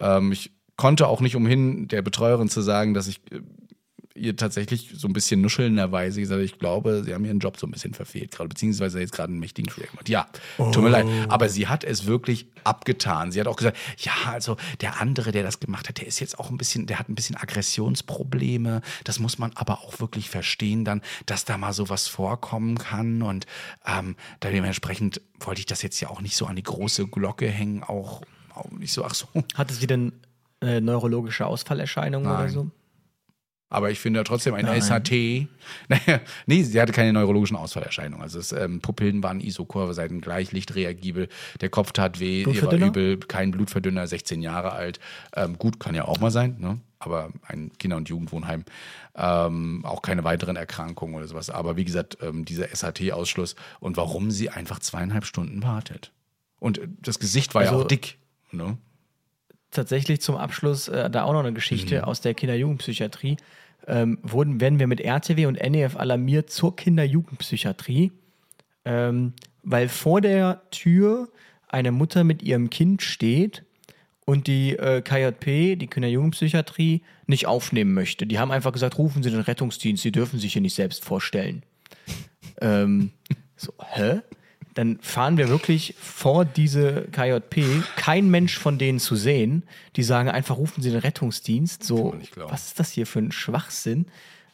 Ähm, 0.00 0.32
ich 0.32 0.52
konnte 0.76 1.08
auch 1.08 1.20
nicht 1.20 1.36
umhin, 1.36 1.88
der 1.88 2.02
Betreuerin 2.02 2.48
zu 2.48 2.60
sagen, 2.60 2.94
dass 2.94 3.06
ich 3.06 3.20
äh, 3.30 3.40
ihr 4.16 4.36
tatsächlich 4.36 4.90
so 4.96 5.08
ein 5.08 5.12
bisschen 5.12 5.40
nuschelnderweise 5.40 6.20
gesagt, 6.20 6.42
ich 6.42 6.58
glaube, 6.58 7.02
sie 7.04 7.14
haben 7.14 7.24
ihren 7.24 7.38
Job 7.38 7.58
so 7.58 7.66
ein 7.66 7.70
bisschen 7.70 7.94
verfehlt 7.94 8.32
gerade, 8.32 8.48
beziehungsweise 8.48 9.00
jetzt 9.00 9.12
gerade 9.12 9.30
einen 9.30 9.40
mächtigen 9.40 9.70
Fehler 9.70 9.88
gemacht. 9.88 10.08
Ja, 10.08 10.26
tut 10.56 10.82
mir 10.82 10.88
leid. 10.88 11.06
Aber 11.28 11.48
sie 11.48 11.68
hat 11.68 11.84
es 11.84 12.06
wirklich 12.06 12.46
abgetan. 12.64 13.32
Sie 13.32 13.40
hat 13.40 13.46
auch 13.46 13.56
gesagt, 13.56 13.76
ja, 13.98 14.12
also 14.26 14.56
der 14.80 15.00
andere, 15.00 15.32
der 15.32 15.42
das 15.42 15.60
gemacht 15.60 15.88
hat, 15.88 15.98
der 15.98 16.06
ist 16.06 16.20
jetzt 16.20 16.38
auch 16.38 16.50
ein 16.50 16.58
bisschen, 16.58 16.86
der 16.86 16.98
hat 16.98 17.08
ein 17.08 17.14
bisschen 17.14 17.36
Aggressionsprobleme. 17.36 18.82
Das 19.04 19.18
muss 19.18 19.38
man 19.38 19.52
aber 19.54 19.80
auch 19.80 20.00
wirklich 20.00 20.30
verstehen 20.30 20.84
dann, 20.84 21.02
dass 21.26 21.44
da 21.44 21.58
mal 21.58 21.72
sowas 21.72 22.08
vorkommen 22.08 22.78
kann. 22.78 23.22
Und 23.22 23.46
ähm, 23.86 24.16
da 24.40 24.50
dementsprechend 24.50 25.20
wollte 25.40 25.60
ich 25.60 25.66
das 25.66 25.82
jetzt 25.82 26.00
ja 26.00 26.08
auch 26.10 26.20
nicht 26.20 26.36
so 26.36 26.46
an 26.46 26.56
die 26.56 26.62
große 26.62 27.06
Glocke 27.06 27.48
hängen, 27.48 27.82
auch, 27.82 28.22
auch 28.54 28.70
nicht 28.70 28.92
so, 28.92 29.04
ach 29.04 29.14
so. 29.14 29.26
Hatte 29.54 29.74
sie 29.74 29.86
denn 29.86 30.12
äh, 30.60 30.80
neurologische 30.80 31.46
Ausfallerscheinungen 31.46 32.30
oder 32.30 32.48
so? 32.48 32.70
Aber 33.68 33.90
ich 33.90 33.98
finde 33.98 34.20
ja 34.20 34.24
trotzdem 34.24 34.54
ein 34.54 34.64
Nein. 34.64 34.80
SHT. 34.80 35.48
Naja, 35.88 36.20
nee, 36.46 36.62
sie 36.62 36.80
hatte 36.80 36.92
keine 36.92 37.12
neurologischen 37.12 37.56
Ausfallerscheinungen. 37.56 38.22
Also 38.22 38.38
es, 38.38 38.52
ähm, 38.52 38.80
Pupillen 38.80 39.22
waren 39.24 39.40
isokurve, 39.40 39.94
seiten 39.94 40.20
gleich, 40.20 40.52
lichtreagibel, 40.52 41.28
der 41.60 41.68
Kopf 41.70 41.90
tat 41.90 42.20
weh, 42.20 42.42
ihr 42.42 42.62
war 42.62 42.72
übel, 42.72 43.18
kein 43.18 43.50
Blutverdünner, 43.50 44.06
16 44.06 44.42
Jahre 44.42 44.72
alt. 44.72 45.00
Ähm, 45.34 45.58
gut, 45.58 45.80
kann 45.80 45.96
ja 45.96 46.04
auch 46.04 46.20
mal 46.20 46.30
sein, 46.30 46.56
ne? 46.60 46.78
aber 47.00 47.30
ein 47.48 47.72
Kinder- 47.78 47.96
und 47.96 48.08
Jugendwohnheim. 48.08 48.64
Ähm, 49.16 49.84
auch 49.84 50.02
keine 50.02 50.22
weiteren 50.24 50.54
Erkrankungen 50.56 51.16
oder 51.16 51.26
sowas. 51.26 51.50
Aber 51.50 51.76
wie 51.76 51.84
gesagt, 51.84 52.18
ähm, 52.22 52.44
dieser 52.44 52.68
SHT-Ausschluss 52.68 53.56
und 53.80 53.96
warum 53.96 54.30
sie 54.30 54.50
einfach 54.50 54.78
zweieinhalb 54.78 55.24
Stunden 55.26 55.62
wartet. 55.64 56.12
Und 56.60 56.78
äh, 56.78 56.88
das 57.02 57.18
Gesicht 57.18 57.54
war 57.56 57.64
ja 57.64 57.70
Also- 57.70 57.82
auch 57.82 57.88
dick. 57.88 58.18
Ne? 58.52 58.78
Tatsächlich 59.70 60.20
zum 60.20 60.36
Abschluss 60.36 60.88
äh, 60.88 61.10
da 61.10 61.24
auch 61.24 61.32
noch 61.32 61.40
eine 61.40 61.52
Geschichte 61.52 61.98
Mhm. 61.98 62.04
aus 62.04 62.20
der 62.20 62.34
Kinder-Jugendpsychiatrie. 62.34 63.36
Ähm, 63.88 64.18
wurden, 64.22 64.60
werden 64.60 64.78
wir 64.80 64.86
mit 64.88 65.00
RTW 65.00 65.46
und 65.46 65.60
NEF 65.60 65.96
alarmiert 65.96 66.50
zur 66.50 66.74
Kinder-Jugendpsychiatrie, 66.74 68.10
ähm, 68.84 69.32
weil 69.62 69.88
vor 69.88 70.20
der 70.20 70.62
Tür 70.70 71.28
eine 71.68 71.92
Mutter 71.92 72.24
mit 72.24 72.42
ihrem 72.42 72.70
Kind 72.70 73.02
steht 73.02 73.64
und 74.24 74.48
die 74.48 74.72
äh, 74.76 75.02
KJP, 75.02 75.76
die 75.76 75.86
Kinder-Jugendpsychiatrie, 75.86 77.02
nicht 77.26 77.46
aufnehmen 77.46 77.92
möchte. 77.94 78.26
Die 78.26 78.38
haben 78.40 78.50
einfach 78.50 78.72
gesagt, 78.72 78.98
rufen 78.98 79.22
Sie 79.22 79.30
den 79.30 79.40
Rettungsdienst, 79.40 80.02
Sie 80.02 80.12
dürfen 80.12 80.38
sich 80.40 80.52
hier 80.52 80.62
nicht 80.62 80.74
selbst 80.74 81.04
vorstellen. 81.04 81.62
ähm, 82.60 83.10
so, 83.56 83.72
hä? 83.92 84.20
Dann 84.76 84.98
fahren 85.00 85.38
wir 85.38 85.48
wirklich 85.48 85.94
vor 85.98 86.44
diese 86.44 87.08
KJP, 87.10 87.82
kein 87.96 88.30
Mensch 88.30 88.58
von 88.58 88.76
denen 88.76 88.98
zu 88.98 89.16
sehen. 89.16 89.62
Die 89.96 90.02
sagen 90.02 90.28
einfach, 90.28 90.58
rufen 90.58 90.82
Sie 90.82 90.90
den 90.90 91.00
Rettungsdienst. 91.00 91.82
So, 91.82 92.14
was 92.36 92.66
ist 92.66 92.78
das 92.78 92.90
hier 92.90 93.06
für 93.06 93.20
ein 93.20 93.32
Schwachsinn? 93.32 94.04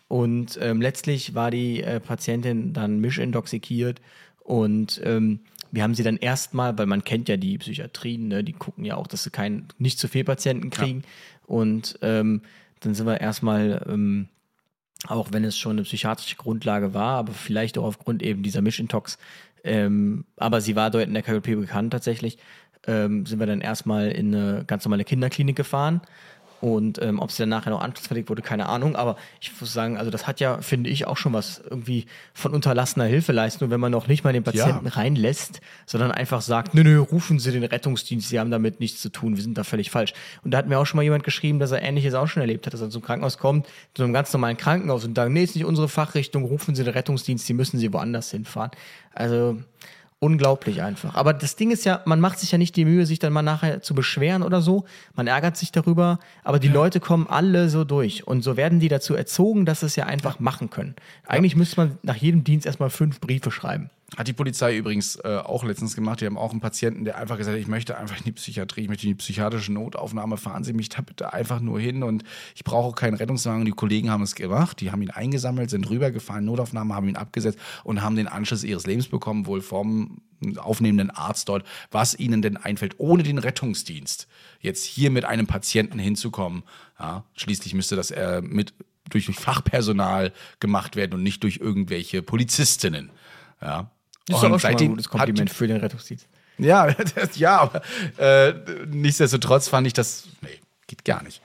Und 0.06 0.60
ähm, 0.62 0.80
letztlich 0.80 1.34
war 1.34 1.50
die 1.50 1.82
äh, 1.82 1.98
Patientin 1.98 2.72
dann 2.72 3.00
mischintoxikiert 3.00 4.00
und 4.38 5.00
ähm, 5.04 5.40
wir 5.72 5.82
haben 5.82 5.94
sie 5.94 6.02
dann 6.04 6.18
erstmal, 6.18 6.76
weil 6.78 6.86
man 6.86 7.02
kennt 7.02 7.28
ja 7.28 7.36
die 7.36 7.58
Psychiatrien, 7.58 8.28
ne, 8.28 8.44
die 8.44 8.52
gucken 8.52 8.84
ja 8.84 8.96
auch, 8.96 9.06
dass 9.08 9.24
sie 9.24 9.30
keinen, 9.30 9.68
nicht 9.78 9.98
zu 9.98 10.06
viel 10.06 10.22
Patienten 10.22 10.70
kriegen. 10.70 11.02
Und 11.46 11.98
ähm, 12.02 12.42
dann 12.80 12.94
sind 12.94 13.06
wir 13.06 13.20
erstmal 13.20 13.84
ähm, 13.88 14.28
auch 15.08 15.28
wenn 15.32 15.44
es 15.44 15.58
schon 15.58 15.72
eine 15.72 15.82
psychiatrische 15.82 16.36
Grundlage 16.36 16.94
war, 16.94 17.16
aber 17.18 17.32
vielleicht 17.32 17.78
auch 17.78 17.84
aufgrund 17.84 18.22
eben 18.22 18.42
dieser 18.42 18.62
Mischintox. 18.62 19.18
Ähm, 19.64 20.24
aber 20.36 20.60
sie 20.60 20.76
war 20.76 20.90
dort 20.90 21.06
in 21.06 21.14
der 21.14 21.22
KJP 21.22 21.60
bekannt 21.60 21.92
tatsächlich. 21.92 22.38
Ähm, 22.86 23.26
sind 23.26 23.38
wir 23.38 23.46
dann 23.46 23.60
erstmal 23.60 24.10
in 24.10 24.34
eine 24.34 24.64
ganz 24.66 24.84
normale 24.84 25.04
Kinderklinik 25.04 25.56
gefahren. 25.56 26.00
Und 26.62 27.02
ähm, 27.02 27.18
ob 27.18 27.32
sie 27.32 27.42
dann 27.42 27.48
nachher 27.48 27.70
noch 27.70 27.80
anschlussfertig 27.80 28.28
wurde, 28.28 28.40
keine 28.40 28.68
Ahnung. 28.68 28.94
Aber 28.94 29.16
ich 29.40 29.50
muss 29.60 29.72
sagen, 29.72 29.96
also 29.98 30.12
das 30.12 30.28
hat 30.28 30.38
ja, 30.38 30.62
finde 30.62 30.90
ich, 30.90 31.08
auch 31.08 31.16
schon 31.16 31.32
was 31.32 31.60
irgendwie 31.68 32.06
von 32.34 32.54
unterlassener 32.54 33.04
Hilfeleistung, 33.06 33.70
wenn 33.70 33.80
man 33.80 33.90
noch 33.90 34.06
nicht 34.06 34.22
mal 34.22 34.32
den 34.32 34.44
Patienten 34.44 34.86
Ja. 34.86 34.92
reinlässt, 34.92 35.60
sondern 35.86 36.12
einfach 36.12 36.40
sagt, 36.40 36.72
nö, 36.74 36.84
nö, 36.84 37.00
rufen 37.00 37.40
Sie 37.40 37.50
den 37.50 37.64
Rettungsdienst, 37.64 38.28
Sie 38.28 38.38
haben 38.38 38.52
damit 38.52 38.78
nichts 38.78 39.00
zu 39.02 39.08
tun, 39.08 39.34
wir 39.34 39.42
sind 39.42 39.58
da 39.58 39.64
völlig 39.64 39.90
falsch. 39.90 40.12
Und 40.44 40.52
da 40.52 40.58
hat 40.58 40.68
mir 40.68 40.78
auch 40.78 40.86
schon 40.86 40.98
mal 40.98 41.02
jemand 41.02 41.24
geschrieben, 41.24 41.58
dass 41.58 41.72
er 41.72 41.82
Ähnliches 41.82 42.14
auch 42.14 42.28
schon 42.28 42.42
erlebt 42.42 42.64
hat, 42.64 42.74
dass 42.74 42.80
er 42.80 42.90
zum 42.90 43.02
Krankenhaus 43.02 43.38
kommt, 43.38 43.66
zu 43.94 44.04
einem 44.04 44.12
ganz 44.12 44.32
normalen 44.32 44.56
Krankenhaus 44.56 45.04
und 45.04 45.16
sagt, 45.16 45.32
nee, 45.32 45.42
ist 45.42 45.56
nicht 45.56 45.64
unsere 45.64 45.88
Fachrichtung, 45.88 46.44
rufen 46.44 46.76
Sie 46.76 46.84
den 46.84 46.92
Rettungsdienst, 46.92 47.44
Sie 47.44 47.54
müssen 47.54 47.80
Sie 47.80 47.92
woanders 47.92 48.30
hinfahren. 48.30 48.70
Also 49.12 49.58
unglaublich 50.22 50.82
einfach. 50.82 51.16
Aber 51.16 51.34
das 51.34 51.56
Ding 51.56 51.72
ist 51.72 51.84
ja, 51.84 52.00
man 52.04 52.20
macht 52.20 52.38
sich 52.38 52.52
ja 52.52 52.58
nicht 52.58 52.76
die 52.76 52.84
Mühe, 52.84 53.06
sich 53.06 53.18
dann 53.18 53.32
mal 53.32 53.42
nachher 53.42 53.82
zu 53.82 53.92
beschweren 53.92 54.44
oder 54.44 54.62
so. 54.62 54.84
Man 55.16 55.26
ärgert 55.26 55.56
sich 55.56 55.72
darüber, 55.72 56.20
aber 56.44 56.60
die 56.60 56.68
Leute 56.68 57.00
kommen 57.00 57.26
alle 57.26 57.68
so 57.68 57.82
durch. 57.82 58.24
Und 58.24 58.42
so 58.42 58.56
werden 58.56 58.78
die 58.78 58.88
dazu 58.88 59.16
erzogen, 59.16 59.66
dass 59.66 59.80
sie 59.80 59.86
es 59.86 59.96
ja 59.96 60.06
einfach 60.06 60.38
machen 60.38 60.70
können. 60.70 60.94
Eigentlich 61.26 61.56
müsste 61.56 61.76
man 61.78 61.98
nach 62.02 62.14
jedem 62.14 62.44
Dienst 62.44 62.66
erstmal 62.66 62.90
fünf 62.90 63.18
Briefe 63.18 63.50
schreiben. 63.50 63.90
Hat 64.16 64.28
die 64.28 64.34
Polizei 64.34 64.76
übrigens 64.76 65.16
äh, 65.16 65.40
auch 65.42 65.64
letztens 65.64 65.94
gemacht. 65.94 66.20
Die 66.20 66.26
haben 66.26 66.36
auch 66.36 66.50
einen 66.50 66.60
Patienten, 66.60 67.04
der 67.04 67.16
einfach 67.16 67.38
gesagt 67.38 67.54
hat, 67.54 67.60
ich 67.60 67.68
möchte 67.68 67.96
einfach 67.96 68.18
in 68.18 68.24
die 68.24 68.32
Psychiatrie, 68.32 68.82
ich 68.82 68.88
möchte 68.88 69.06
in 69.06 69.12
die 69.12 69.16
psychiatrische 69.16 69.72
Notaufnahme, 69.72 70.36
fahren 70.36 70.64
Sie 70.64 70.74
mich 70.74 70.90
da 70.90 71.00
bitte 71.00 71.32
einfach 71.32 71.60
nur 71.60 71.80
hin 71.80 72.02
und 72.02 72.22
ich 72.54 72.62
brauche 72.62 72.94
keinen 72.94 73.14
Rettungswagen. 73.14 73.64
Die 73.64 73.70
Kollegen 73.70 74.10
haben 74.10 74.22
es 74.22 74.34
gemacht, 74.34 74.80
die 74.80 74.90
haben 74.90 75.00
ihn 75.00 75.10
eingesammelt, 75.10 75.70
sind 75.70 75.88
rübergefahren, 75.88 76.44
Notaufnahme, 76.44 76.94
haben 76.94 77.08
ihn 77.08 77.16
abgesetzt 77.16 77.58
und 77.84 78.02
haben 78.02 78.16
den 78.16 78.28
Anschluss 78.28 78.64
ihres 78.64 78.86
Lebens 78.86 79.08
bekommen, 79.08 79.46
wohl 79.46 79.62
vom 79.62 80.20
aufnehmenden 80.56 81.10
Arzt 81.10 81.48
dort, 81.48 81.64
was 81.90 82.18
ihnen 82.18 82.42
denn 82.42 82.56
einfällt, 82.56 82.96
ohne 82.98 83.22
den 83.22 83.38
Rettungsdienst 83.38 84.28
jetzt 84.60 84.84
hier 84.84 85.10
mit 85.10 85.24
einem 85.24 85.46
Patienten 85.46 85.98
hinzukommen. 85.98 86.64
Ja, 86.98 87.24
schließlich 87.34 87.74
müsste 87.74 87.96
das 87.96 88.10
äh, 88.10 88.42
mit 88.42 88.74
durch 89.10 89.26
Fachpersonal 89.26 90.32
gemacht 90.60 90.96
werden 90.96 91.14
und 91.14 91.22
nicht 91.22 91.42
durch 91.42 91.58
irgendwelche 91.58 92.22
Polizistinnen. 92.22 93.10
Ja, 93.60 93.90
ist 94.28 94.34
Und 94.36 94.42
doch 94.50 94.56
auch 94.56 94.60
schon 94.60 94.70
mal 94.72 94.80
ein 94.82 94.88
gutes 94.88 95.08
Kompliment 95.08 95.50
für 95.50 95.66
den 95.66 95.76
Rettungsdienst. 95.78 96.26
ja, 96.58 96.92
das, 97.14 97.36
ja, 97.38 97.58
aber 97.60 97.82
äh, 98.18 98.54
nichtsdestotrotz 98.86 99.68
fand 99.68 99.86
ich 99.86 99.92
das, 99.92 100.28
nee, 100.42 100.48
geht 100.86 101.04
gar 101.04 101.22
nicht. 101.22 101.42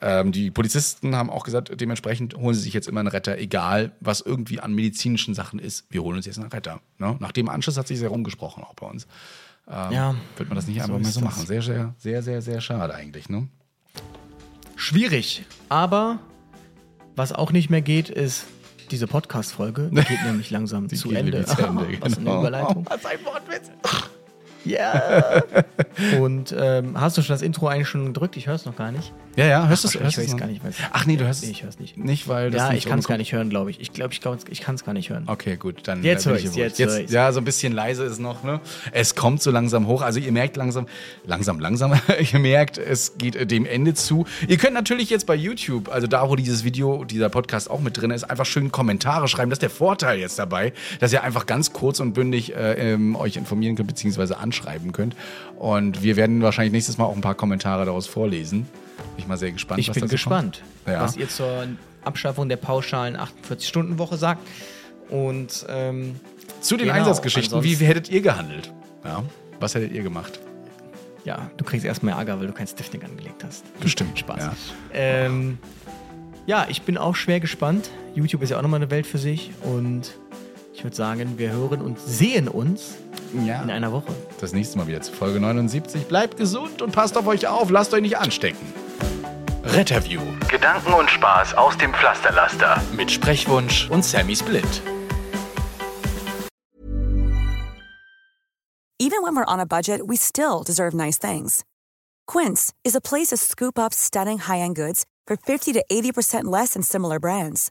Ähm, 0.00 0.32
die 0.32 0.50
Polizisten 0.50 1.14
haben 1.14 1.30
auch 1.30 1.44
gesagt, 1.44 1.70
dementsprechend 1.80 2.34
holen 2.36 2.54
sie 2.54 2.62
sich 2.62 2.72
jetzt 2.74 2.88
immer 2.88 3.00
einen 3.00 3.08
Retter, 3.08 3.38
egal 3.38 3.92
was 4.00 4.20
irgendwie 4.20 4.60
an 4.60 4.74
medizinischen 4.74 5.34
Sachen 5.34 5.58
ist. 5.60 5.84
Wir 5.90 6.02
holen 6.02 6.16
uns 6.16 6.26
jetzt 6.26 6.38
einen 6.38 6.48
Retter. 6.50 6.80
Ne? 6.98 7.16
Nach 7.20 7.32
dem 7.32 7.48
Anschluss 7.48 7.78
hat 7.78 7.86
sich 7.86 7.98
sehr 8.00 8.08
rumgesprochen, 8.08 8.64
auch 8.64 8.74
bei 8.74 8.86
uns. 8.86 9.06
Ähm, 9.68 9.92
Ja, 9.92 10.14
Wird 10.36 10.48
man 10.48 10.56
das 10.56 10.66
nicht 10.66 10.82
so 10.82 10.92
einfach 10.92 11.00
ist 11.08 11.14
so 11.14 11.20
das. 11.20 11.30
machen. 11.30 11.46
Sehr, 11.46 11.62
sehr, 11.62 11.94
sehr, 11.98 12.22
sehr, 12.22 12.42
sehr 12.42 12.60
schade 12.60 12.92
eigentlich. 12.94 13.28
Ne? 13.28 13.48
Schwierig. 14.76 15.44
Aber 15.68 16.18
was 17.16 17.32
auch 17.32 17.52
nicht 17.52 17.70
mehr 17.70 17.80
geht, 17.82 18.10
ist 18.10 18.46
diese 18.94 19.08
Podcast-Folge. 19.08 19.90
Die 19.90 19.96
geht 20.02 20.22
nämlich 20.24 20.50
langsam 20.50 20.88
zu 20.88 21.08
geht 21.08 21.18
Ende. 21.18 21.44
zu 21.44 21.60
Ende, 21.60 21.84
Was 22.00 22.12
eine 22.12 22.16
genau. 22.16 22.38
Überleitung. 22.38 22.86
Was 22.88 23.04
ein 23.04 23.18
Wortwitz. 23.24 23.70
Ja. 24.64 25.42
Und 26.20 26.54
ähm, 26.58 27.00
hast 27.00 27.16
du 27.16 27.22
schon 27.22 27.34
das 27.34 27.42
Intro 27.42 27.68
eigentlich 27.68 27.88
schon 27.88 28.06
gedrückt? 28.06 28.36
Ich 28.36 28.46
höre 28.46 28.54
es 28.54 28.64
noch 28.64 28.76
gar 28.76 28.90
nicht. 28.92 29.12
Ja, 29.36 29.46
ja, 29.46 29.68
hörst 29.68 29.84
du 29.84 29.88
es? 29.88 29.94
Ich 29.94 30.00
höre 30.00 30.24
es 30.24 30.32
noch? 30.32 30.38
gar 30.38 30.46
nicht. 30.46 30.64
Weiß 30.64 30.76
Ach 30.92 31.06
nee, 31.06 31.16
du 31.16 31.24
hörst 31.24 31.42
Nee, 31.42 31.50
es 31.50 31.56
ich 31.56 31.62
höre 31.62 31.68
es 31.68 31.78
nicht. 31.80 31.96
nicht, 31.96 32.28
weil 32.28 32.50
das 32.50 32.62
Ja, 32.62 32.68
nicht 32.70 32.84
ich 32.84 32.86
kann 32.88 33.00
es 33.00 33.08
gar 33.08 33.16
nicht 33.18 33.32
hören, 33.32 33.50
glaube 33.50 33.70
ich. 33.70 33.80
Ich 33.80 33.92
glaube, 33.92 34.12
ich, 34.12 34.20
glaub, 34.20 34.38
ich 34.48 34.60
kann 34.60 34.76
es 34.76 34.84
gar 34.84 34.92
nicht 34.92 35.10
hören. 35.10 35.24
Okay, 35.26 35.56
gut, 35.56 35.88
dann 35.88 36.02
Jetzt 36.04 36.26
äh, 36.26 36.30
bin 36.30 36.38
hör 36.38 36.44
ich 36.50 36.56
ja 36.56 36.64
jetzt 36.64 36.80
ich's. 36.80 37.12
Ja, 37.12 37.32
so 37.32 37.40
ein 37.40 37.44
bisschen 37.44 37.72
leise 37.72 38.04
ist 38.04 38.12
es 38.12 38.18
noch. 38.20 38.44
Ne? 38.44 38.60
Es 38.92 39.14
kommt 39.14 39.42
so 39.42 39.50
langsam 39.50 39.86
hoch. 39.86 40.02
Also 40.02 40.20
ihr 40.20 40.30
merkt 40.30 40.56
langsam, 40.56 40.86
langsam, 41.26 41.58
langsam. 41.58 41.92
ihr 42.32 42.38
merkt, 42.38 42.78
es 42.78 43.18
geht 43.18 43.50
dem 43.50 43.66
Ende 43.66 43.94
zu. 43.94 44.24
Ihr 44.46 44.56
könnt 44.56 44.74
natürlich 44.74 45.10
jetzt 45.10 45.26
bei 45.26 45.34
YouTube, 45.34 45.88
also 45.88 46.06
da, 46.06 46.28
wo 46.28 46.36
dieses 46.36 46.62
Video, 46.62 47.04
dieser 47.04 47.28
Podcast 47.28 47.70
auch 47.70 47.80
mit 47.80 47.96
drin 47.96 48.10
ist, 48.12 48.24
einfach 48.24 48.46
schön 48.46 48.70
Kommentare 48.70 49.26
schreiben. 49.26 49.50
Das 49.50 49.56
ist 49.56 49.62
der 49.62 49.70
Vorteil 49.70 50.18
jetzt 50.20 50.38
dabei, 50.38 50.72
dass 51.00 51.12
ihr 51.12 51.22
einfach 51.24 51.46
ganz 51.46 51.72
kurz 51.72 51.98
und 51.98 52.12
bündig 52.12 52.54
äh, 52.54 52.92
ähm, 52.92 53.16
euch 53.16 53.36
informieren 53.36 53.74
könnt 53.74 53.88
beziehungsweise 53.88 54.38
anschreiben 54.54 54.92
könnt. 54.92 55.16
Und 55.58 56.02
wir 56.02 56.16
werden 56.16 56.42
wahrscheinlich 56.42 56.72
nächstes 56.72 56.98
Mal 56.98 57.04
auch 57.04 57.14
ein 57.14 57.20
paar 57.20 57.34
Kommentare 57.34 57.84
daraus 57.84 58.06
vorlesen. 58.06 58.62
Bin 58.62 59.18
ich 59.18 59.26
mal 59.26 59.36
sehr 59.36 59.52
gespannt. 59.52 59.80
Ich 59.80 59.88
was 59.88 59.98
bin 59.98 60.08
gespannt. 60.08 60.62
Ja. 60.86 61.00
was 61.02 61.16
ihr 61.16 61.28
zur 61.28 61.66
Abschaffung 62.04 62.48
der 62.48 62.56
pauschalen 62.56 63.16
48-Stunden-Woche 63.16 64.16
sagt. 64.16 64.46
Und 65.08 65.66
ähm, 65.68 66.16
Zu 66.60 66.76
den 66.76 66.86
Genau, 66.86 66.98
Einsatzgeschichten, 66.98 67.62
wie 67.62 67.74
hättet 67.76 68.08
ihr 68.08 68.20
gehandelt? 68.20 68.72
Ja. 69.04 69.22
Was 69.60 69.74
hättet 69.74 69.92
ihr 69.92 70.02
gemacht? 70.02 70.40
ja, 71.24 71.50
du 71.56 71.64
kriegst 71.64 71.86
erstmal 71.86 72.12
Ärger, 72.18 72.38
weil 72.38 72.48
du 72.48 72.52
kein 72.52 72.66
Stiffing 72.66 73.02
angelegt 73.02 73.42
hast. 73.44 73.64
Bestimmt 73.80 74.18
Spaß. 74.18 74.40
Ja. 74.40 74.52
Ähm, 74.92 75.56
ja, 76.44 76.66
ich 76.68 76.82
bin 76.82 76.98
auch 76.98 77.16
schwer 77.16 77.40
gespannt. 77.40 77.88
YouTube 78.14 78.42
ist 78.42 78.50
ja 78.50 78.58
auch 78.58 78.62
nochmal 78.62 78.82
eine 78.82 78.90
Welt 78.90 79.06
für 79.06 79.16
sich. 79.16 79.50
Und 79.62 80.18
ich 80.74 80.82
würde 80.82 80.96
sagen, 80.96 81.38
wir 81.38 81.52
hören 81.52 81.80
und 81.80 81.98
sehen 82.00 82.48
uns 82.48 82.96
ja. 83.32 83.62
in 83.62 83.70
einer 83.70 83.92
Woche. 83.92 84.12
Das 84.40 84.52
nächste 84.52 84.76
Mal 84.76 84.86
wieder 84.86 85.00
zu 85.00 85.12
Folge 85.12 85.38
79. 85.40 86.06
Bleibt 86.06 86.36
gesund 86.36 86.82
und 86.82 86.92
passt 86.92 87.16
auf 87.16 87.26
euch 87.26 87.46
auf. 87.46 87.70
Lasst 87.70 87.94
euch 87.94 88.02
nicht 88.02 88.18
anstecken. 88.18 88.58
Retterview 89.64 90.20
Gedanken 90.50 90.92
und 90.92 91.08
Spaß 91.08 91.54
aus 91.54 91.78
dem 91.78 91.94
Pflasterlaster. 91.94 92.82
mit 92.96 93.10
Sprechwunsch 93.10 93.88
und 93.88 94.04
Sammy 94.04 94.36
Split. 94.36 94.64
Even 98.98 99.22
when 99.22 99.36
we're 99.36 99.46
on 99.46 99.60
a 99.60 99.66
budget, 99.66 100.00
we 100.06 100.16
still 100.16 100.62
deserve 100.64 100.94
nice 100.94 101.18
things. 101.18 101.64
Quince 102.26 102.72
is 102.84 102.94
a 102.94 103.00
place 103.00 103.28
to 103.28 103.36
scoop 103.36 103.78
up 103.78 103.92
stunning 103.94 104.38
high-end 104.38 104.76
goods 104.76 105.04
for 105.26 105.36
50 105.36 105.72
to 105.72 105.84
80% 105.90 106.44
less 106.44 106.72
than 106.74 106.82
similar 106.82 107.18
brands. 107.20 107.70